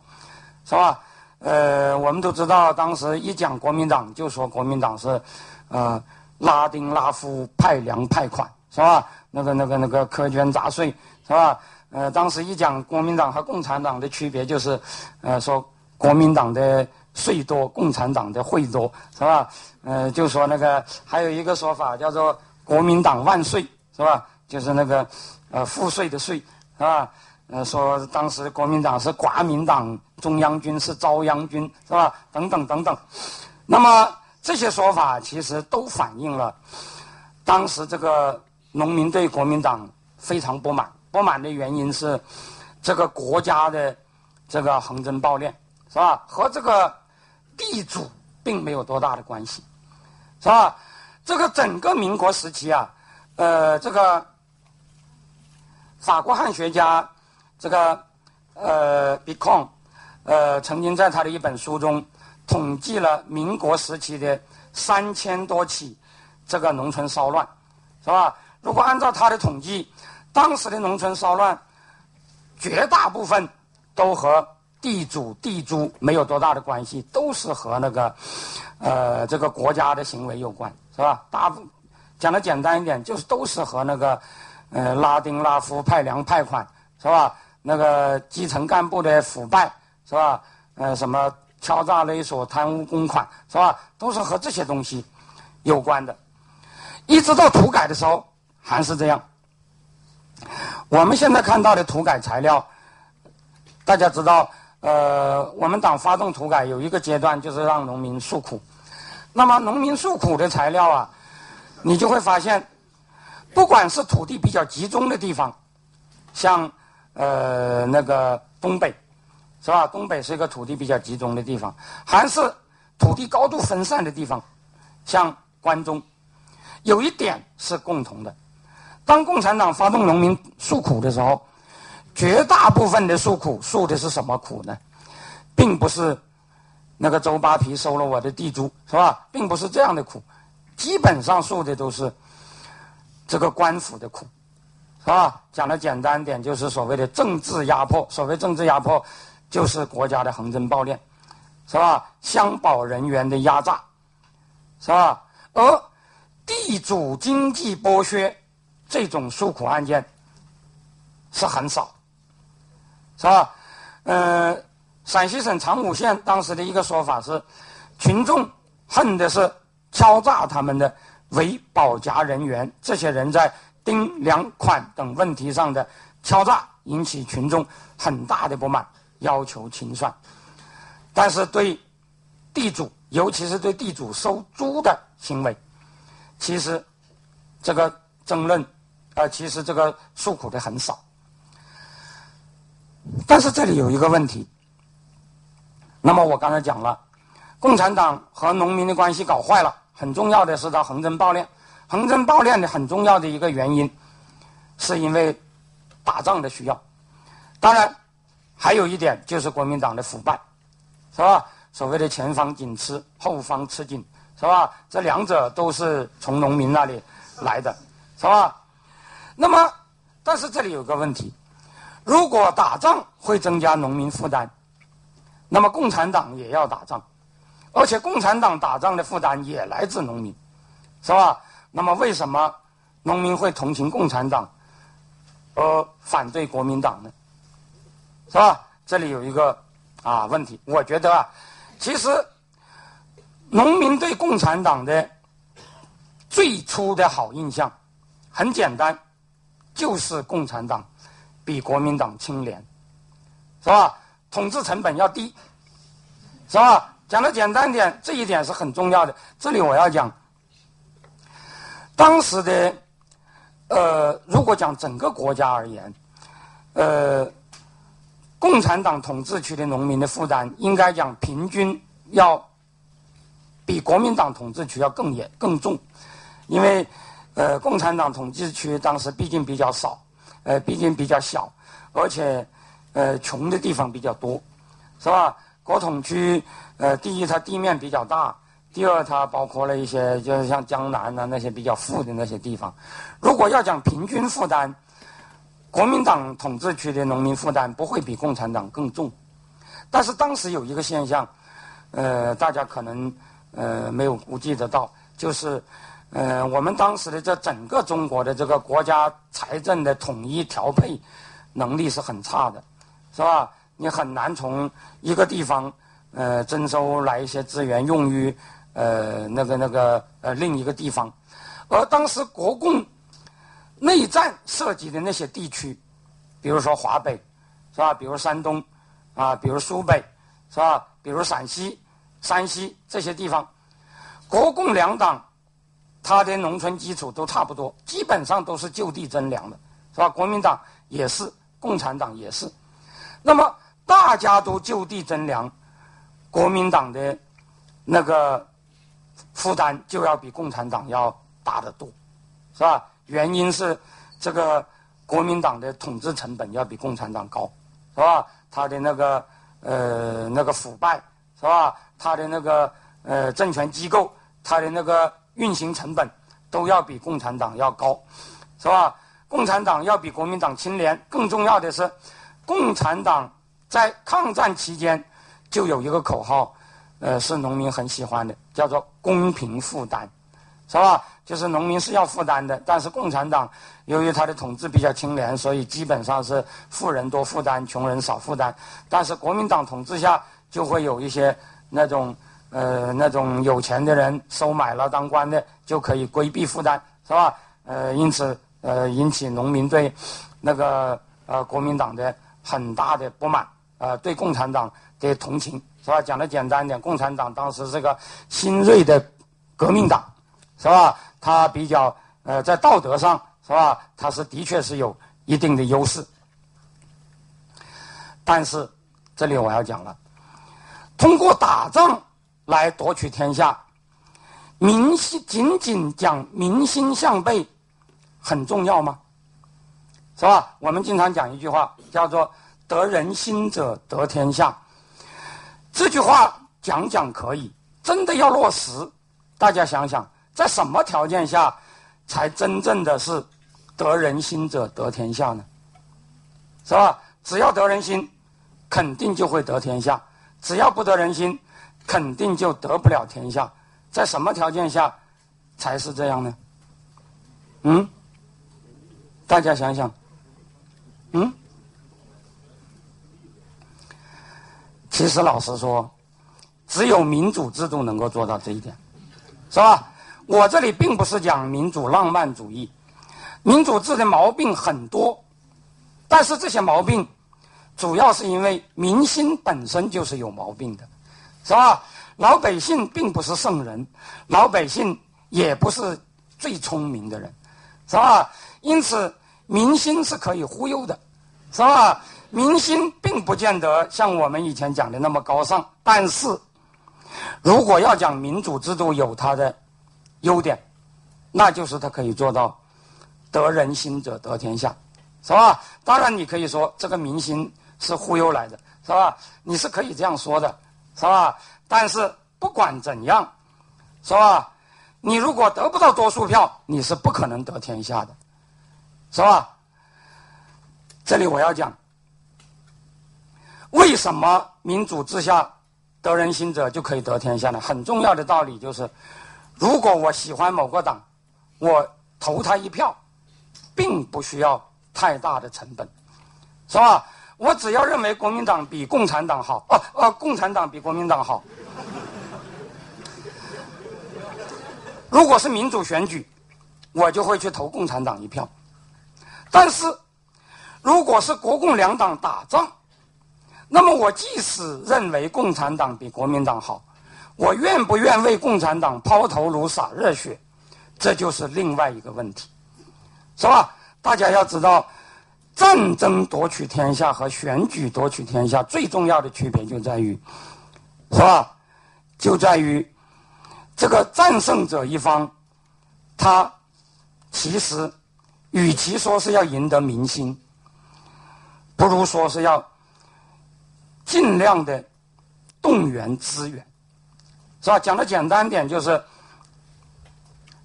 [0.64, 0.98] 是吧？
[1.40, 5.22] 呃，我们都知道，当时一讲国民党，就说国民党是，
[5.68, 6.02] 呃，
[6.38, 9.06] 拉丁拉夫派粮派款，是吧？
[9.32, 10.88] 那个那个那个苛捐杂税，
[11.28, 11.60] 是吧？
[11.92, 14.80] 呃，当时一讲国民党和共产党的区别，就是，
[15.20, 19.50] 呃，说国民党的税多，共产党的会多，是吧？
[19.84, 23.66] 呃，就说那个还有一个说法叫做国民党万岁，
[23.96, 24.24] 是吧？
[24.48, 25.08] 就是那个，
[25.50, 26.38] 呃，赋税的税，
[26.78, 27.10] 是吧？
[27.48, 32.14] 呃，说当时国民党是国民党，中央军是遭殃军，是吧？
[32.32, 32.96] 等等等等。
[33.66, 34.08] 那么
[34.42, 36.54] 这些说法其实都反映了
[37.44, 38.40] 当时这个
[38.72, 40.92] 农民对国民党非常不满。
[41.12, 42.20] 不满的原因是
[42.82, 43.96] 这个国家的
[44.50, 45.48] 这个横征暴敛，
[45.88, 46.22] 是吧？
[46.28, 46.94] 和这个
[47.58, 48.10] 地主
[48.44, 49.64] 并没有多大的关系，
[50.42, 50.76] 是吧？
[51.26, 52.94] 这个整个民国时期啊，
[53.36, 54.26] 呃，这个
[56.00, 57.10] 法国汉学家。
[57.58, 58.06] 这个
[58.54, 59.68] 呃 b i c o n
[60.26, 62.06] 呃，曾经在他的一本书中
[62.46, 64.40] 统计了民国时期的
[64.74, 65.98] 三千多起
[66.46, 67.48] 这个农村骚乱，
[68.04, 68.36] 是吧？
[68.62, 69.90] 如果按照他的统计，
[70.34, 71.58] 当时的农村骚乱
[72.60, 73.48] 绝大部分
[73.96, 74.46] 都和
[74.86, 78.16] 地主地租没有多大的关系，都是和那个
[78.78, 81.24] 呃这个国家的行为有关，是吧？
[81.32, 81.60] 大部
[82.20, 84.22] 讲的简单一点，就是都是和那个
[84.70, 86.64] 呃拉丁拉夫派粮派款，
[87.02, 87.36] 是吧？
[87.64, 89.74] 那个基层干部的腐败
[90.08, 90.40] 是吧？
[90.76, 93.80] 呃，什么敲诈勒索、贪污公款是吧？
[93.98, 95.04] 都是和这些东西
[95.64, 96.16] 有关的。
[97.08, 98.24] 一直到土改的时候
[98.62, 99.20] 还是这样。
[100.90, 102.64] 我们现在看到的土改材料，
[103.84, 104.48] 大家知道，
[104.86, 108.62] 呃，我们党发动土改有一个阶段就是让农民诉苦。
[109.34, 111.10] 那么农民诉苦的材料啊，
[111.82, 112.64] 你就会发现，
[113.52, 115.54] 不管是土地比较集中的地方，
[116.34, 116.72] 像。
[117.18, 118.94] 呃，那个东北，
[119.62, 119.88] 是吧？
[119.88, 121.74] 东北是一个土地比较集中的地方，
[122.06, 122.42] 还是
[123.00, 124.44] 土地高度分散的地方，
[125.06, 126.02] 像关中，
[126.84, 128.36] 有一点是共同的：
[129.06, 131.42] 当共产党发动农民诉苦的时候，
[132.16, 134.76] 绝大部分的诉苦诉的是什么苦呢？
[135.56, 136.18] 并不是
[136.98, 139.28] 那个周扒皮收了我的地租，是吧？
[139.32, 140.24] 并不是这样的苦，
[140.78, 142.12] 基本上诉的都是
[143.28, 144.26] 这个官府的苦。
[145.00, 148.08] 是吧，讲的简单点，就是所谓的政治压迫。
[148.10, 149.06] 所谓政治压迫，
[149.52, 150.98] 就是国家的横征暴敛，
[151.68, 152.10] 是吧？
[152.22, 153.80] 乡保人员的压榨，
[154.80, 155.22] 是吧？
[155.54, 155.84] 而
[156.44, 158.36] 地主经济剥削
[158.90, 160.04] 这种诉苦案件
[161.32, 161.94] 是很少，
[163.18, 163.54] 是吧？
[164.04, 164.58] 呃，
[165.04, 167.42] 陕西省长武县当时的一个说法是，
[168.00, 168.50] 群众
[168.88, 169.52] 恨的是
[169.92, 170.96] 敲诈他们的
[171.30, 173.54] 伪保甲人员，这些人在。
[173.86, 175.88] 丁粮款等问题上的
[176.24, 177.64] 敲诈引起群众
[177.96, 178.84] 很大的不满，
[179.20, 180.12] 要求清算。
[181.14, 181.80] 但是对
[182.52, 185.56] 地主，尤其是对地主收租的行为，
[186.40, 186.84] 其实
[187.62, 188.66] 这个争论，
[189.14, 191.05] 呃，其实这个诉苦的很少。
[193.28, 194.48] 但是这里有一个问题。
[196.02, 197.00] 那么我刚才讲了，
[197.60, 201.46] 共产党和农民的关系搞坏了，很重要的是他横征暴敛。
[201.88, 203.90] 横征暴敛的很重要的一个原因，
[204.78, 205.40] 是因为
[206.04, 206.82] 打仗的需要。
[207.60, 207.96] 当然，
[208.56, 210.40] 还有一点就是国民党的腐败，
[211.16, 211.46] 是吧？
[211.72, 214.04] 所谓的前方紧吃，后方吃紧，
[214.40, 214.72] 是吧？
[214.90, 217.02] 这两者都是从农民那里
[217.42, 217.76] 来的，
[218.18, 218.56] 是吧？
[219.36, 219.72] 那么，
[220.24, 221.34] 但是这里有个问题：
[222.06, 224.48] 如果打仗会增加农民负担，
[225.50, 227.04] 那么共产党也要打仗，
[227.74, 230.34] 而且共产党打仗的负担也来自农民，
[231.02, 231.42] 是吧？
[231.72, 232.54] 那么，为什么
[233.02, 234.48] 农民会同情共产党，
[235.56, 237.12] 而反对国民党呢？
[238.28, 238.62] 是吧？
[238.86, 239.58] 这里有一个
[240.04, 240.60] 啊问题。
[240.66, 241.28] 我觉得啊，
[241.80, 242.08] 其实
[243.50, 245.10] 农民对共产党的
[246.30, 247.72] 最初的好印象
[248.30, 248.98] 很简单，
[249.74, 250.88] 就是共产党
[251.46, 252.58] 比国民党清廉，
[253.64, 253.96] 是吧？
[254.32, 255.34] 统治成本要低，
[256.50, 256.94] 是吧？
[257.08, 259.16] 讲的简单点，这一点是很重要的。
[259.40, 260.12] 这里我要讲。
[261.96, 262.76] 当时的，
[263.70, 265.94] 呃，如果讲整个国家而言，
[266.74, 267.32] 呃，
[268.38, 271.82] 共产党统治区的农民的负担，应该讲平均
[272.12, 272.44] 要
[273.66, 275.80] 比国民党统治区要更严更重，
[276.48, 276.86] 因为，
[277.36, 279.98] 呃，共产党统治区当时毕竟比较少，
[280.46, 281.52] 呃，毕竟比较小，
[281.92, 282.48] 而且，
[282.94, 284.42] 呃，穷的地方比较多，
[285.00, 285.36] 是吧？
[285.64, 286.42] 国统区，
[286.78, 288.36] 呃，第一它地面比较大，
[288.72, 292.72] 第二它包括了一些就是像江南啊那些比较富的那些地方。
[293.20, 294.72] 如果要讲平均负担，
[295.72, 299.12] 国民党统治区的农民负担不会比共产党更重。
[299.90, 301.28] 但是当时有一个现象，
[301.92, 303.12] 呃，大家可能
[303.52, 305.62] 呃没有估计得到，就是
[306.12, 311.00] 呃我们当时的这整个中国的这个国家财政的统一调配
[311.54, 312.64] 能力是很差的，
[313.14, 313.52] 是吧？
[313.78, 314.70] 你很难从
[315.02, 315.72] 一个地方，
[316.14, 318.34] 呃，征收来一些资源用于，
[318.74, 321.12] 呃，那个那个呃另一个地方，
[321.68, 322.86] 而当时国共
[323.78, 325.78] 内战涉及的那些地区，
[326.42, 327.22] 比如说华北，
[327.74, 327.94] 是吧？
[327.94, 328.64] 比如山东，
[329.14, 330.02] 啊，比如苏北，
[330.50, 330.88] 是吧？
[331.02, 331.78] 比如陕西、
[332.22, 333.46] 山西这些地方，
[334.30, 335.22] 国共两党，
[336.06, 339.58] 它的农村基础都差不多，基本上都是就地征粮的，
[339.92, 340.08] 是吧？
[340.08, 340.60] 国民党
[340.90, 342.48] 也是，共产党也是，
[343.24, 343.56] 那么。
[343.88, 345.48] 大家都就地征粮，
[346.32, 347.16] 国民党的
[347.84, 348.44] 那个
[349.36, 351.88] 负担就要比共产党要大得多，
[352.56, 352.84] 是吧？
[353.06, 353.80] 原因是
[354.20, 354.66] 这个
[355.06, 357.48] 国民党的统治成本要比共产党高，
[357.94, 358.26] 是吧？
[358.50, 359.24] 他的那个
[359.62, 361.00] 呃那个腐败，
[361.40, 361.76] 是吧？
[362.00, 362.74] 他的那个
[363.04, 364.12] 呃政权机构，
[364.44, 366.10] 他的那个运行成本
[366.50, 367.98] 都要比共产党要高，
[368.60, 368.96] 是吧？
[369.28, 371.90] 共产党要比国民党清廉，更重要的是，
[372.46, 373.32] 共产党。
[373.68, 375.04] 在抗战期间，
[375.50, 376.54] 就有一个口号，
[377.00, 380.08] 呃，是农民很喜欢的，叫做“公平负担”，
[380.70, 381.04] 是吧？
[381.26, 383.50] 就是农民是要负担的，但是共产党
[383.86, 388.56] 由于他的统治比较清廉，所以基本上是富人多负担，穷人少负担。
[388.88, 391.36] 但是国民党统治下，就会有一些
[391.70, 392.16] 那种
[392.56, 397.34] 呃那种有钱的人收买了当官的，就可以规避负担，是吧？
[397.66, 399.94] 呃，因此呃引起农民对
[400.40, 403.46] 那个呃国民党的很大的不满。
[403.78, 404.72] 呃，对共产党
[405.02, 406.02] 的同情是吧？
[406.02, 407.98] 讲的简单一点，共产党当时是个
[408.30, 409.06] 新锐的
[409.58, 410.02] 革命党，
[410.58, 410.98] 是吧？
[411.20, 413.78] 他比较呃，在道德上是吧？
[413.98, 414.96] 他是的确是有
[415.26, 416.06] 一定的优势。
[418.24, 418.68] 但是
[419.14, 419.94] 这里我要讲了，
[420.98, 422.02] 通过打仗
[422.46, 423.60] 来夺取天下，
[424.58, 427.48] 民心仅仅讲民心向背
[428.20, 429.00] 很重要吗？
[430.18, 430.56] 是吧？
[430.60, 432.32] 我们经常讲一句话，叫做。
[432.68, 434.58] 得人心者得天下，
[435.72, 437.54] 这句话讲讲可以，
[437.84, 438.72] 真的要落实，
[439.38, 440.04] 大家想想，
[440.34, 441.56] 在什么条件下
[442.08, 443.24] 才真正的是
[443.78, 445.46] 得人心者得天下呢？
[446.64, 446.98] 是吧？
[447.24, 448.10] 只要得人心，
[448.68, 450.02] 肯定就会得天下；
[450.42, 451.40] 只要不得人心，
[451.86, 453.52] 肯定就得不了天下。
[453.92, 454.94] 在什么条件下
[455.58, 456.36] 才是这样呢？
[457.64, 457.88] 嗯？
[459.26, 459.92] 大家想想，
[461.14, 461.34] 嗯？
[464.90, 465.90] 其实，老实说，
[466.68, 468.76] 只有民主制度能够做到这一点，
[469.50, 469.92] 是吧？
[470.28, 472.70] 我这里并不是讲民主浪漫主义，
[473.44, 475.24] 民主制的毛病很多，
[476.08, 477.08] 但是这些毛病
[477.78, 480.88] 主要是因为民心本身就是有毛病的，
[481.46, 481.84] 是吧？
[482.18, 483.86] 老百姓并不是圣人，
[484.28, 485.00] 老百姓
[485.30, 485.98] 也不是
[486.40, 487.32] 最聪明的人，
[487.88, 488.30] 是吧？
[488.62, 489.14] 因此，
[489.46, 490.98] 民心是可以忽悠的，
[491.52, 492.02] 是吧？
[492.32, 496.28] 民心并不见得像我们以前讲的那么高尚，但是，
[497.44, 499.56] 如果要讲民主制度有它的
[500.22, 500.60] 优点，
[501.32, 502.58] 那就是它可以做到
[503.32, 504.76] 得人心者得天下，
[505.22, 505.62] 是吧？
[505.84, 509.16] 当然，你可以说这个民心是忽悠来的，是吧？
[509.44, 510.58] 你是可以这样说的，
[510.96, 511.38] 是吧？
[511.68, 513.32] 但是不管怎样，
[514.04, 514.52] 是吧？
[515.02, 518.16] 你如果得不到多数票，你是不可能得天下的，
[519.12, 519.50] 是吧？
[521.04, 521.72] 这里我要讲。
[523.72, 525.52] 为什么民主之下
[526.02, 527.60] 得人心者就可以得天下呢？
[527.60, 528.90] 很重要的道理就是，
[529.56, 531.00] 如果我喜欢某个党，
[531.60, 531.88] 我
[532.20, 532.96] 投他一票，
[533.76, 534.64] 并不需要
[534.94, 535.88] 太大的成本，
[536.68, 537.06] 是吧？
[537.38, 541.44] 我只要认为国民党比共产党好，哦哦，共产党比国民党好。
[545.10, 546.28] 如果是民主选举，
[546.92, 548.48] 我就会去投共产党一票。
[549.52, 549.86] 但是，
[550.82, 552.70] 如果是国共两党打仗，
[553.68, 556.84] 那么我即使认为共产党比国民党好，
[557.36, 560.40] 我愿不愿为共产党抛头颅洒热血，
[560.98, 562.50] 这就是另外一个问题，
[563.36, 563.74] 是吧？
[564.02, 564.86] 大家要知道，
[565.56, 570.20] 战争夺取天下和选举夺取天下最重要的区别就在于，
[571.12, 571.52] 是吧？
[572.18, 572.86] 就在于
[573.76, 575.30] 这个战胜者一方，
[576.18, 576.54] 他
[577.32, 577.92] 其实
[578.52, 580.38] 与其说是要赢得民心，
[581.76, 582.64] 不如说是要。
[584.06, 584.86] 尽量的
[585.64, 586.64] 动员资源，
[587.60, 587.80] 是吧？
[587.80, 589.04] 讲的简单点就是，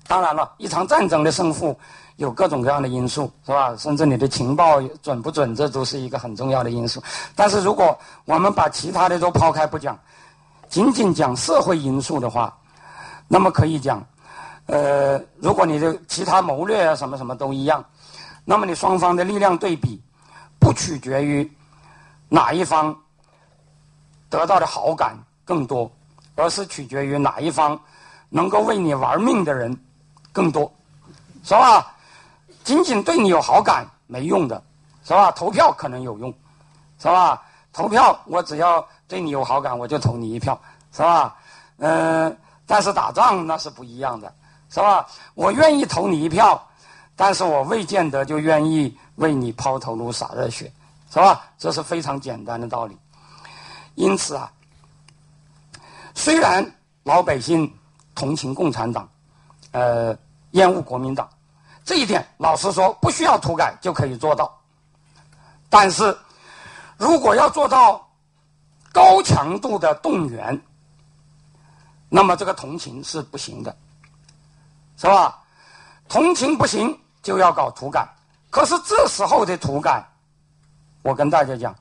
[0.06, 1.76] 当然了，一场战争的胜负
[2.20, 3.74] 有各种各样的因素，是吧？
[3.78, 7.02] 甚至你的情报准不准，这都是一个很重要的因素。
[7.34, 9.98] 但是如果我们把其他的都抛开不讲，
[10.68, 12.54] 仅仅讲社会因素的话，
[13.26, 14.06] 那么可以讲，
[14.66, 17.82] 呃，如果你的其他谋略啊什么什么都一样，
[18.44, 19.98] 那么你双方的力量对比，
[20.58, 21.50] 不取决于
[22.28, 22.94] 哪一方。
[24.28, 25.90] 得到的好感更多，
[26.36, 27.76] 而是取决于哪一方
[28.28, 29.76] 能够为你玩命的人
[30.32, 30.70] 更多，
[31.42, 31.92] 是吧？
[32.64, 34.62] 仅仅对你有好感没用的，
[35.04, 35.30] 是吧？
[35.32, 36.32] 投票可能有用，
[36.98, 37.42] 是吧？
[37.72, 40.60] 投票我只要对你有好感，我就投你一票，
[40.92, 41.36] 是吧？
[41.78, 44.32] 嗯，但是打仗那是不一样的，
[44.68, 45.06] 是吧？
[45.34, 46.60] 我愿意投你一票，
[47.16, 50.70] 但是我未见得就愿意为你抛头颅洒热血，
[51.10, 51.42] 是吧？
[51.58, 52.96] 这是非常简单的道理。
[53.94, 54.50] 因此啊，
[56.14, 56.64] 虽然
[57.04, 57.72] 老百姓
[58.14, 59.08] 同情共产党，
[59.72, 60.16] 呃，
[60.52, 61.28] 厌恶国民党，
[61.90, 64.56] 这一点老实说不需要土改就可以做到。
[65.68, 66.16] 但是，
[66.96, 68.08] 如果要做到
[68.92, 70.56] 高强度的动员，
[72.08, 73.76] 那么这个同情是不行的，
[74.96, 75.36] 是吧？
[76.08, 78.08] 同情不行，就要搞土改。
[78.50, 80.08] 可是这时候的土改，
[81.02, 81.74] 我跟大家讲。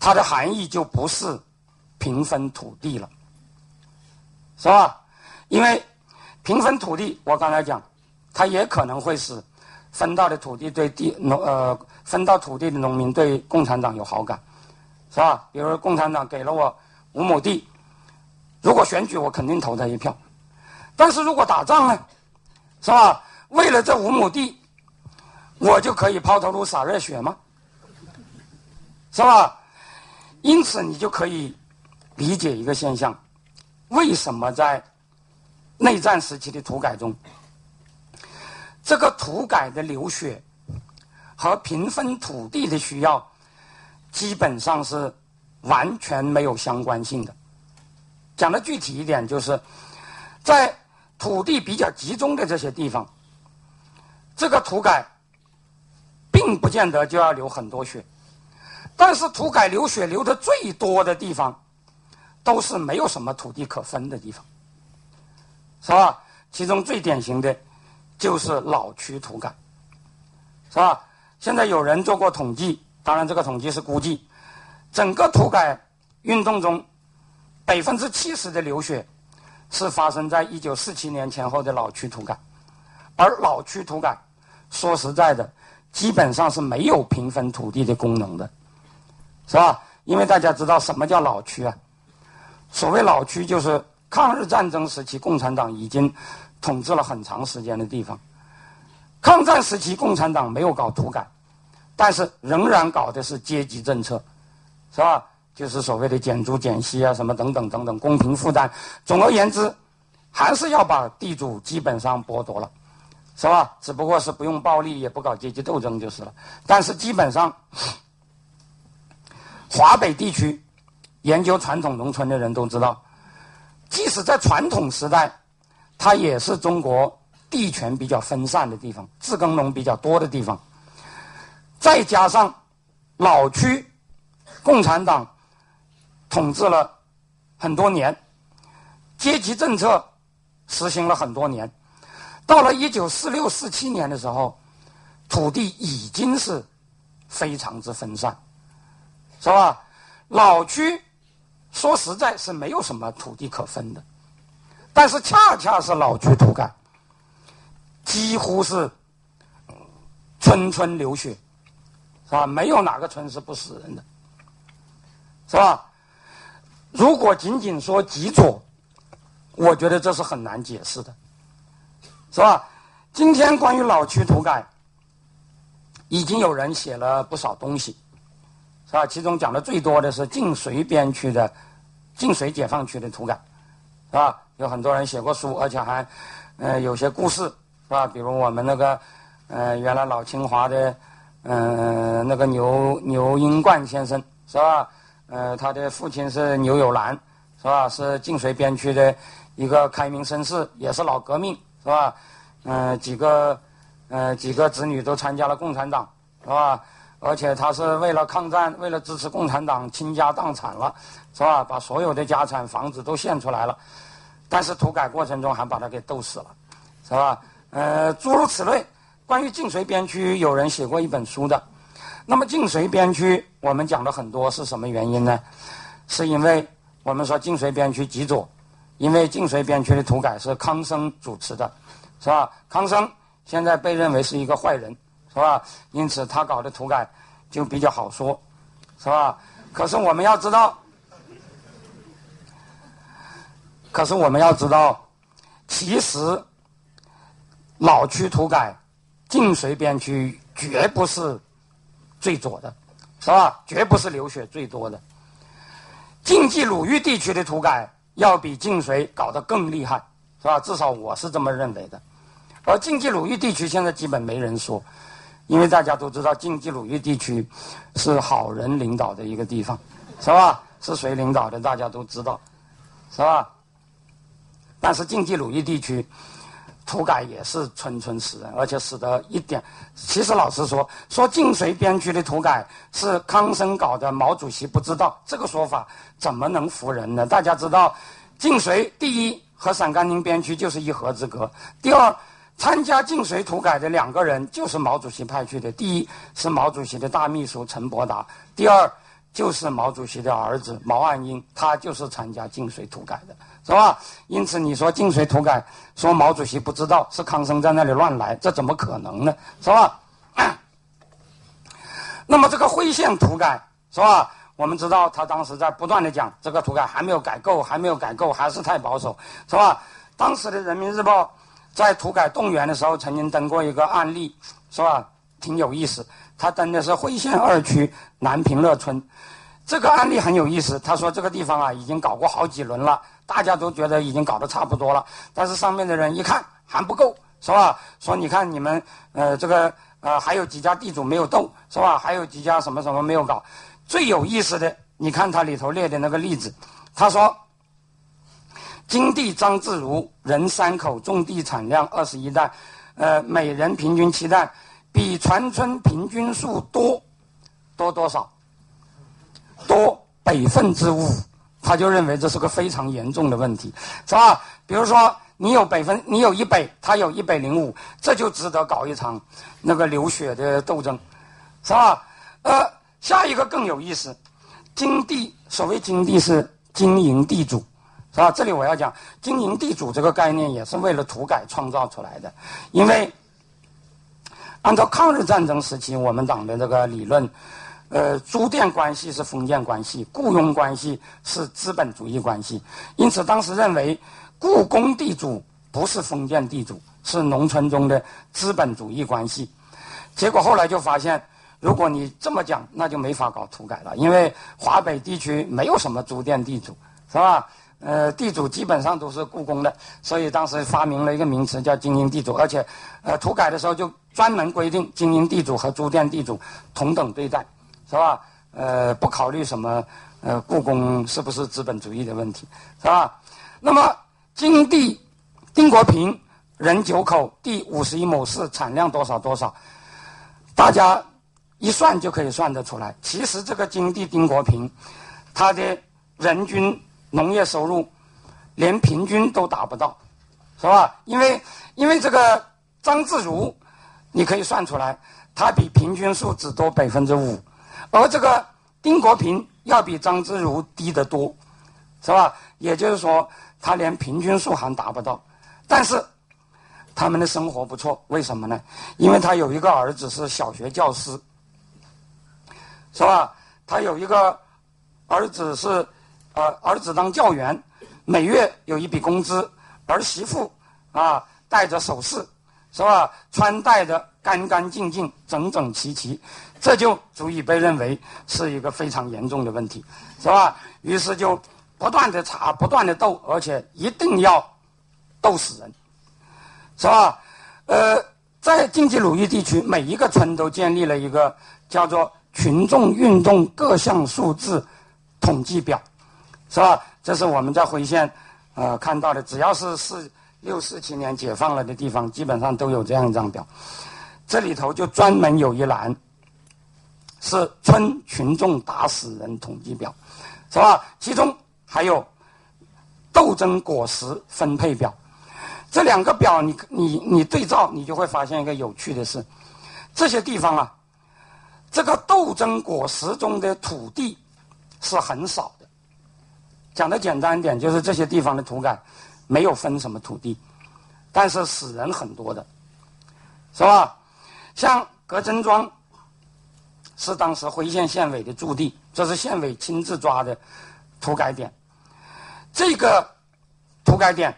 [0.00, 1.38] 它的含义就不是
[1.98, 3.06] 平分土地了，
[4.56, 4.98] 是吧？
[5.48, 5.84] 因为
[6.42, 7.82] 平分土地，我刚才讲，
[8.34, 9.42] 它也可能会使
[9.92, 14.38] 分到的土地对地农呃分到土地的农民对共产党有好感，
[15.10, 15.48] 是吧？
[15.52, 16.76] 比如共产党给了我
[17.12, 17.66] 五亩地，
[18.60, 20.14] 如果选举我肯定投他一票，
[20.96, 21.98] 但是如果打仗呢，
[22.82, 23.22] 是吧？
[23.50, 24.58] 为了这五亩地，
[25.58, 27.36] 我就可以抛头颅洒热血吗？
[29.12, 29.56] 是吧？
[30.42, 31.56] 因此，你就可以
[32.16, 33.16] 理解一个现象：
[33.88, 34.82] 为什么在
[35.78, 37.14] 内战时期的土改中，
[38.84, 40.40] 这个土改的流血
[41.34, 43.26] 和平分土地的需要
[44.12, 45.12] 基本上是
[45.62, 47.34] 完全没有相关性的？
[48.36, 49.58] 讲的具体一点，就是
[50.42, 50.76] 在
[51.18, 53.08] 土地比较集中的这些地方，
[54.36, 55.06] 这个土改
[56.30, 58.04] 并不见得就要流很多血。
[58.96, 61.58] 但是土改流血流的最多的地方，
[62.42, 64.44] 都是没有什么土地可分的地方，
[65.80, 66.22] 是吧？
[66.52, 67.56] 其中最典型的，
[68.18, 69.54] 就是老区土改，
[70.70, 71.00] 是吧？
[71.40, 74.26] 现在有人做过统计，当然这个统计是估计，
[74.92, 75.78] 整个土改
[76.22, 76.84] 运动中，
[77.64, 79.06] 百分之七十的流血
[79.70, 82.38] 是发生在一九四七年前后的老区土改，
[83.16, 84.16] 而老区土改，
[84.70, 85.50] 说实在的，
[85.92, 88.48] 基本上是没有平分土地的功能的。
[89.46, 89.82] 是吧？
[90.04, 91.76] 因为大家知道什么叫老区啊？
[92.70, 96.10] 所谓老区，就是抗日战争时期共产党已经
[96.64, 98.18] 统治了很长时间的地方。
[99.20, 101.26] 抗战时期共产党没有搞土改，
[101.94, 104.22] 但是仍然搞的是阶级政策，
[104.90, 105.22] 是吧？
[105.54, 108.70] 就是所谓的减租减息啊，什么等等等等，公平负担。
[109.04, 109.72] 总而言之，
[110.30, 112.70] 还是要把地主基本上剥夺了，
[113.36, 113.76] 是吧？
[113.82, 116.32] 只不过是不用暴力，也不搞阶级斗争就是了。
[116.66, 117.54] 但是基本上。
[119.70, 120.62] 华北地区
[121.22, 123.02] 研究传统农村的人都知道，
[123.90, 125.32] 即使在传统时代，
[125.98, 130.60] 它也是中国地权比较分散的地方，自耕农比较多的地方。
[131.78, 132.54] 再加上
[133.16, 133.84] 老区
[134.62, 135.28] 共产党
[136.28, 136.90] 统治了
[137.56, 138.16] 很多年，
[139.18, 140.04] 阶级政策
[140.66, 141.70] 实行了很多年，
[142.46, 144.58] 到了一九四六四七年的时候，
[145.28, 146.64] 土地已经是
[147.28, 148.36] 非常之分散。
[149.40, 149.78] 是吧？
[150.28, 150.98] 老区
[151.70, 154.02] 说实在是没有什么土地可分的，
[154.94, 156.72] 但是恰恰是老区土改，
[158.04, 158.88] 几乎是
[160.40, 161.36] 村村流血，
[162.26, 162.46] 是吧？
[162.46, 164.04] 没有哪个村是不死人的，
[165.48, 165.84] 是吧？
[166.92, 168.62] 如果仅仅说极左，
[169.56, 171.12] 我觉得这是很难解释的，
[172.30, 172.64] 是吧？
[173.12, 174.64] 今天关于老区土改，
[176.08, 177.96] 已经有人写了不少东西。
[178.92, 181.52] 啊，其中讲的最多的是晋绥边区的
[182.14, 183.36] 晋绥解放区的土改，
[184.14, 184.40] 是吧？
[184.58, 186.06] 有很多人写过书，而且还
[186.58, 187.42] 呃有些故事，
[187.88, 188.06] 是吧？
[188.06, 188.96] 比如我们那个
[189.48, 190.94] 呃原来老清华的
[191.42, 194.88] 嗯那个牛牛英冠先生，是吧？
[195.26, 197.12] 呃，他的父亲是牛有兰，
[197.60, 197.88] 是吧？
[197.88, 199.12] 是晋绥边区的
[199.56, 202.14] 一个开明绅士，也是老革命，是吧？
[202.62, 203.58] 嗯，几个
[204.10, 206.08] 呃几个子女都参加了共产党，
[206.44, 206.80] 是吧？
[207.18, 210.94] 而且他是为了抗战，为了支持共产党倾家荡产了，
[211.32, 211.64] 是吧？
[211.64, 213.76] 把所有的家产、房子都献出来了，
[214.48, 216.46] 但是土改过程中还把他给斗死了，
[217.06, 217.40] 是吧？
[217.70, 218.84] 呃，诸如此类。
[219.26, 221.62] 关于晋绥边区，有人写过一本书的。
[222.26, 225.40] 那么晋绥边区，我们讲了很多，是什么原因呢？
[226.08, 226.66] 是因为
[227.02, 228.48] 我们说晋绥边区极左，
[228.98, 231.72] 因为晋绥边区的土改是康生主持的，
[232.20, 232.50] 是吧？
[232.68, 233.10] 康生
[233.44, 234.96] 现在被认为是一个坏人。
[235.36, 235.60] 是吧？
[235.90, 237.04] 因此他搞的土改
[237.50, 238.40] 就比较好说，
[239.00, 239.36] 是吧？
[239.72, 240.78] 可是我们要知道，
[243.94, 245.00] 可是我们要知道，
[245.68, 246.18] 其实
[247.78, 248.74] 老区土改
[249.28, 251.40] 晋绥边区绝不是
[252.18, 252.74] 最左的，
[253.20, 253.62] 是吧？
[253.64, 255.00] 绝不是流血最多的。
[256.24, 260.02] 晋冀鲁豫地区的土改要比晋绥搞得更厉害，
[260.42, 260.58] 是吧？
[260.58, 262.02] 至少我是这么认为的。
[262.64, 264.82] 而晋冀鲁豫地区现在基本没人说。
[265.46, 267.46] 因为大家都知道，晋冀鲁豫地区
[267.94, 269.78] 是好人领导的一个地方，
[270.18, 270.60] 是吧？
[270.80, 271.60] 是谁领导的？
[271.60, 272.40] 大家都知道，
[273.12, 273.48] 是吧？
[274.84, 276.06] 但是晋冀鲁豫地区
[276.84, 279.64] 土改也是村村死人，而且死的一点。
[279.94, 282.62] 其实老实说，说晋绥边区的土改
[282.92, 285.88] 是康生搞的，毛主席不知道，这个说法
[286.18, 287.24] 怎么能服人呢？
[287.24, 287.96] 大家知道，
[288.38, 291.50] 晋绥第一和陕甘宁边区就是一河之隔，
[291.80, 292.14] 第二。
[292.56, 298.24] 参加晋绥土改的两个人就是毛主席派去的，第一是毛主席的大秘书陈伯达，
[298.54, 298.88] 第二
[299.34, 303.36] 就是毛主席的儿子毛岸英，他就是参加晋绥土改的，
[303.66, 303.98] 是吧？
[304.28, 305.62] 因此你说晋绥土改，
[305.96, 309.36] 说毛主席不知道，是康生在那里乱来，这怎么可能呢？
[309.60, 310.00] 是吧？
[312.26, 314.30] 那么这个徽县土改，是吧？
[314.56, 319.14] 我们知道他当时在不断的讲，这个土改还没有改够，还没有改够，还是太保守，
[319.50, 319.82] 是吧？
[320.16, 321.30] 当时的人民日报。
[321.74, 324.32] 在土改动员的时候，曾经登过一个案例，
[324.70, 325.04] 是吧？
[325.40, 326.06] 挺有意思。
[326.36, 329.02] 他登的是徽县二区南平乐村，
[329.66, 330.78] 这个案例很有意思。
[330.78, 335.04] 他说这个地方啊，已经搞过好几轮了，大家都觉得已经搞得差不多了。
[335.32, 337.78] 但是上面的人一看还不够，是吧？
[338.00, 338.82] 说你看你们
[339.12, 341.98] 呃这个呃还有几家地主没有动，是吧？
[341.98, 343.42] 还有几家什么什么没有搞。
[343.86, 346.54] 最有意思的，你看他里头列的那个例子，
[346.94, 347.34] 他说。
[348.86, 352.52] 金地张自如人三口种地产量二十一担，
[352.96, 354.48] 呃，每人平均七担，
[354.94, 357.02] 比全村平均数多
[357.76, 358.30] 多多少？
[359.66, 361.10] 多百分之五，
[361.60, 363.74] 他就认为这是个非常严重的问题，
[364.06, 364.40] 是吧？
[364.66, 369.20] 比如说你有百分，你有一百，他有一百零五，这就值得搞一场
[369.60, 370.96] 那个流血的斗争，
[371.64, 372.00] 是吧？
[372.42, 374.16] 呃，下一个更有意思，
[374.76, 377.64] 金地所谓金地是经营地主。
[378.12, 378.30] 是吧？
[378.30, 382.32] 这里我要讲经营地主这个概念，也是为了土改创造出来的。
[382.70, 383.12] 因为
[384.64, 387.28] 按照抗日战争时期我们党的这个理论，
[387.90, 392.60] 呃，租佃关系是封建关系，雇佣关系是资本主义关系。
[392.96, 393.98] 因此，当时认为
[394.38, 399.50] 雇工地主不是封建地主，是农村中的资本主义关系。
[400.16, 401.22] 结果后来就发现，
[401.60, 406.74] 如果你这么讲，那就没法搞土改了，因为华北地区没有什么租佃地主，
[407.12, 407.46] 是吧？
[407.80, 412.64] 呃，地主基本上都是雇工的，所以当时发明了一个名词叫经营地主，而且，
[413.02, 416.40] 呃，土改的时候就专门规定经营地主和租佃地主
[416.72, 417.44] 同等对待，
[417.90, 418.18] 是吧？
[418.52, 419.84] 呃，不考虑什么
[420.22, 422.46] 呃雇工是不是资本主义的问题，
[422.80, 423.20] 是吧？
[423.60, 423.94] 那么
[424.34, 424.98] 金地
[425.52, 426.18] 丁国平
[426.56, 429.54] 人九口，地五十一亩四，产量多少多少，
[430.54, 431.04] 大家
[431.58, 432.94] 一算就可以算得出来。
[433.02, 434.70] 其实这个金地丁国平，
[435.34, 435.76] 他的
[436.16, 436.80] 人均。
[437.14, 437.88] 农业收入
[438.56, 439.96] 连平均都达不到，
[440.60, 440.96] 是吧？
[441.04, 441.40] 因为
[441.76, 442.44] 因为这个
[442.82, 443.56] 张自如，
[444.10, 444.98] 你可以算出来，
[445.32, 447.40] 他比平均数只多百分之五，
[447.92, 448.44] 而这个
[448.82, 451.32] 丁国平要比张自如低得多，
[452.02, 452.34] 是吧？
[452.58, 453.28] 也就是说，
[453.60, 455.24] 他连平均数还达不到，
[455.68, 456.04] 但是
[456.96, 458.60] 他们的生活不错，为什么呢？
[458.96, 461.16] 因为他有一个儿子是小学教师，
[462.92, 463.32] 是吧？
[463.68, 464.36] 他有一个
[465.06, 465.86] 儿子是。
[466.34, 467.60] 呃，儿子当教员，
[468.04, 469.48] 每月有一笔工资，
[469.86, 470.50] 儿媳妇
[470.92, 472.16] 啊戴着首饰，
[472.72, 473.10] 是吧？
[473.30, 476.20] 穿戴的干干净净、整整齐齐，
[476.60, 477.96] 这就足以被认为
[478.26, 479.84] 是一个非常严重的问题，
[480.20, 480.56] 是吧？
[480.82, 481.40] 于是就
[481.78, 484.44] 不断的查，不断的斗，而且一定要
[485.20, 485.72] 斗死人，
[486.76, 487.16] 是吧？
[487.66, 488.04] 呃，
[488.40, 491.34] 在晋冀鲁豫地区，每一个村都建立了一个
[491.68, 494.66] 叫做群众运动各项数字
[495.20, 495.80] 统计表。
[496.54, 496.80] 是吧？
[497.02, 498.08] 这是我们在辉县，
[498.54, 499.20] 呃，看到的。
[499.24, 500.08] 只要是四
[500.40, 503.44] 六四七年解放了的地方，基本上都有这样一张表。
[504.24, 505.92] 这里头就专门有一栏，
[507.20, 509.92] 是村群众打死人统计表，
[510.48, 510.80] 是吧？
[511.00, 511.36] 其中
[511.66, 512.06] 还有
[513.12, 514.94] 斗争果实分配表。
[515.72, 519.26] 这两个表，你你你对照，你就会发现一个有趣的事：
[519.92, 520.72] 这些地方啊，
[521.72, 524.16] 这个斗争果实中的土地
[524.80, 525.63] 是很少的。
[526.74, 528.78] 讲的简单一点，就是这些地方的土改
[529.26, 530.36] 没有分什么土地，
[531.12, 532.44] 但是死人很多的，
[533.54, 533.96] 是吧？
[534.54, 535.70] 像葛真庄
[536.96, 540.36] 是当时辉县县委的驻地，这是县委亲自抓的
[541.00, 541.52] 土改点。
[542.52, 543.08] 这个
[543.84, 544.34] 土改点。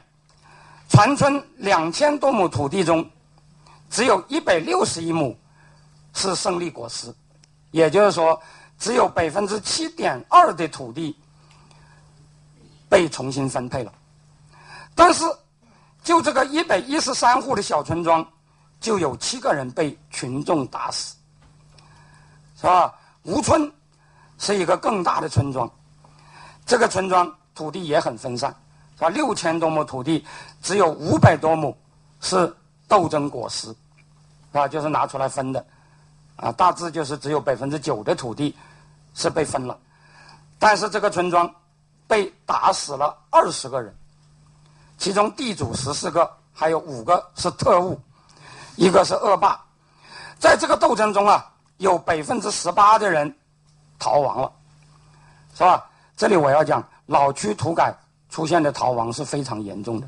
[0.89, 3.05] 全村两千多亩土地中，
[3.91, 5.37] 只有一百六十一亩
[6.15, 7.13] 是胜利果实，
[7.73, 8.41] 也就是说，
[8.79, 11.19] 只有百分之七点二的土地
[12.89, 13.93] 被重新分配了。
[14.95, 15.25] 但是，
[16.03, 18.27] 就这个一百一十三户的小村庄，
[18.81, 21.17] 就有七个人被群众打死，
[22.57, 22.95] 是吧？
[23.23, 23.71] 吴村
[24.39, 25.71] 是一个更大的村庄，
[26.65, 28.55] 这个村庄土地也很分散。
[28.99, 29.11] 是吧？
[29.11, 30.25] 六千多亩土地，
[30.63, 31.77] 只有五百多亩
[32.23, 32.57] 是
[32.89, 33.69] 斗争果实，
[34.53, 35.63] 啊，就是拿出来分的，
[36.37, 38.57] 啊，大致就是只有百分之九的土地
[39.13, 39.79] 是被分了。
[40.59, 41.55] 但是这个村庄
[42.07, 43.95] 被打死了二十个人，
[44.99, 48.01] 其中地主十四个，还有五个是特务，
[48.77, 49.61] 一个是恶霸。
[50.39, 53.35] 在这个斗争中啊，有百分之十八的人
[53.99, 54.53] 逃亡了，
[55.55, 55.85] 是吧？
[56.17, 57.95] 这里我要讲老区土改。
[58.29, 60.07] 出现的逃亡是非常严重的，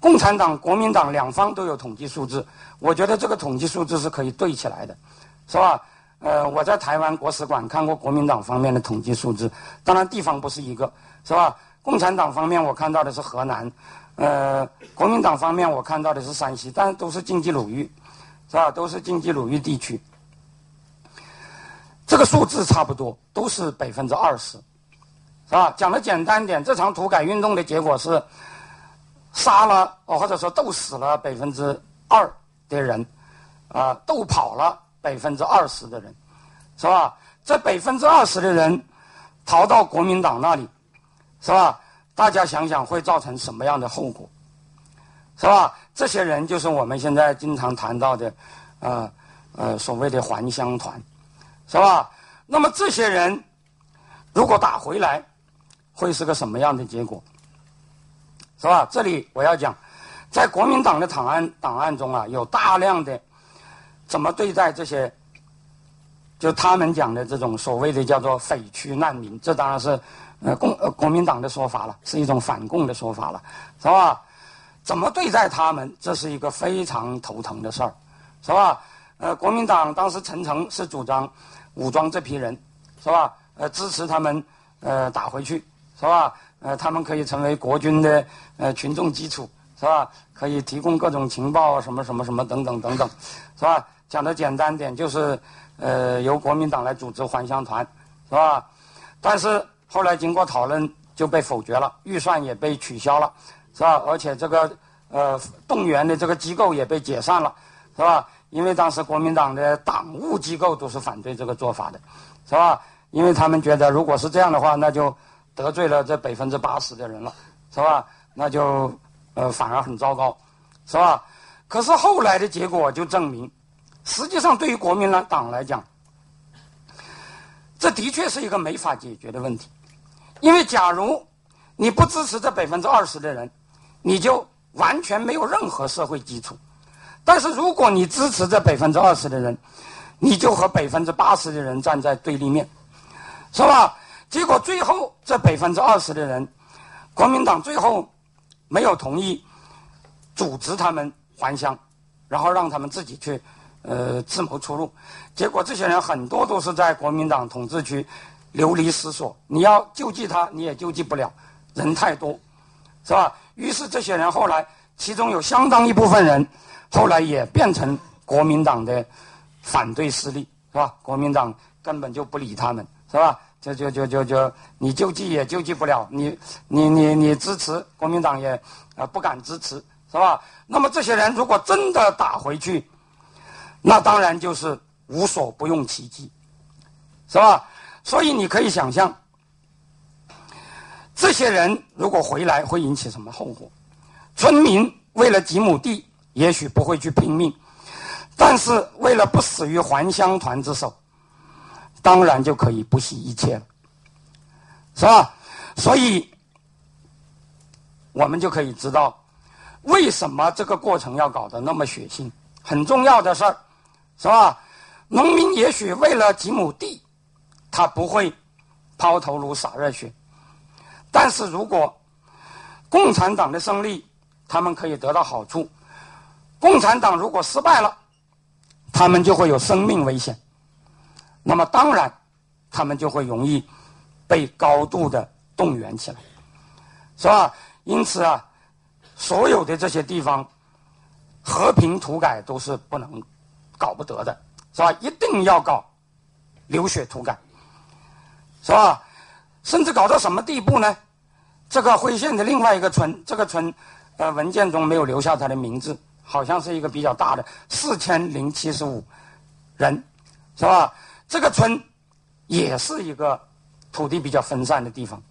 [0.00, 2.44] 共产党、国民党两方都有统计数字，
[2.80, 4.94] 我觉得这个统计数字是可以对起来的，
[5.46, 5.80] 是吧？
[6.18, 9.50] 呃，我在台湾国史馆看过国民党方面的统计数字，
[9.84, 10.92] 当然地方不是一个，
[11.26, 11.54] 是吧？
[11.82, 13.70] 共产党方面我看到的是河南，
[14.14, 17.82] 呃，国民党方面我看到的是山西，但都是经济鲁豫，
[18.48, 18.70] 是吧？
[18.70, 20.00] 都是经济鲁豫地区，
[22.06, 24.56] 这个数字差不多，都是百分之二十。
[25.48, 25.72] 是吧？
[25.76, 28.20] 讲的简单点，这场土改运动的结果是
[29.32, 32.28] 杀了哦，或者说斗死了百分之二
[32.68, 33.06] 的人，
[33.68, 36.12] 啊，斗跑了百分之二十的人，
[36.76, 37.14] 是吧？
[37.44, 38.84] 这百分之二十的人
[39.44, 40.68] 逃到国民党那里，
[41.46, 41.78] 是吧？
[42.12, 44.28] 大家想想会造成什么样的后果，
[45.36, 45.72] 是吧？
[45.94, 48.34] 这些人就是我们现在经常谈到的，
[48.80, 49.08] 呃
[49.54, 51.00] 呃，所谓的还乡团，
[51.68, 52.10] 是吧？
[52.46, 53.40] 那么这些人
[54.32, 55.22] 如果打回来，
[55.94, 57.22] 会是个什么样的结果，
[58.60, 58.84] 是吧？
[58.90, 59.72] 这里我要讲，
[60.28, 63.20] 在国民党的档案档案中啊，有大量的
[64.08, 65.14] 怎么对待这些，
[66.40, 69.96] 就他们讲的这种所谓的叫做匪区难民，这当然是
[70.42, 73.42] 呃共呃国民党的说法了，是一种反共的说法了，
[73.80, 74.20] 是吧？
[74.82, 77.92] 怎么对待他们，这是一个非常头疼的事儿，
[78.42, 78.80] 是吧？
[79.18, 81.30] 呃，国民党当时陈诚是主张
[81.74, 82.56] 武装这批人，
[83.02, 83.32] 是吧？
[83.56, 84.44] 呃，支持他们
[84.80, 85.64] 呃打回去。
[85.98, 86.34] 是吧？
[86.60, 88.22] 呃，他们可以成为国军的
[88.58, 89.48] 呃群众基础，
[89.80, 90.06] 是吧？
[90.34, 93.08] 可以提供各种情报啊，什么什么什么等等等等，
[93.56, 93.82] 是吧？
[94.06, 95.40] 讲的简单点，就是
[95.78, 97.80] 呃由国民党来组织还乡团，
[98.28, 98.62] 是吧？
[99.22, 103.32] 但是后来经过讨论就被否决了，预算也被取消了，
[103.74, 104.02] 是吧？
[104.06, 104.76] 而且这个
[105.10, 107.54] 呃动员的这个机构也被解散了，
[107.96, 108.28] 是吧？
[108.50, 112.00] 因为当时国民党的党务机构都是反对这个做法的，
[112.46, 112.80] 是吧？
[113.10, 115.14] 因为他们觉得如果是这样的话，那就。
[115.56, 117.32] 得罪了这百分之八十的人了，
[117.72, 118.04] 是吧？
[118.34, 118.92] 那就
[119.32, 120.36] 呃反而很糟糕，
[120.84, 121.24] 是吧？
[121.66, 123.50] 可是后来的结果就证明，
[124.04, 125.82] 实际上对于国民党来讲，
[127.78, 129.66] 这的确是一个没法解决的问题。
[130.40, 131.24] 因为假如
[131.76, 133.50] 你不支持这百分之二十的人，
[134.02, 136.54] 你就完全没有任何社会基础；
[137.24, 139.56] 但是如果你支持这百分之二十的人，
[140.18, 142.68] 你就和百分之八十的人站在对立面，
[143.52, 143.96] 是吧？
[144.28, 146.46] 结果最后这百分之二十的人，
[147.14, 148.08] 国民党最后
[148.68, 149.42] 没有同意
[150.34, 151.78] 组织他们还乡，
[152.28, 153.40] 然后让他们自己去
[153.82, 154.92] 呃自谋出路。
[155.34, 158.04] 结果这些人很多都是在国民党统治区
[158.56, 161.30] 流离失所，你要救济他你也救济不了，
[161.74, 162.38] 人太多，
[163.04, 163.30] 是吧？
[163.54, 164.66] 于是这些人后来，
[164.96, 166.46] 其中有相当一部分人
[166.90, 169.04] 后来也变成国民党的
[169.60, 170.94] 反对势力，是吧？
[171.02, 173.38] 国民党根本就不理他们，是吧？
[173.60, 178.58] 就就就就就，你救济也救济不了，你你你你支持国民党也
[178.94, 179.76] 啊不敢支持，
[180.10, 180.42] 是吧？
[180.66, 182.88] 那么这些人如果真的打回去，
[183.82, 184.78] 那当然就是
[185.08, 186.30] 无所不用其极，
[187.28, 187.68] 是吧？
[188.06, 189.12] 所以你可以想象，
[191.12, 193.68] 这些人如果回来会引起什么后果？
[194.36, 197.52] 村民为了几亩地，也许不会去拼命，
[198.36, 200.96] 但是为了不死于还乡团之手。
[202.00, 203.62] 当然就可以不惜一切了，
[204.94, 205.34] 是吧？
[205.74, 206.30] 所以，
[208.12, 209.20] 我们就可以知道，
[209.82, 212.30] 为什么这个过程要搞得那么血腥。
[212.62, 213.56] 很重要的事儿，
[214.16, 214.56] 是吧？
[215.08, 217.02] 农民也许为了几亩地，
[217.76, 218.32] 他不会
[218.96, 220.10] 抛头颅洒热血，
[221.12, 221.94] 但是如果
[222.88, 224.02] 共产党的胜利，
[224.48, 225.68] 他们可以得到好处；
[226.58, 227.94] 共产党如果失败了，
[228.94, 230.34] 他们就会有生命危险。
[231.42, 232.10] 那么当然，
[232.70, 233.62] 他们就会容易
[234.26, 236.16] 被高度的动员起来，
[237.18, 237.52] 是吧？
[237.84, 238.42] 因此啊，
[239.16, 240.48] 所有的这些地方。
[241.42, 243.22] 和平土改都是不能
[243.78, 244.34] 搞不得的，
[244.72, 244.90] 是吧？
[244.98, 245.84] 一定要搞
[246.68, 247.38] 流血土改，
[248.66, 249.00] 是吧？
[249.62, 250.96] 甚至搞到什么地步呢？
[251.70, 253.72] 这个辉县的另外一个村，这个村
[254.16, 259.04] 呃文件中没有留下他的名字，好像是一个比较大的四千零七十五
[259.76, 260.02] 人，
[260.56, 260.92] 是吧？
[261.28, 261.80] 这个村
[262.48, 263.40] 也是一个
[263.92, 265.22] 土地比较分散的地方，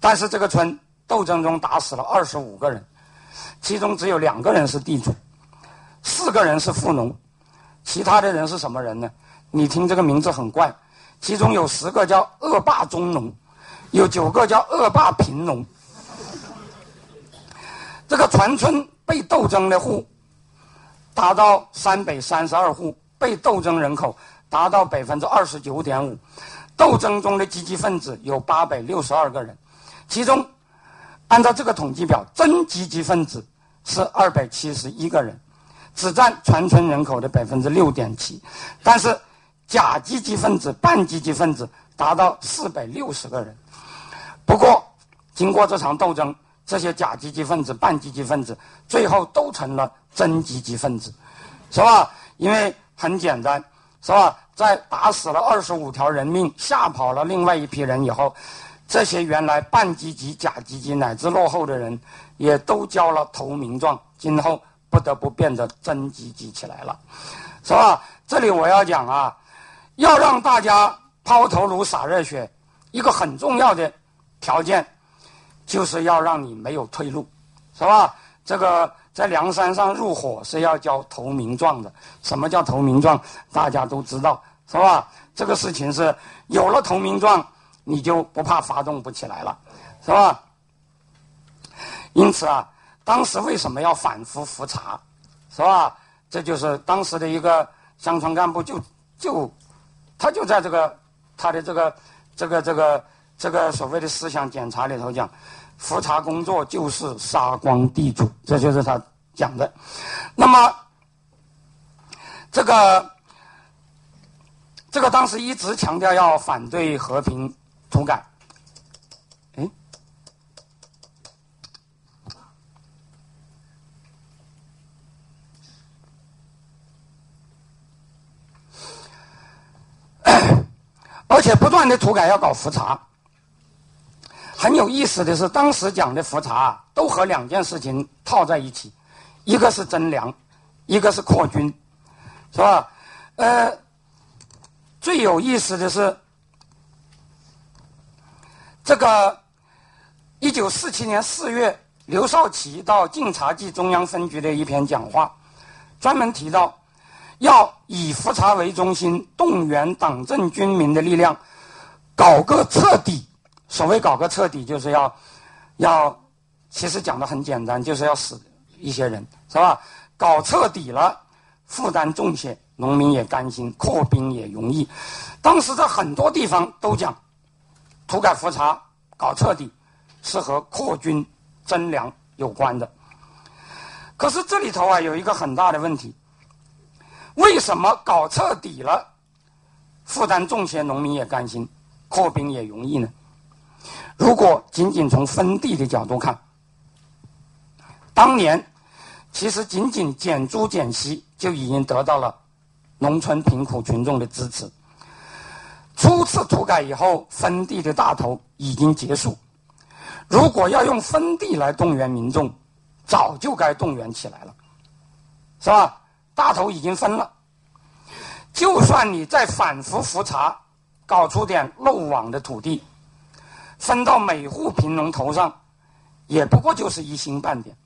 [0.00, 2.82] 但是这个村斗争中打死了二十五个人，
[3.60, 5.14] 其中只有两个人是地主。
[6.02, 7.14] 四个人是富农，
[7.82, 9.10] 其他的人是什么人呢？
[9.50, 10.74] 你听这个名字很怪，
[11.24, 13.32] 其中有十个叫恶霸中农，
[13.92, 15.64] 有九个叫恶霸贫农。
[18.06, 20.06] 这个全村被斗争的户
[21.14, 24.14] 达到三百三十二户，被斗争人口
[24.50, 26.14] 达到百分之二十九点五，
[26.76, 29.56] 斗争中的积极分子有八百六十二个人，
[30.06, 30.46] 其中
[31.28, 33.42] 按照这个统计表，真积极分子
[33.84, 35.40] 是二百七十一个人。
[35.94, 38.42] 只占全村人口的百分之六点七，
[38.82, 39.16] 但是
[39.74, 43.56] 假积极分子、半积极分子达到四百六十个人。
[44.46, 44.80] 不过，
[45.34, 46.32] 经过这场斗争，
[46.64, 48.56] 这些假积极分子、半积极分子
[48.86, 51.12] 最后都成了真积极分子，
[51.72, 52.08] 是吧？
[52.36, 53.60] 因为很简单，
[54.00, 54.38] 是吧？
[54.54, 58.32] 在打死了二十五条人命、吓跑了另外一批人以后，
[58.86, 61.98] 这些原来半积极、假积极乃至落后的人，
[62.36, 64.62] 也都交了投名状，今后。
[64.90, 66.96] 不得不变得真积极起来了，
[67.64, 68.00] 是吧？
[68.28, 69.36] 这里我要讲啊，
[69.96, 72.50] 要让大家抛头颅洒热血，
[72.90, 73.92] 一个很重要的
[74.40, 74.86] 条件，
[75.66, 77.28] 就是要让你没有退路，
[77.76, 78.14] 是吧？
[78.44, 81.92] 这个在梁山上入伙是要交投名状的。
[82.22, 83.20] 什么叫投名状？
[83.52, 85.08] 大家都知道，是吧？
[85.34, 86.14] 这个事情是
[86.48, 87.46] 有了投名状，
[87.84, 89.58] 你就不怕发动不起来了，
[90.04, 90.42] 是吧？
[92.12, 92.68] 因此啊。
[93.06, 94.98] 当时为什么要反复复查，
[95.50, 95.94] 是吧？
[96.30, 97.68] 这就是当时的一个
[97.98, 98.80] 乡村干部，就
[99.18, 99.52] 就
[100.18, 100.98] 他就在这个
[101.36, 101.96] 他的这个
[102.36, 103.04] 这个这个
[103.36, 105.28] 这个所谓的思想检查里头讲，
[105.76, 109.00] 复查工作就是杀光地主，这就是他
[109.34, 109.72] 讲的。
[110.34, 110.74] 那么
[112.52, 113.10] 这个
[114.90, 117.52] 这个当时一直强调要反对和平
[117.90, 118.22] 土改。
[131.28, 132.98] 而且不断的土改要搞复查，
[134.56, 138.92] 很有意思的是，当时讲的复查都和两件事情套在一起，
[139.44, 140.32] 一个是征粮，
[140.86, 141.72] 一个是扩军，
[142.52, 142.88] 是吧？
[143.36, 143.70] 呃，
[145.00, 146.16] 最有意思的是，
[148.82, 149.38] 这个
[150.40, 155.34] 一九四七年四月，刘少奇到晋察冀中央分局的一篇讲话，
[156.00, 156.74] 专门提到。
[157.38, 161.36] 要以复查为中心，动员党政军民的力量，
[162.14, 163.26] 搞个彻底。
[163.68, 165.12] 所谓搞个彻底，就是要
[165.78, 166.16] 要，
[166.70, 168.40] 其实讲的很简单，就是要死
[168.78, 169.80] 一些人，是吧？
[170.16, 171.20] 搞彻底了，
[171.66, 174.88] 负担重些，农民也甘心，扩兵也容易。
[175.42, 177.12] 当时在很多地方都讲，
[178.06, 178.80] 土改复查
[179.16, 179.68] 搞彻底，
[180.22, 181.26] 是和扩军
[181.66, 182.88] 征粮有关的。
[184.16, 186.14] 可是这里头啊，有一个很大的问题。
[187.34, 189.06] 为什么搞彻底了，
[190.04, 191.68] 负担重些，农民也甘心，
[192.08, 193.08] 扩兵也容易呢？
[194.16, 196.38] 如果仅仅从分地的角度看，
[198.14, 198.64] 当年
[199.32, 202.34] 其实仅仅减租减息就已经得到了
[202.98, 204.70] 农村贫苦群众的支持。
[205.96, 209.36] 初次土改以后，分地的大头已经结束。
[210.28, 212.52] 如果要用分地来动员民众，
[213.04, 214.54] 早就该动员起来了，
[215.60, 216.00] 是吧？
[216.34, 217.32] 大头已经分了，
[218.52, 220.56] 就算你再反复复查，
[221.06, 222.82] 搞出点漏网的土地，
[223.78, 225.54] 分到每户贫农头上，
[226.26, 227.76] 也不过就是一星半点。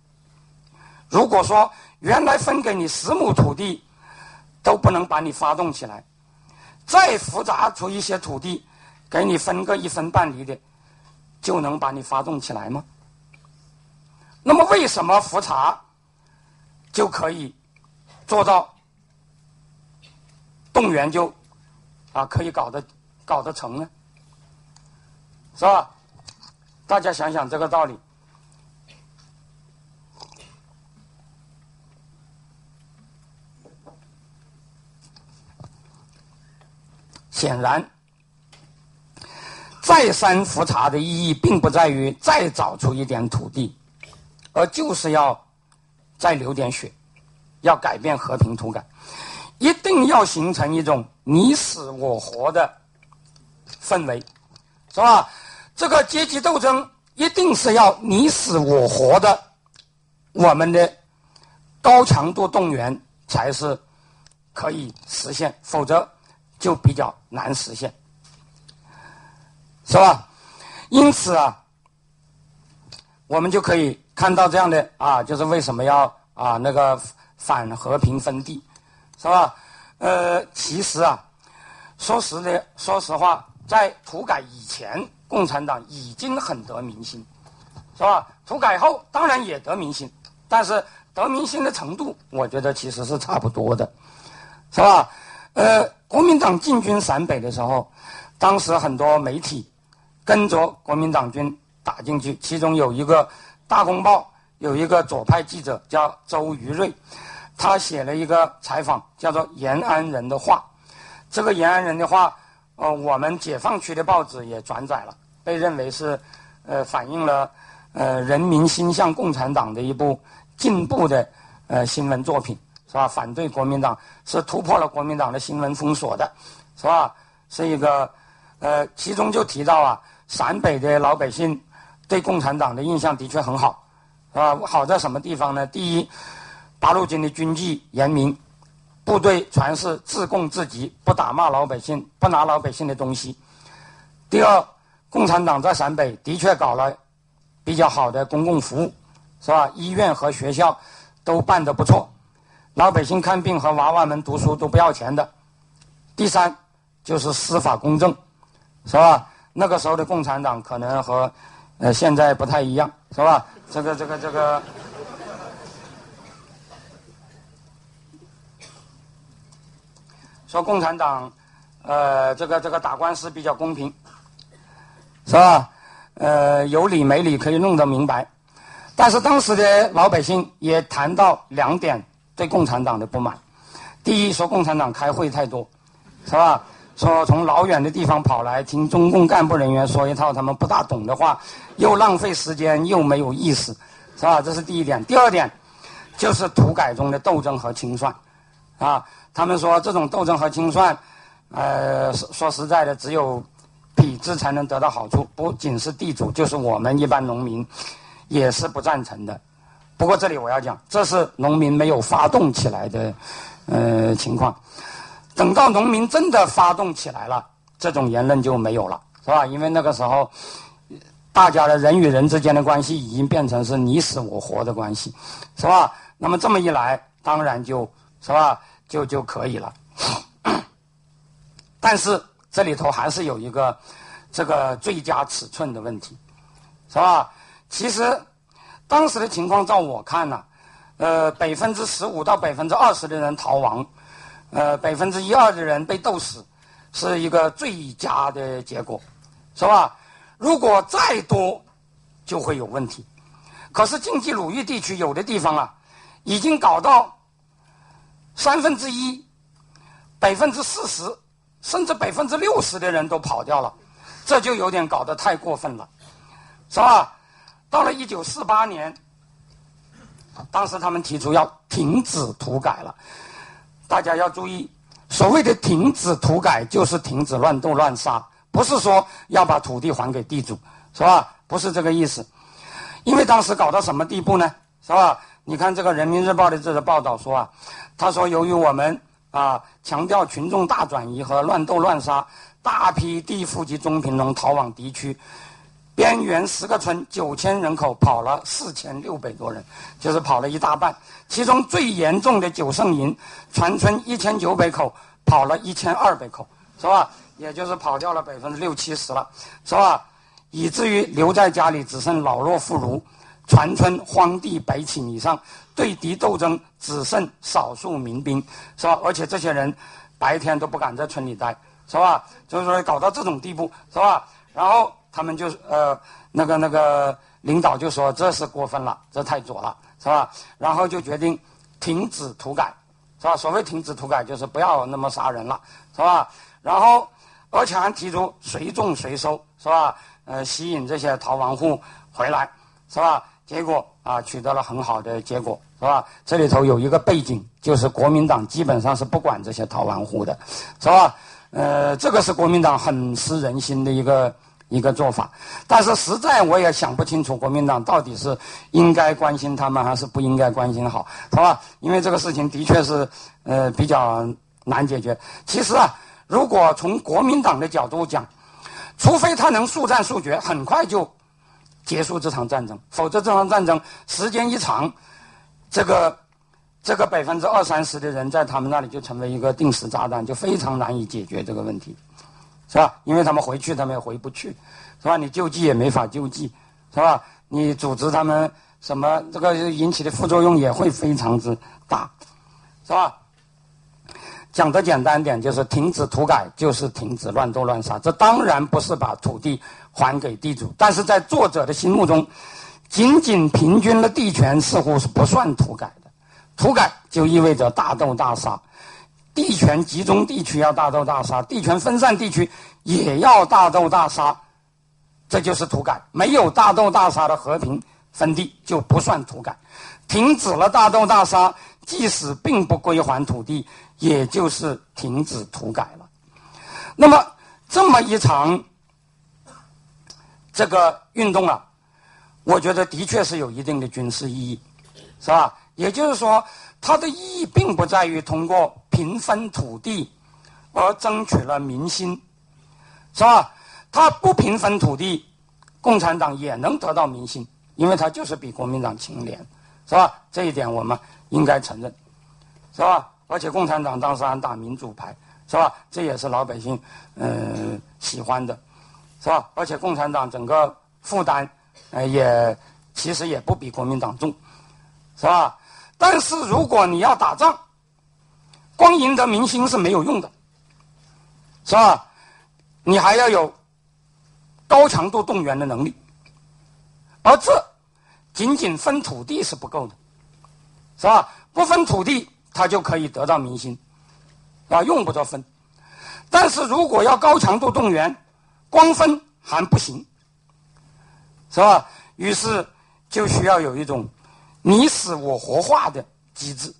[1.08, 1.70] 如果说
[2.00, 3.82] 原来分给你十亩土地，
[4.62, 6.04] 都不能把你发动起来，
[6.86, 8.64] 再复杂出一些土地，
[9.10, 10.58] 给你分个一分半厘的，
[11.40, 12.84] 就能把你发动起来吗？
[14.42, 15.78] 那么为什么复查
[16.92, 17.54] 就可以
[18.28, 18.72] 做到
[20.72, 21.34] 动员就
[22.12, 22.80] 啊可以搞得
[23.24, 23.88] 搞得成呢？
[25.56, 25.90] 是吧？
[26.86, 27.98] 大家想想这个道理。
[37.30, 37.88] 显然，
[39.80, 43.76] 再三复查的意义，并不在于再找出一点土地，
[44.52, 45.46] 而就是要
[46.18, 46.92] 再流点血，
[47.60, 48.84] 要改变和平土改，
[49.58, 52.72] 一定要形成一种你死我活的
[53.82, 54.22] 氛围，
[54.92, 55.28] 是吧？
[55.76, 59.38] 这个阶级斗争一定是要你死我活的，
[60.32, 60.92] 我们的
[61.80, 63.78] 高强度动员才是
[64.52, 66.08] 可以实现，否则。
[66.60, 67.88] 就比较难实现，
[69.86, 70.26] 是吧？
[70.88, 71.56] 因此啊，
[73.28, 77.00] 我们就可以看到这样的啊，就是为什么要啊那个
[77.38, 78.62] 反和平分地，
[79.16, 79.54] 是吧？
[79.98, 81.18] 呃，其实啊，
[81.96, 87.24] 说实的，说实话，在土改以前，共产党已经很得民心，
[87.96, 88.26] 是吧？
[88.44, 90.12] 土改后当然也得民心，
[90.48, 90.84] 但是
[91.14, 93.90] 得民心的程度，我觉得其实是差不多的，
[94.70, 95.08] 是吧？
[95.54, 97.90] 呃，国民党进军陕北的时候，
[98.38, 99.68] 当时很多媒体
[100.24, 103.24] 跟着国民党军打进去，其中有一个
[103.66, 104.20] 《大公报》
[104.58, 106.92] 有一个左派记者叫周瑜瑞，
[107.58, 110.64] 他写了一个采访，叫做《延安人的话》。
[111.30, 112.34] 这个延安人的话，
[112.76, 115.14] 呃，我们解放区的报纸也转载了，
[115.44, 116.18] 被认为是
[116.64, 117.50] 呃反映了
[117.92, 120.18] 呃人民心向共产党的一部
[120.56, 121.28] 进步的
[121.66, 122.58] 呃新闻作品。
[122.90, 123.06] 是吧？
[123.06, 123.94] 反对国民党
[124.24, 126.32] 是突破了国民党的新闻封锁的，
[126.74, 127.14] 是吧？
[127.50, 128.10] 是一个，
[128.60, 131.60] 呃，其中就提到啊，陕北的老百姓
[132.08, 133.84] 对共产党的印象的确很好，
[134.32, 134.58] 是吧？
[134.66, 135.66] 好在什么地方呢？
[135.66, 136.08] 第一，
[136.80, 138.36] 八路军的军纪严明，
[139.04, 143.36] 部队全是自供自给，不打骂老百姓，不拿老百姓的东西。
[144.30, 144.64] 第二，
[145.10, 146.96] 共产党在陕北的确搞了
[147.64, 148.92] 比较好的公共服务，
[149.40, 149.70] 是吧？
[149.74, 150.78] 医院和学校
[151.24, 152.08] 都办得不错。
[152.74, 155.28] 老百姓看病和娃娃们读书都不要钱的。
[156.14, 156.54] 第三，
[157.02, 158.14] 就是司法公正，
[158.84, 159.26] 是吧？
[159.52, 161.32] 那个时候的共产党可能和
[161.78, 163.44] 呃现在不太一样，是吧？
[163.70, 164.62] 这个这个这个，
[170.48, 171.30] 说共产党
[171.84, 173.92] 呃这个这个打官司比较公平，
[175.26, 175.70] 是吧？
[176.14, 178.26] 呃有理没理可以弄得明白，
[178.96, 182.04] 但是当时的老百姓也谈到两点。
[182.34, 183.36] 对共产党的不满，
[184.04, 185.68] 第一说共产党开会太多，
[186.24, 186.62] 是吧？
[186.94, 191.36] 说从老远的地方跑来听中共干部人员说一套他们不大懂的话，
[191.78, 193.76] 又浪费时间又没有意思，
[194.16, 194.40] 是吧？
[194.40, 195.04] 这是第一点。
[195.06, 195.50] 第二点，
[196.16, 198.14] 就是土改中的斗争和清算，
[198.78, 200.96] 啊，他们说这种斗争和清算，
[201.50, 203.42] 呃，说实在的，只有
[203.96, 207.66] 痞子才能得到好处，不仅是地主，就是我们一般农民，
[208.28, 209.40] 也是不赞成的。
[209.96, 213.12] 不过这里我要讲，这是农民没有发动起来的，
[213.66, 214.54] 呃情况。
[215.34, 217.44] 等到农民真的发动起来了，
[217.78, 219.44] 这种言论就没有了，是吧？
[219.46, 220.30] 因为那个时候，
[221.32, 225.12] 大家的人与人之间的关系已经变成是你死我活的关系，
[225.56, 225.92] 是吧？
[226.16, 227.88] 那么这么一来，当然就
[228.20, 229.72] 是吧，就就可以了。
[231.78, 232.20] 但是
[232.50, 233.78] 这里头还是有一个
[234.32, 236.16] 这个最佳尺寸的问题，
[236.88, 237.30] 是吧？
[237.68, 238.20] 其实。
[238.90, 240.42] 当时的情况，照我看呢，
[240.96, 243.84] 呃，百分之十五到百分之二十的人逃亡，
[244.48, 246.42] 呃，百分之一二的人被斗死，
[246.94, 248.98] 是一个最佳的结果，
[249.54, 249.94] 是吧？
[250.38, 251.62] 如果再多，
[252.24, 253.04] 就会有问题。
[253.72, 255.74] 可是经济鲁豫地区有的地方啊，
[256.24, 257.14] 已经搞到
[258.38, 259.22] 三分之一、
[260.20, 261.02] 百分之四十，
[261.60, 263.74] 甚至百分之六十的人都跑掉了，
[264.24, 265.88] 这就有点搞得太过分了，
[266.70, 267.12] 是吧？
[267.68, 268.94] 到了一九四八年，
[270.52, 272.94] 当时他们提出要停止土改了。
[273.88, 274.70] 大家要注意，
[275.08, 280.56] 所谓的停止土改，就是停止乱斗乱杀，不是说要把土地还给地主，
[280.94, 281.28] 是吧？
[281.48, 282.24] 不是这个意思。
[283.02, 284.54] 因为当时搞到什么地步呢？
[284.80, 285.18] 是吧？
[285.48, 287.48] 你看这个《人民日报》的这个报道说啊，
[287.96, 289.00] 他说由于我们
[289.30, 292.22] 啊强调群众大转移和乱斗乱杀，
[292.62, 295.16] 大批地富及中贫农逃往敌区。
[295.96, 299.64] 边缘十个村九千人口跑了四千六百多人，
[299.98, 300.94] 就是跑了一大半。
[301.28, 303.16] 其中最严重的九圣营
[303.50, 304.94] 全村一千九百口
[305.24, 306.46] 跑了一千二百口，
[306.78, 307.08] 是吧？
[307.38, 309.26] 也就是跑掉了百分之六七十了，
[309.64, 310.04] 是吧？
[310.50, 313.00] 以至于留在家里只剩老弱妇孺，
[313.48, 315.40] 全村荒地百顷以上，
[315.74, 318.40] 对敌斗争只剩少数民兵，
[318.76, 319.00] 是吧？
[319.02, 319.74] 而且这些人
[320.18, 321.56] 白天都不敢在村里待，
[321.88, 322.22] 是吧？
[322.46, 324.28] 就是说搞到这种地步，是吧？
[324.52, 325.98] 然后他们就呃
[326.30, 330.30] 那个那个领导就说这是过分了，这太左了，是吧？
[330.58, 331.38] 然后就决定
[331.80, 332.72] 停止土改，
[333.18, 333.34] 是吧？
[333.34, 335.58] 所谓停止土改，就是不要那么杀人了，
[335.96, 336.28] 是吧？
[336.60, 337.08] 然后
[337.48, 339.96] 而且还提出随种随收，是吧？
[340.26, 341.80] 呃，吸引这些逃亡户
[342.12, 342.46] 回来，
[342.90, 343.24] 是吧？
[343.48, 346.04] 结果啊，取得了很好的结果，是吧？
[346.26, 350.38] 这里头有一个背景，就是国民党基本上是不管这些逃亡户的，
[350.78, 351.14] 是吧？
[351.52, 354.34] 呃，这个是国民党很失人心的一个
[354.68, 355.30] 一个做法。
[355.66, 358.36] 但是实在我也想不清楚，国民党到底是
[358.72, 361.58] 应该关心他们，还是不应该关心好，是吧？
[361.80, 363.08] 因为这个事情的确是
[363.44, 364.28] 呃比较
[364.64, 365.18] 难解决。
[365.46, 365.96] 其实啊，
[366.26, 368.26] 如果从国民党的角度讲，
[368.98, 371.10] 除非他能速战速决，很快就
[371.88, 374.92] 结束这场战争，否则这场战争时间一长，
[375.70, 376.14] 这个
[376.82, 381.96] 这个百分之二三十的人在他们那里就成为一个定时炸弹，就非常难以解决这个问题，
[382.68, 382.94] 是吧？
[383.04, 384.50] 因为他们回去，他们也回不去，
[385.02, 385.16] 是吧？
[385.16, 386.52] 你救济也没法救济，
[386.92, 387.24] 是吧？
[387.48, 388.52] 你组织他们
[388.82, 391.56] 什么，这个引起的副作用也会非常之
[391.88, 392.10] 大，
[392.86, 393.16] 是吧？
[394.52, 397.98] 讲的简单点，就是停止土改，就是停止乱斗乱杀。
[397.98, 399.60] 这当然不是把土地
[399.92, 402.26] 还给地主，但是在作者的心目中，
[402.88, 406.10] 仅仅平均了地权似乎是不算土改的。
[406.56, 408.60] 土改就意味着大斗大杀，
[409.34, 412.50] 地权集中地区要大斗大杀，地权分散地区
[412.82, 414.36] 也要大斗大杀，
[415.28, 416.00] 这就是土改。
[416.10, 417.80] 没有大斗大杀的和平
[418.10, 419.56] 分地就不算土改。
[420.08, 421.54] 停止了大斗大杀，
[421.84, 423.64] 即使并不归还土地。
[423.98, 426.08] 也就是停止土改了。
[426.96, 427.24] 那么，
[427.68, 428.62] 这么一场
[430.52, 431.64] 这个运动啊，
[432.44, 434.60] 我觉得的确是有一定的军事意义，
[435.20, 435.56] 是吧？
[435.76, 436.44] 也就是说，
[436.80, 440.10] 它的意义并不在于通过平分土地
[440.72, 442.20] 而争取了民心，
[443.14, 443.52] 是吧？
[443.92, 445.24] 它不平分土地，
[445.80, 447.46] 共产党也能得到民心，
[447.76, 449.38] 因为它就是比国民党清廉，
[449.86, 450.12] 是吧？
[450.32, 450.98] 这一点我们
[451.28, 451.94] 应该承认，
[452.74, 453.08] 是吧？
[453.28, 455.14] 而且共产党当时还打民主牌，
[455.46, 455.72] 是吧？
[455.90, 456.80] 这也是老百姓
[457.14, 458.58] 嗯喜欢的，
[459.22, 459.48] 是吧？
[459.54, 461.48] 而且共产党整个负担
[461.90, 462.56] 呃也
[462.94, 464.34] 其实也不比国民党重，
[465.16, 465.56] 是吧？
[465.98, 467.56] 但是如果你要打仗，
[468.76, 470.30] 光赢得民心是没有用的，
[471.64, 472.06] 是吧？
[472.84, 473.52] 你还要有
[474.66, 475.94] 高强度动员的能力，
[477.22, 477.52] 而这
[478.32, 479.94] 仅仅分土地是不够的，
[480.96, 481.28] 是吧？
[481.52, 482.26] 不分土地。
[482.58, 483.78] 他就可以得到民心，
[484.68, 485.44] 啊，用不着分。
[486.28, 488.12] 但是如果要高强度动员，
[488.68, 490.04] 光分还不行，
[491.52, 491.86] 是吧？
[492.16, 492.66] 于是
[493.08, 494.08] 就需要有一种
[494.60, 496.04] 你死我活化的
[496.34, 496.74] 机制，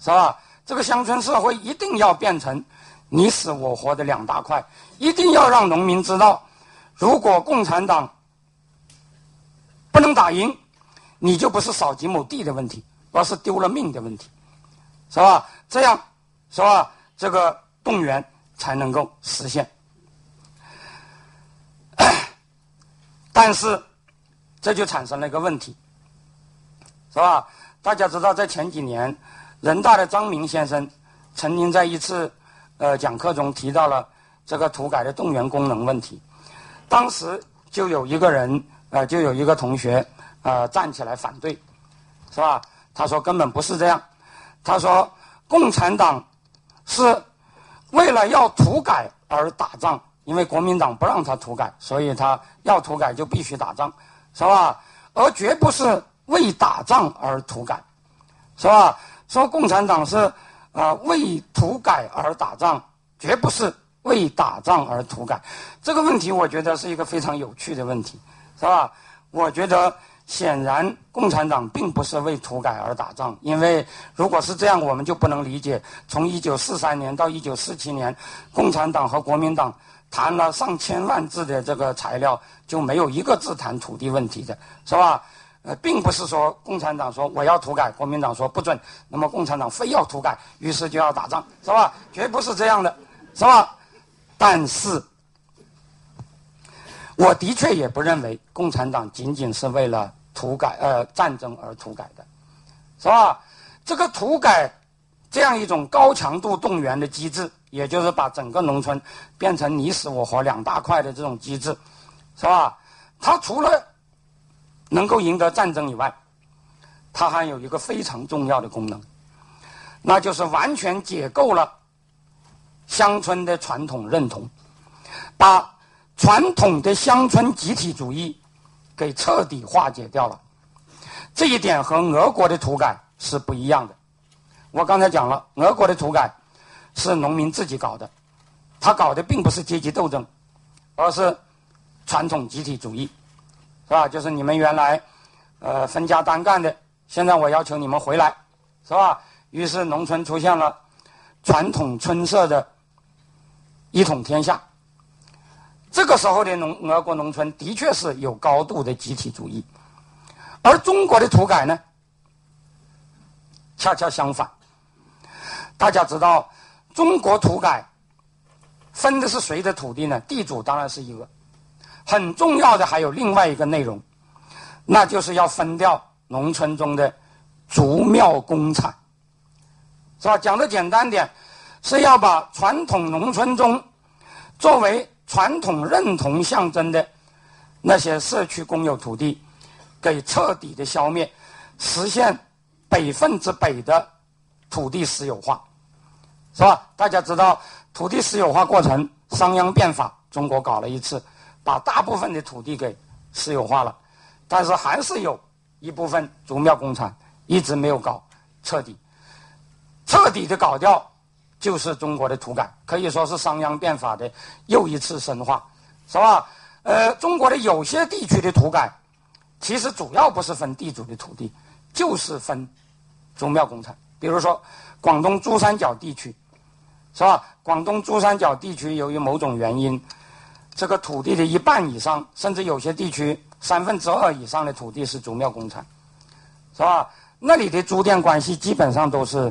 [0.00, 0.38] 是吧？
[0.64, 2.64] 这个乡村社会一定要变成
[3.10, 4.64] 你死我活的两大块，
[4.96, 6.42] 一定要让农民知道，
[6.94, 8.10] 如果共产党
[9.92, 10.56] 不能打赢，
[11.18, 12.82] 你就不是少几亩地的问题，
[13.12, 14.30] 而是丢了命的问题。
[15.14, 15.48] 是吧？
[15.68, 15.96] 这样，
[16.50, 16.90] 是吧？
[17.16, 18.22] 这个动员
[18.56, 19.64] 才能够实现。
[23.32, 23.80] 但是，
[24.60, 25.76] 这就产生了一个问题，
[27.12, 27.46] 是吧？
[27.80, 29.16] 大家知道，在前几年，
[29.60, 30.90] 人大的张明先生
[31.36, 32.28] 曾经在一次
[32.78, 34.08] 呃讲课中提到了
[34.44, 36.20] 这个土改的动员功能问题。
[36.88, 38.60] 当时就有一个人，
[38.90, 40.04] 呃，就有一个同学，
[40.42, 41.56] 呃，站起来反对，
[42.32, 42.60] 是吧？
[42.92, 44.02] 他说根本不是这样。
[44.64, 45.08] 他说
[45.46, 46.24] ：“共产党
[46.86, 47.22] 是
[47.90, 53.92] 为了要土改而打仗，因为国民党不让他土改，所以他要土改就必须打仗，
[54.32, 54.80] 是吧？
[55.12, 57.78] 而绝不是为打仗而土改，
[58.56, 58.98] 是吧？
[59.28, 60.32] 说共产党是
[60.72, 62.82] 啊为土改而打仗，
[63.18, 63.70] 绝不是
[64.04, 65.38] 为打仗而土改。
[65.82, 68.18] 这个问题，我觉得是一个非常有趣的问题，
[68.58, 68.90] 是吧？
[69.30, 69.94] 我觉得。”
[70.26, 78.14] 显然，共产党并不是为土改而打仗，因为如果是这样，我们就不能理解，从一九四三年到一九四七年，
[78.52, 79.72] 共产党和国民党
[80.10, 84.56] 谈了上千万字的这个材料，就没有一个字谈土地问题的，
[84.86, 85.22] 是吧？
[85.62, 88.78] 呃，并不是说共产党说我要土改，国民党说不准，
[89.08, 91.92] 那么共产党非要土改，于是就要打仗，是吧？
[92.12, 92.96] 绝不是这样的，
[93.34, 93.76] 是吧？
[94.38, 95.02] 但是。
[97.16, 102.24] 我的确也不认为共产党仅仅是为了土改呃战争而土改的，
[102.98, 103.40] 是吧？
[103.84, 104.70] 这个土改
[105.30, 109.00] 这样一种高强度动员的机制，也就是把整个农村
[109.36, 111.76] 变成你死我活两大块的这种机制，
[112.36, 112.76] 是吧？
[113.20, 113.86] 它除了
[114.90, 116.12] 能够赢得战争以外，
[117.12, 119.00] 它还有一个非常重要的功能，
[120.02, 121.72] 那就是完全解构了
[122.86, 124.48] 乡村的传统认同，
[125.36, 125.73] 把
[126.16, 128.40] 传统的乡村集体主义
[128.96, 130.40] 给彻底化解掉了。
[131.34, 133.94] 这一点和俄国的土改是不一样的。
[134.70, 136.32] 我刚才讲了，俄国的土改
[136.94, 138.08] 是农民自己搞的，
[138.80, 140.24] 他搞的并不是阶级斗争，
[140.96, 141.36] 而是
[142.06, 143.06] 传统集体主义，
[143.88, 144.06] 是吧？
[144.08, 145.00] 就是你们原来
[145.58, 146.74] 呃分家单干的，
[147.08, 148.34] 现在我要求你们回来，
[148.86, 149.20] 是吧？
[149.50, 150.76] 于是农村出现了
[151.42, 152.66] 传统村社的
[153.90, 154.60] 一统天下。
[155.94, 159.64] 这个时候的农俄国农村的确是有高度的集体主义。
[160.60, 161.78] 而中国的土改呢，
[163.76, 164.50] 恰恰相反。
[165.78, 166.50] 大家知道，
[166.94, 167.86] 中国土改
[168.92, 170.18] 分的是谁的土地呢？
[170.22, 171.28] 地主当然是一个，
[172.04, 174.02] 很重要的还有另外一个内容，
[174.84, 177.14] 那就是要分掉农村中的
[177.68, 178.92] 族庙公产，
[180.18, 180.36] 是吧？
[180.38, 181.30] 讲的简单点，
[181.82, 183.80] 是要把传统农村中
[184.58, 187.06] 作为传统认同象征的
[187.80, 189.40] 那些社区公有土地。
[190.02, 191.32] 给彻底的消灭，
[191.78, 192.38] 实现
[192.90, 194.06] 百分之百的
[194.68, 195.64] 土地私有化，
[196.52, 196.86] 是吧？
[196.94, 197.58] 大家知道
[197.94, 201.24] 土地私有化过程，商鞅变法，中国搞了一次，
[201.64, 202.94] 把大部分的土地给
[203.32, 203.96] 私有化了，
[204.46, 205.40] 但是还是有
[205.80, 208.22] 一部分族庙公产一直没有搞
[208.62, 208.94] 彻底，
[210.04, 211.02] 彻底的搞掉，
[211.64, 214.30] 就是中国的土改，可以说是商鞅变法的
[214.66, 215.64] 又一次深化，
[216.06, 216.46] 是吧？
[216.82, 218.92] 呃，中国的有些地区的土改。
[219.60, 221.50] 其实主要不是分地主的土地，
[221.94, 222.68] 就是分
[223.34, 223.96] 宗庙公产。
[224.18, 224.60] 比如说，
[225.00, 226.34] 广东珠三角地区，
[227.14, 227.42] 是吧？
[227.62, 229.98] 广东珠三角地区由于某种原因，
[230.74, 235.86] 这个土地的一半以上，甚至有些地区三分之二以上的土地是宗庙公产，
[236.76, 237.08] 是吧？
[237.38, 239.50] 那里的租佃关系基本上都是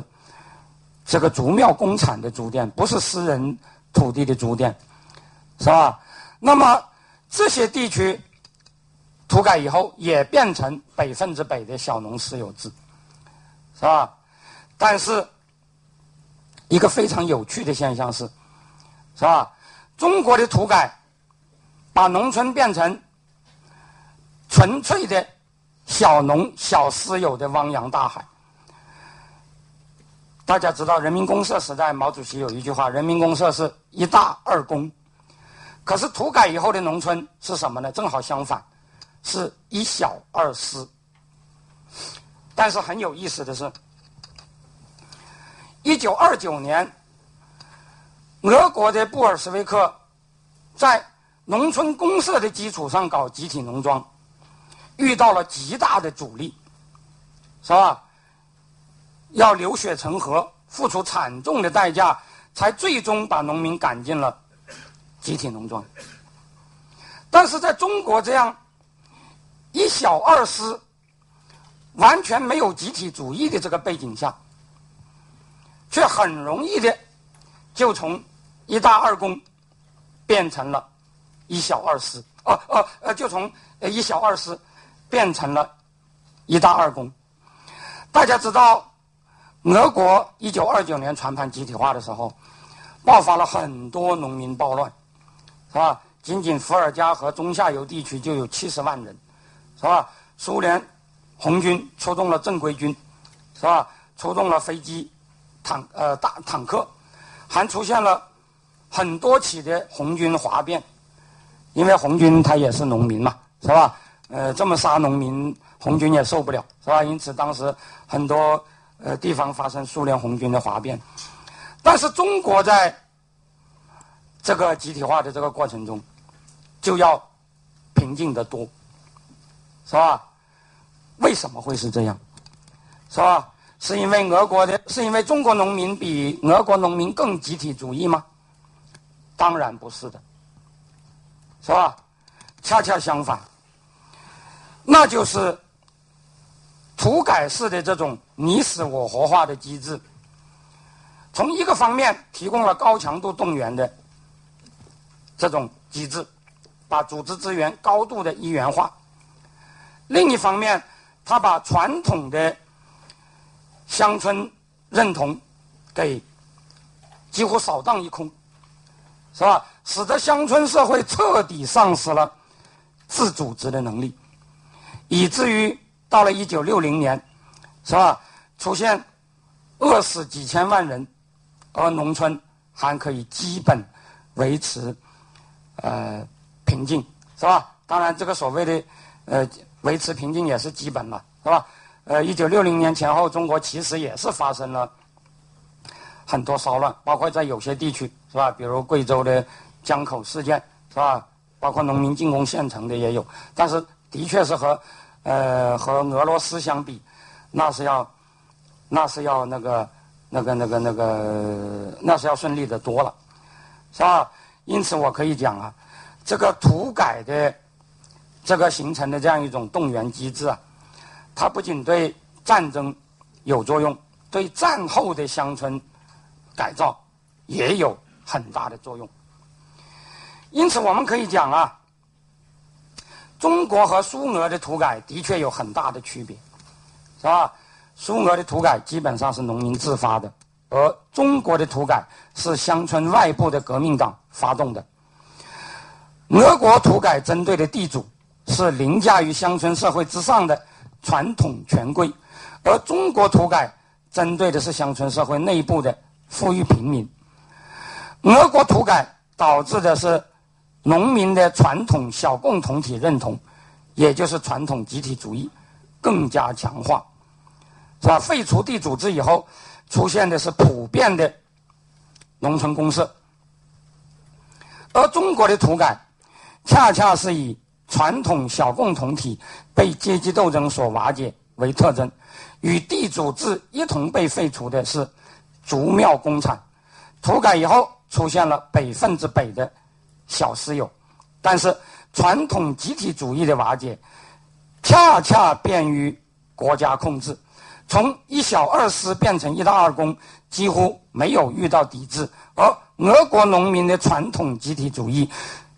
[1.04, 3.58] 这个竹庙工厂的租佃，不是私人
[3.92, 4.74] 土地的租佃，
[5.58, 6.00] 是吧？
[6.40, 6.82] 那么
[7.28, 8.20] 这些地区。
[9.26, 12.70] 土改以后也变成百分之百的小农私有制，
[13.74, 14.14] 是吧？
[14.76, 15.26] 但是
[16.68, 18.30] 一个非常有趣的现象是，
[19.16, 19.50] 是吧？
[19.96, 20.94] 中国的土改
[21.92, 23.02] 把农村变成
[24.50, 25.26] 纯粹的
[25.86, 28.24] 小农小私有的汪洋大海。
[30.44, 34.90] 大家知道，人民公社时代，毛主席有一句话：“人民公社是一大二公。”
[35.84, 37.90] 可是土改以后的农村是什么呢？
[37.92, 38.62] 正好相反。
[39.26, 40.86] 是一小二私，
[42.54, 43.72] 但是很有意思的是，
[45.82, 46.92] 一九二九年，
[48.42, 49.90] 俄国的布尔什维克
[50.76, 51.02] 在
[51.46, 54.06] 农村公社的基础上搞集体农庄，
[54.98, 56.54] 遇到了极大的阻力，
[57.62, 58.03] 是吧？
[59.34, 62.18] 要流血成河，付出惨重的代价，
[62.54, 64.36] 才最终把农民赶进了
[65.20, 65.84] 集体农庄。
[67.30, 68.56] 但是在中国这样。
[69.76, 70.80] 一小二私，
[71.94, 74.32] 完全没有集体主义的这个背景下，
[75.90, 76.96] 却很容易的
[77.74, 78.22] 就从
[78.66, 79.36] 一大二公
[80.26, 80.88] 变成了
[81.48, 84.56] 一小二私，哦哦呃，就从一小二私
[85.10, 85.68] 变成了
[86.46, 87.10] 一大二公。
[88.12, 88.93] 大家知道，
[89.64, 92.32] 俄国一九二九年全盘集体化的时候，
[93.04, 94.92] 爆发了很多农民暴乱，
[95.72, 96.00] 是吧？
[96.22, 99.16] 仅仅伏尔加和中下游地区就有七十万人。
[99.76, 100.08] 是吧？
[100.36, 100.80] 苏联
[101.36, 102.94] 红军出动了正规军，
[103.54, 103.88] 是吧？
[104.16, 105.10] 出动了飞机、
[105.62, 106.86] 坦呃大坦克，
[107.48, 108.22] 还出现了
[108.88, 110.82] 很多起的红军哗变。
[111.72, 113.96] 因为红军他也是农民嘛，是吧？
[114.28, 117.02] 呃，这么杀农民，红军也受不了，是吧？
[117.02, 117.74] 因此当时
[118.06, 118.62] 很多
[118.98, 121.00] 呃地方发生苏联红军的哗变。
[121.82, 122.94] 但是中国在
[124.42, 126.00] 这个集体化的这个过程中，
[126.80, 127.22] 就要
[127.94, 128.66] 平静得多。
[129.86, 130.24] 是吧？
[131.18, 132.18] 为什么会是这样？
[133.10, 133.50] 是吧？
[133.80, 138.24] 是因为俄国的，是因为中国农民比俄国农民更集体主义吗？
[139.36, 140.18] 当然不是的，
[141.60, 141.94] 是吧？
[142.62, 143.38] 恰恰相反，
[144.84, 145.58] 那就是
[146.96, 150.00] 土改式的这种你死我活化的机制，
[151.32, 153.92] 从一个方面提供了高强度动员的
[155.36, 156.26] 这种机制，
[156.88, 158.92] 把组织资源高度的一元化。
[160.08, 160.82] 另一方面，
[161.24, 162.56] 他把传统的
[163.86, 164.50] 乡村
[164.90, 165.40] 认同
[165.94, 166.20] 给
[167.30, 168.30] 几乎扫荡一空，
[169.32, 169.64] 是吧？
[169.84, 172.32] 使得乡村社会彻底丧失了
[173.06, 174.16] 自组织的能力，
[175.08, 175.78] 以至于
[176.08, 177.22] 到了一九六零年，
[177.84, 178.20] 是吧？
[178.58, 179.02] 出现
[179.78, 181.06] 饿死几千万人，
[181.72, 182.40] 而农村
[182.72, 183.78] 还可以基本
[184.34, 184.94] 维持
[185.76, 186.26] 呃
[186.64, 187.04] 平静，
[187.38, 187.70] 是吧？
[187.86, 188.82] 当然，这个所谓的
[189.26, 189.48] 呃
[189.82, 191.66] 维持平静也是基本了，是吧？
[192.04, 194.90] 呃，一九六零年前后，中国其实也是发生了
[196.26, 198.50] 很多骚乱，包括在有些地区，是吧？
[198.50, 199.44] 比如贵州的
[199.82, 201.26] 江口事件，是吧？
[201.60, 204.78] 包括农民进攻县城的也有，但是的确是和
[205.22, 207.00] 呃和俄罗斯相比，
[207.56, 208.10] 那是要
[208.88, 209.88] 那是要那个
[210.28, 213.14] 那个那个那个那是要顺利的多了，
[213.92, 214.28] 是吧？
[214.64, 215.72] 因此，我可以讲啊，
[216.24, 217.54] 这个土改的
[218.42, 220.58] 这个形成的这样一种动员机制啊。
[221.32, 222.12] 它不仅对
[222.44, 222.92] 战争
[223.44, 223.96] 有作用，
[224.32, 225.80] 对战后的乡村
[226.56, 226.98] 改造
[227.46, 229.08] 也有很大的作用。
[230.50, 231.78] 因此，我们可以讲啊，
[233.38, 236.36] 中国和苏俄的土改的确有很大的区别，
[237.24, 237.50] 是吧？
[237.94, 240.30] 苏俄的土改基本上是农民自发的，
[240.68, 244.84] 而中国的土改是乡村外部的革命党发动的。
[246.28, 248.06] 俄国土改针对的地主
[248.48, 250.60] 是凌驾于乡村社会之上的。
[251.06, 252.10] 传统权贵，
[252.62, 253.70] 而中国土改
[254.10, 255.94] 针对的是乡村社会内部的
[256.28, 257.06] 富裕平民。
[258.22, 259.06] 俄国土改
[259.36, 260.24] 导致的是
[260.82, 263.38] 农民的传统小共同体认同，
[263.96, 265.50] 也就是传统集体主义
[266.00, 267.04] 更加强化，
[268.04, 268.18] 是吧？
[268.18, 269.46] 废除地主制以后，
[269.88, 271.32] 出现的是普遍的
[272.38, 273.10] 农村公社，
[274.92, 275.98] 而中国的土改
[276.64, 277.58] 恰恰是以。
[277.86, 279.38] 传统小共同体
[279.74, 282.10] 被阶级斗争所瓦解为特征，
[282.62, 285.06] 与地主制一同被废除的是
[285.64, 286.58] 竹庙工厂。
[287.20, 289.70] 土改以后出现了北分之北的
[290.26, 290.90] 小私有，
[291.42, 291.76] 但是
[292.14, 293.96] 传统集体主义的瓦解，
[294.82, 296.18] 恰恰便于
[296.56, 297.36] 国家控制。
[297.86, 300.16] 从一小二私变成一大二公，
[300.50, 302.64] 几乎没有遇到抵制，而
[302.98, 305.28] 俄国农民的传统集体主义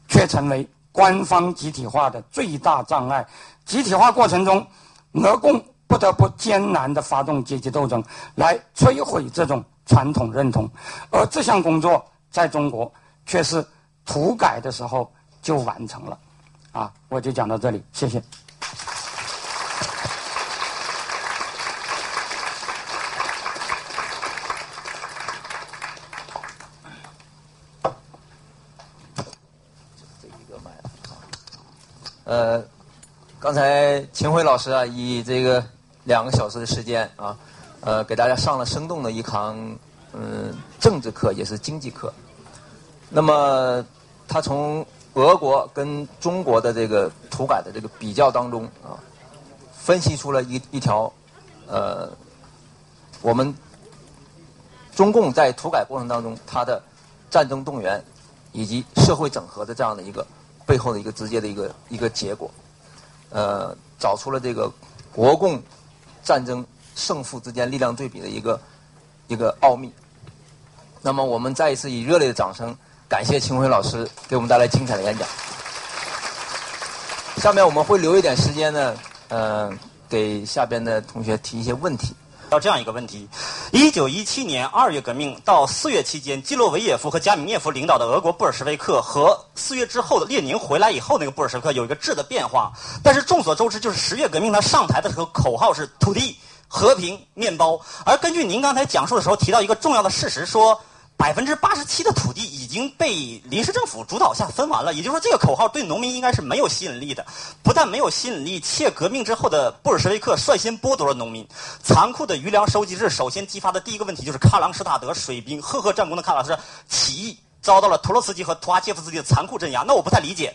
[0.09, 0.69] 却成为。
[0.97, 3.23] 官方集体化的最大障碍，
[3.66, 4.66] 集体化过程中，
[5.12, 8.03] 俄共不得不艰难地发动阶级斗争，
[8.35, 10.66] 来摧毁这种传统认同，
[11.11, 12.91] 而这项工作在中国
[13.27, 13.62] 却是
[14.07, 15.12] 土改的时候
[15.43, 16.19] 就完成了，
[16.73, 18.23] 啊，我就讲到这里，谢谢。
[32.37, 32.63] 呃，
[33.41, 35.65] 刚才秦晖老师啊，以这个
[36.05, 37.35] 两个小时的时间啊，
[37.81, 39.57] 呃，给大家上了生动的一堂
[40.13, 42.13] 嗯政治课，也是经济课。
[43.09, 43.83] 那么
[44.29, 44.85] 他从
[45.15, 49.01] 俄国跟中国的这个土改的这个比较当中啊，
[49.75, 51.11] 分析出了一一条
[51.67, 52.07] 呃，
[53.23, 53.55] 我们
[54.95, 56.83] 中共在土改过程当中，它的
[57.31, 58.05] 战争动员
[58.53, 60.27] 以及社会整合的这样的一个。
[60.66, 62.51] 背后的一个直接的一个一个结果，
[63.30, 64.70] 呃，找出了这个
[65.12, 65.62] 国共
[66.24, 66.66] 战争
[66.97, 68.60] 胜负之间力量对比的一个
[69.28, 69.93] 一个奥秘。
[71.02, 72.76] 那么，我们再一次以热烈的掌声
[73.09, 75.28] 感谢秦晖老师给我们带来精彩的演讲。
[77.36, 78.97] 下面我们会留一点时间呢，
[79.28, 79.70] 呃，
[80.09, 82.12] 给下边的同学提一些问题。
[82.48, 83.28] 到这样一个问题：
[83.73, 92.73] 一九一七年二月革命到四月期间，基洛维耶夫和加米涅夫领导的俄国布尔什维克和四月之后的列宁回来以后，那个布尔什维克有一个质的变化。
[93.02, 96.36] 但是众所周知，就是十月革命他上台的时候，口号是土地、
[96.68, 97.81] 和平、面包。
[98.05, 100.81] 而根据您刚才讲述的时候提到一个重要的事实，说。
[101.16, 107.24] 百分之八十七的土地已经被临时政府主导下分完了，也就是说，这个口号对农民应该是没有吸引力的。
[107.62, 111.47] 不但没有吸引力，且革命之后的布尔什维克率先剥夺了农民。
[111.82, 116.56] 残酷的余粮收集制首先激发的第一个问题就是喀朗施塔德水兵赫赫战功的喀朗施
[116.86, 119.82] 起义，遭到了托洛茨基和图阿切夫斯基的残酷镇压。
[119.86, 120.55] 那我不太理解，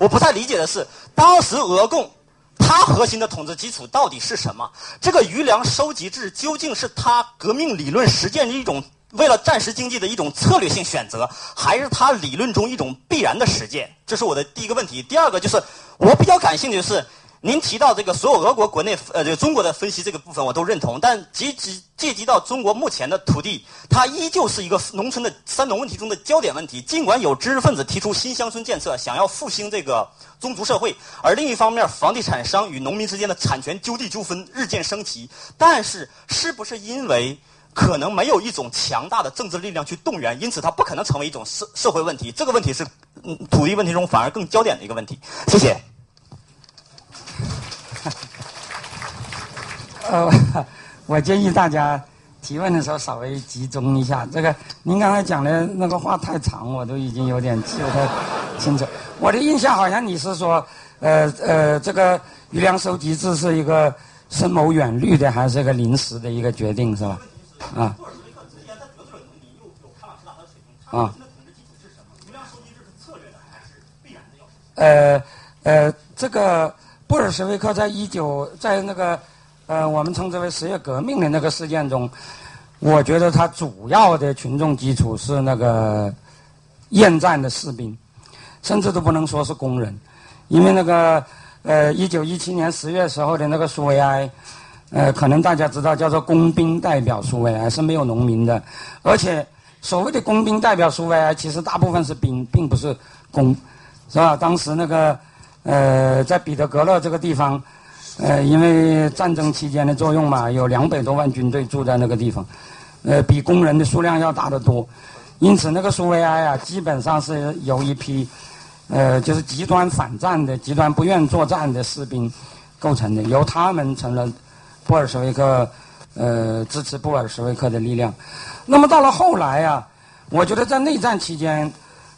[0.00, 0.84] 我不太理解的是，
[1.14, 2.10] 当时俄共
[2.58, 4.68] 它核心的统治基础到底是什么？
[5.00, 8.82] 这个余粮收集制究竟是它革命理论实践的一种？
[9.12, 13.90] 为了战时经济的一种策略性选择，还是他理论中一种必然的实践？
[14.06, 15.02] 这是我的第一个问题。
[15.02, 15.62] 第二个就是，
[15.98, 17.04] 我比较感兴趣的是，
[17.42, 26.80] 您提到这个所有俄国国内呃，这个中国的分析这个部分我都认同，但及及借及到中国目前的土地，它依旧是一个农村的三农问题中的焦点问题。
[26.80, 30.08] 尽管有知识分子提出新乡村建设，想要复兴这个
[30.40, 35.28] 宗族社会，而另一方面，房地产商与农民之间的产权纠地纠纷日渐升级，
[35.58, 37.38] 但是是不是因为？
[37.74, 42.30] 可能没有一种强大的政治力量去动员，因此它不可能成为一种社社会问题。
[42.30, 42.86] 这个问题是
[43.22, 45.18] 嗯土地问题中反而更焦点的一个问题。
[45.48, 45.76] 谢谢。
[50.10, 50.30] 呃，
[51.06, 52.02] 我建议大家
[52.42, 54.26] 提问的时候稍微集中一下。
[54.30, 58.06] 这个您刚才讲的那个话太长，我都已经有点记不太
[58.58, 58.84] 清楚。
[59.20, 60.66] 我的印象好像你是说，
[61.00, 62.20] 呃呃，这个
[62.50, 63.94] 余粮收集制是一个
[64.28, 67.16] 深谋远虑的，还是一个临时的一个决定，是吧？
[67.74, 67.96] 啊。
[70.90, 71.14] 啊。
[74.74, 75.22] 呃
[75.62, 76.74] 呃，这个
[77.06, 79.18] 布尔什维克在一九在那个。
[79.68, 82.10] 呃，我们称之为十月革命的那个事件中，
[82.80, 86.12] 我觉得他主要的群众基础是那个
[86.90, 87.96] 厌战的士兵，
[88.62, 89.98] 甚至都不能说是工人，
[90.48, 91.24] 因为那个
[91.62, 94.28] 呃，一九一七年十月时候的那个苏维埃，
[94.92, 98.62] 呃，可能大家知道叫做工兵代表苏维埃是没有农民的，
[99.02, 99.44] 而且
[99.80, 102.96] 所谓的工兵代表苏维埃，其实大部分是兵，并不是
[103.30, 103.56] 工，
[104.08, 104.36] 是吧？
[104.36, 105.18] 当时那个
[105.64, 107.60] 呃，在彼得格勒这个地方。
[108.18, 112.44] 呃，因为战争期间的作用嘛，有两百多万军队住在那个地方，
[113.04, 114.86] 呃，比工人的数量要大得多，
[115.38, 118.28] 因此那个苏维埃啊，基本上是由一批，
[118.88, 122.30] 呃，就是极端反战的、极端不愿作战的士兵
[122.78, 124.30] 构成的，由他们成了
[124.86, 125.68] 布尔什维克，
[126.14, 128.12] 呃，支持布尔什维克的力量。
[128.66, 129.86] 那么到了后来啊，
[130.30, 131.72] 我觉得在内战期间，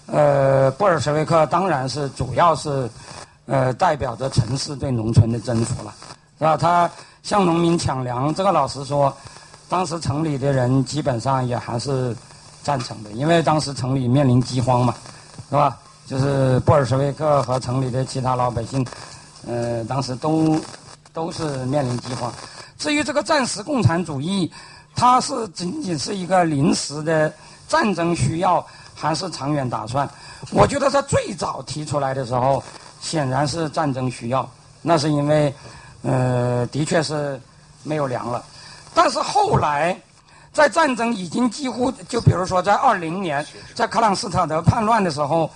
[0.07, 2.89] 呃，布尔什维克当然是主要是。
[3.47, 5.93] 呃，代表着城市对农村的征服了，
[6.39, 6.57] 是吧？
[6.57, 6.91] 他
[7.23, 9.15] 向农民抢粮，这个老实说，
[9.69, 12.17] 当时城里的人基本上也还是
[12.63, 14.95] 赞成的，因为当时城里面临饥荒嘛，
[15.51, 15.77] 是吧？
[16.07, 18.83] 就是布尔什维克和城里的其他老百姓，
[19.47, 20.59] 呃，当时都
[21.13, 22.33] 都是面临饥荒。
[22.85, 24.53] 至于这个战时共产主义，
[24.95, 27.33] 它是仅仅是一个临时的
[27.67, 28.63] 战争需要，
[28.95, 30.07] 还是长远打算？
[30.51, 32.63] 我觉得他最早提出来的时候。
[33.01, 34.49] 显然是战争需要，
[34.81, 35.55] 那是因为，
[36.01, 37.39] 呃，的确是
[37.83, 38.43] 没有粮了。
[38.95, 39.95] 但是后来，
[40.55, 45.51] 在战争已经几乎，就比如说在二零年，在克朗斯塔德叛乱的时候，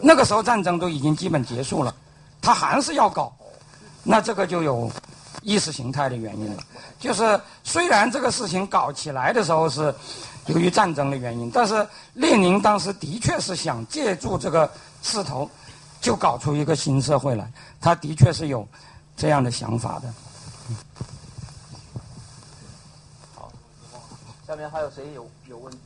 [0.00, 1.92] 那个时候战争都已经基本结束了，
[2.40, 3.32] 他还是要搞，
[4.04, 4.88] 那这个就有
[5.46, 6.62] 意识形态的原因了。
[6.98, 9.94] 就是虽然这个事情搞起来的时候是
[10.46, 14.70] 由于战争的原因，但是列宁当时的确是想借助这个
[15.02, 15.48] 势头。
[15.98, 17.50] 就搞出一个新社会来，
[17.80, 18.68] 他的确是有
[19.16, 20.14] 这样的想法的。
[23.34, 23.50] 好，
[24.46, 25.78] 下面还有谁有有问题？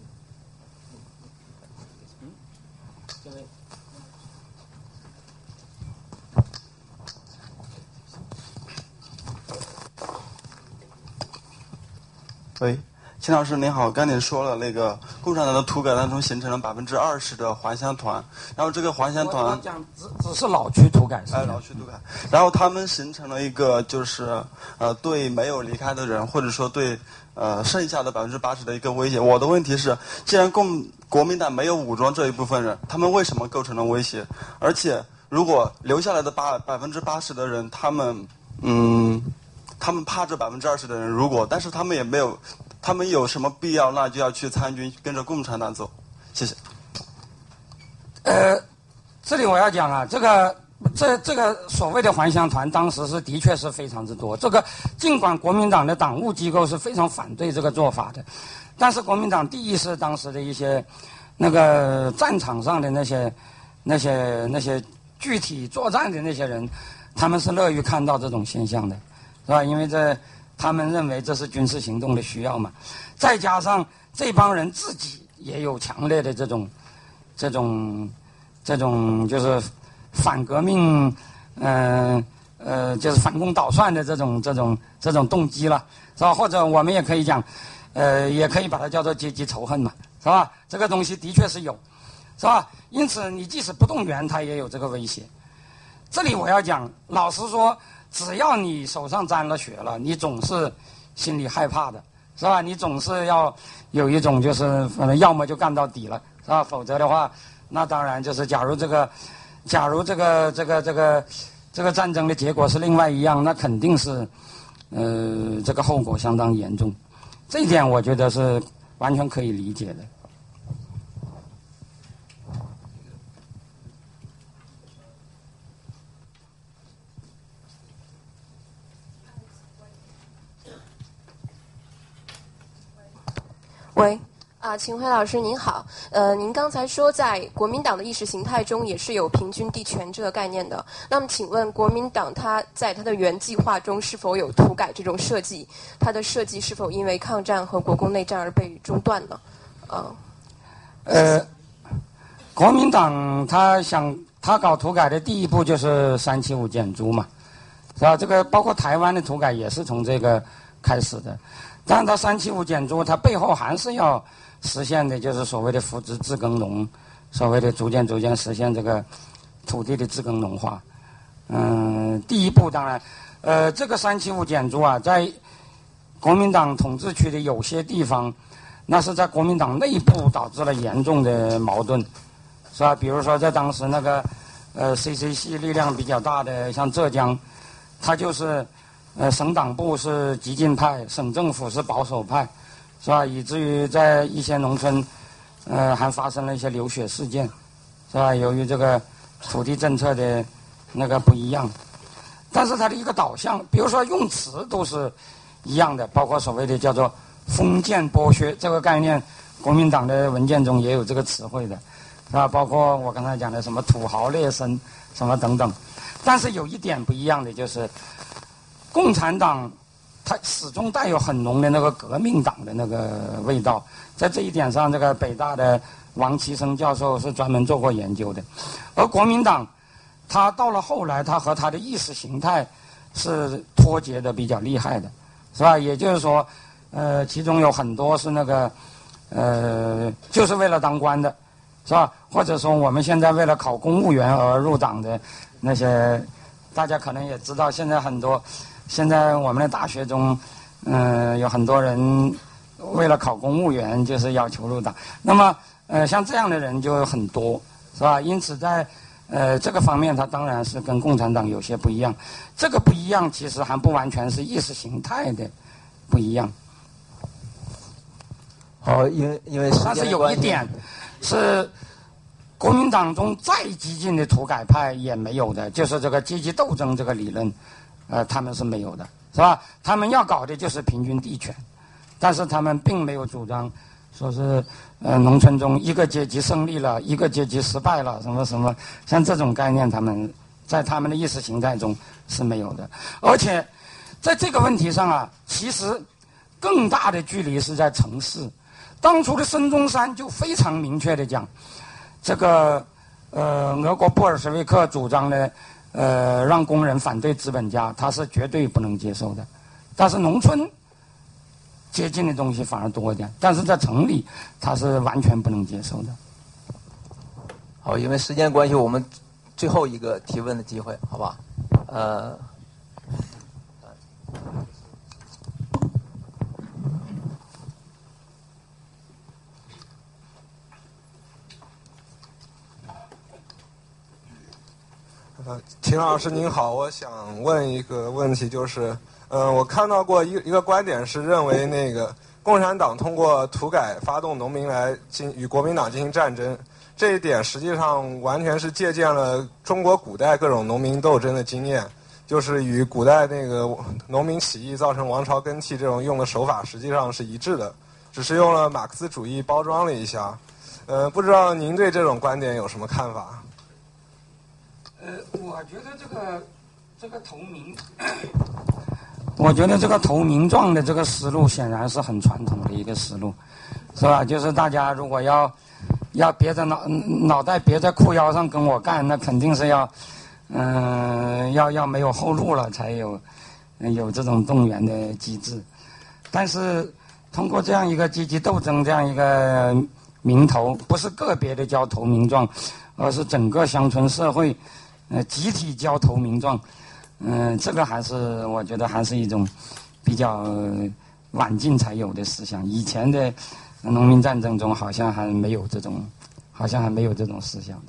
[12.61, 12.79] 喂。
[13.19, 18.25] 秦老师您好，刚才说了那个共产党的土改当中形成了百分之二十的还乡团，
[18.57, 21.93] 然后这个还乡团讲只只是老区土改，哎，老区土改，
[22.31, 24.43] 然后他们形成了一个就是
[24.79, 26.99] 呃对没有离开的人或者说对
[27.35, 29.21] 呃剩下的百分之八十的一个威胁。
[29.21, 34.27] 我的问题是，既然共国民党没有武装这一部分人，他们为什么构成了威胁？
[34.59, 38.27] 而且如果留下来的八百分之八十的人，他们
[38.63, 39.23] 嗯，
[39.81, 42.39] 他们怕这百分之二十的人，如果但是他们也没有。
[42.83, 43.93] 他们有什么必要？
[43.93, 45.91] 那就要去参军，跟着共产党走。
[46.33, 46.55] 谢谢。
[48.23, 48.59] 呃，
[49.23, 50.57] 这里我要讲啊，这个
[50.97, 54.35] 这这个所谓的还乡团，当时是的确是非常之多。
[54.35, 54.65] 这个
[54.97, 58.25] 尽管国民党的党务机构是非常反对这个做法的，
[58.79, 60.83] 但是国民党第一是当时的一些
[61.37, 63.31] 那个战场上的那些
[63.83, 64.83] 那些那些
[65.19, 66.67] 具体作战的那些人，
[67.15, 68.97] 他们是乐于看到这种现象的，
[69.47, 69.63] 是吧？
[69.65, 70.17] 因为这。
[70.63, 72.71] 他们认为这是军事行动的需要嘛，
[73.17, 76.69] 再加上这帮人自己也有强烈的这种、
[77.35, 78.07] 这种、
[78.63, 79.59] 这种就是
[80.13, 81.17] 反革命，
[81.55, 82.23] 嗯
[82.59, 85.83] 呃，就是反攻倒算的这种、这种、这种动机了，
[86.15, 86.35] 是吧？
[86.35, 87.43] 或者我们也可以讲，
[87.95, 89.91] 呃，也可以把它叫做阶级仇恨嘛，
[90.23, 90.53] 是吧？
[90.69, 91.73] 这个东西的确是有，
[92.37, 92.69] 是吧？
[92.91, 95.23] 因此，你即使不动员，他也有这个威胁。
[96.11, 97.75] 这里我要讲，老实说。
[98.11, 100.71] 只要你手上沾了血了，你总是
[101.15, 102.03] 心里害怕的，
[102.37, 102.61] 是吧？
[102.61, 103.55] 你总是要
[103.93, 106.65] 有一种就是，反正要么就干到底了，是吧？
[106.65, 107.31] 否则的话，
[107.69, 109.09] 那当然就是，假如这个，
[109.65, 111.25] 假如这个这个这个
[111.73, 114.27] 这个战争的结果是另外一样，那肯定是，
[114.91, 116.93] 呃，这个后果相当严重。
[117.49, 118.63] 这一点我觉得是
[118.99, 120.05] 完全可以理解的。
[134.01, 134.19] 喂。
[134.61, 145.67] 啊，秦晖老师您好，呃，您刚才说在国民党的意识形态中也是有平均地权这个概念的，那么请问国民党它在它的原计划中是否有土改这种设计？
[145.99, 149.41] 它的设计是否因为抗战和国共内战而被中断呢？
[149.87, 150.13] 啊，
[151.05, 151.41] 呃，
[152.53, 157.27] 国民党他想他搞土改的第一步就是三七五减租嘛，
[157.97, 158.15] 是吧？
[158.15, 160.43] 这个包括台湾的土改也是从这个
[160.83, 161.39] 开始的，
[161.91, 164.25] 但是他三七五减租，它背后还是要。
[164.63, 166.87] 实现的就是所谓的扶植自耕农，
[167.31, 169.03] 所谓的逐渐逐渐实现这个
[169.67, 170.79] 土地的自耕农化。
[171.49, 173.01] 嗯，第一步当然，
[173.41, 175.27] 呃，这个三七五减租啊，在
[176.21, 178.31] 国民党统治区的有些地方，
[178.85, 181.99] 那是在国民党内部导致了严重的矛盾，
[182.75, 182.95] 是吧？
[182.95, 184.23] 比如说在当时那个
[184.75, 187.39] 呃 CC 系力量比较大的像浙江，
[187.99, 188.67] 它就是
[189.21, 192.49] 呃省党部是激进派，省政府是保守派。
[193.03, 193.25] 是吧？
[193.25, 195.03] 以至于在一些农村，
[195.65, 197.49] 呃，还发生了一些流血事件，
[198.13, 198.35] 是吧？
[198.35, 199.01] 由于这个
[199.43, 200.45] 土地政策的
[200.93, 201.67] 那个不一样，
[202.53, 205.11] 但是它的一个导向，比如说用词都是
[205.65, 207.11] 一样的，包括所谓的叫做
[207.49, 209.23] “封建剥削”这个概念，
[209.63, 211.79] 国民党的文件中也有这个词汇的，
[212.27, 212.47] 是吧？
[212.47, 214.79] 包括我刚才讲的什么土豪劣绅
[215.15, 215.73] 什么等等，
[216.23, 217.89] 但是有一点不一样的就是，
[218.93, 219.71] 共产党。
[220.23, 223.85] 它始终带有很浓的那个革命党的那个味道，
[224.15, 225.81] 在这一点上，这个北大的
[226.15, 228.41] 王其生教授是专门做过研究的。
[228.95, 229.67] 而国民党，
[230.29, 232.65] 他到了后来，他和他的意识形态
[233.13, 235.11] 是脱节的比较厉害的，
[235.53, 235.77] 是吧？
[235.77, 236.47] 也就是说，
[236.93, 238.71] 呃，其中有很多是那个，
[239.31, 241.35] 呃，就是为了当官的，
[241.87, 242.13] 是吧？
[242.31, 245.19] 或者说我们现在为了考公务员而入党的
[245.61, 246.23] 那些，
[246.73, 248.41] 大家可能也知道，现在很多。
[248.91, 250.37] 现在我们的大学中，
[250.85, 252.35] 嗯，有很多人
[252.93, 254.93] 为了考公务员，就是要求入党。
[255.23, 255.57] 那么，
[255.87, 257.63] 呃，像这样的人就很多，
[257.97, 258.21] 是吧？
[258.21, 258.85] 因此，在
[259.29, 262.13] 呃这个方面，他当然是跟共产党有些不一样。
[262.57, 265.49] 这个不一样，其实还不完全是意识形态的
[266.09, 266.51] 不一样。
[268.87, 270.69] 哦，因为因为但是有一点
[271.23, 271.71] 是
[272.59, 277.53] 国民党中再激进的土改派也没有的，就是这个阶级斗争这个理论。
[278.11, 279.63] 呃，他们是没有的，是吧？
[279.85, 281.55] 他们要搞的就是平均地权，
[282.19, 283.71] 但是他们并没有主张
[284.13, 284.63] 说是
[285.01, 288.75] 呃，农村中一个阶级胜利了，一个阶级失败了，什么什么，
[289.07, 290.33] 像这种概念，他们
[290.67, 291.97] 在他们的意识形态中
[292.27, 292.91] 是没有的。
[293.21, 293.65] 而且
[294.21, 296.03] 在这个问题上啊，其实
[296.59, 298.51] 更大的距离是在城市。
[299.01, 301.47] 当初的孙中山就非常明确的讲，
[302.21, 302.85] 这个
[303.31, 305.51] 呃，俄国布尔什维克主张的。
[305.93, 309.47] 呃，让工人反对资本家，他是绝对不能接受的。
[309.97, 310.71] 但是农村
[311.91, 314.25] 接近的东西反而多一点，但是在城里
[314.61, 316.09] 他是完全不能接受的。
[317.83, 319.05] 好，因为时间关系，我们
[319.57, 321.39] 最后一个提问的机会，好吧？
[321.87, 322.39] 呃。
[335.81, 337.11] 秦老师您好，我想
[337.43, 338.97] 问一个问题，就是，
[339.29, 346.57] 嗯，我看到过一一个观点是认为那个共产党通过土改发动农民来进与国民党进行战争，
[346.95, 351.87] 这一点实际上完全是借鉴了中国古代各种农民斗争的经验，
[352.27, 353.67] 就是与古代那个
[354.07, 357.75] 农民起义造成王朝更替这种用的手法实际上是一致的，
[358.13, 360.39] 只是用了马克思主义包装了一下，
[360.85, 363.43] 呃，不知道您对这种观点有什么看法？
[365.03, 366.43] 呃，我觉得这个
[367.01, 367.75] 这个投名，
[369.39, 373.33] 我觉得这个投名状的这个思路显然是很传统的一个思路，
[373.95, 374.23] 是吧？
[374.23, 375.51] 就是大家如果要
[376.13, 379.91] 要别在脑脑袋别在裤腰上跟我干，那肯定是要
[380.49, 383.19] 嗯要要没有后路了才有
[383.79, 385.59] 有这种动员的机制。
[386.31, 386.93] 但是
[387.33, 389.75] 通过这样一个积极斗争这样一个
[390.21, 392.47] 名头，不是个别的交投名状，
[392.97, 394.55] 而是整个乡村社会。
[395.11, 396.59] 呃，集体交投名状，
[397.19, 399.47] 嗯，这个还是我觉得还是一种
[400.05, 400.47] 比较
[401.33, 402.65] 晚近才有的思想。
[402.65, 403.33] 以前的
[403.83, 406.07] 农民战争中好像还没有这种，
[406.53, 407.77] 好像还没有这种思想。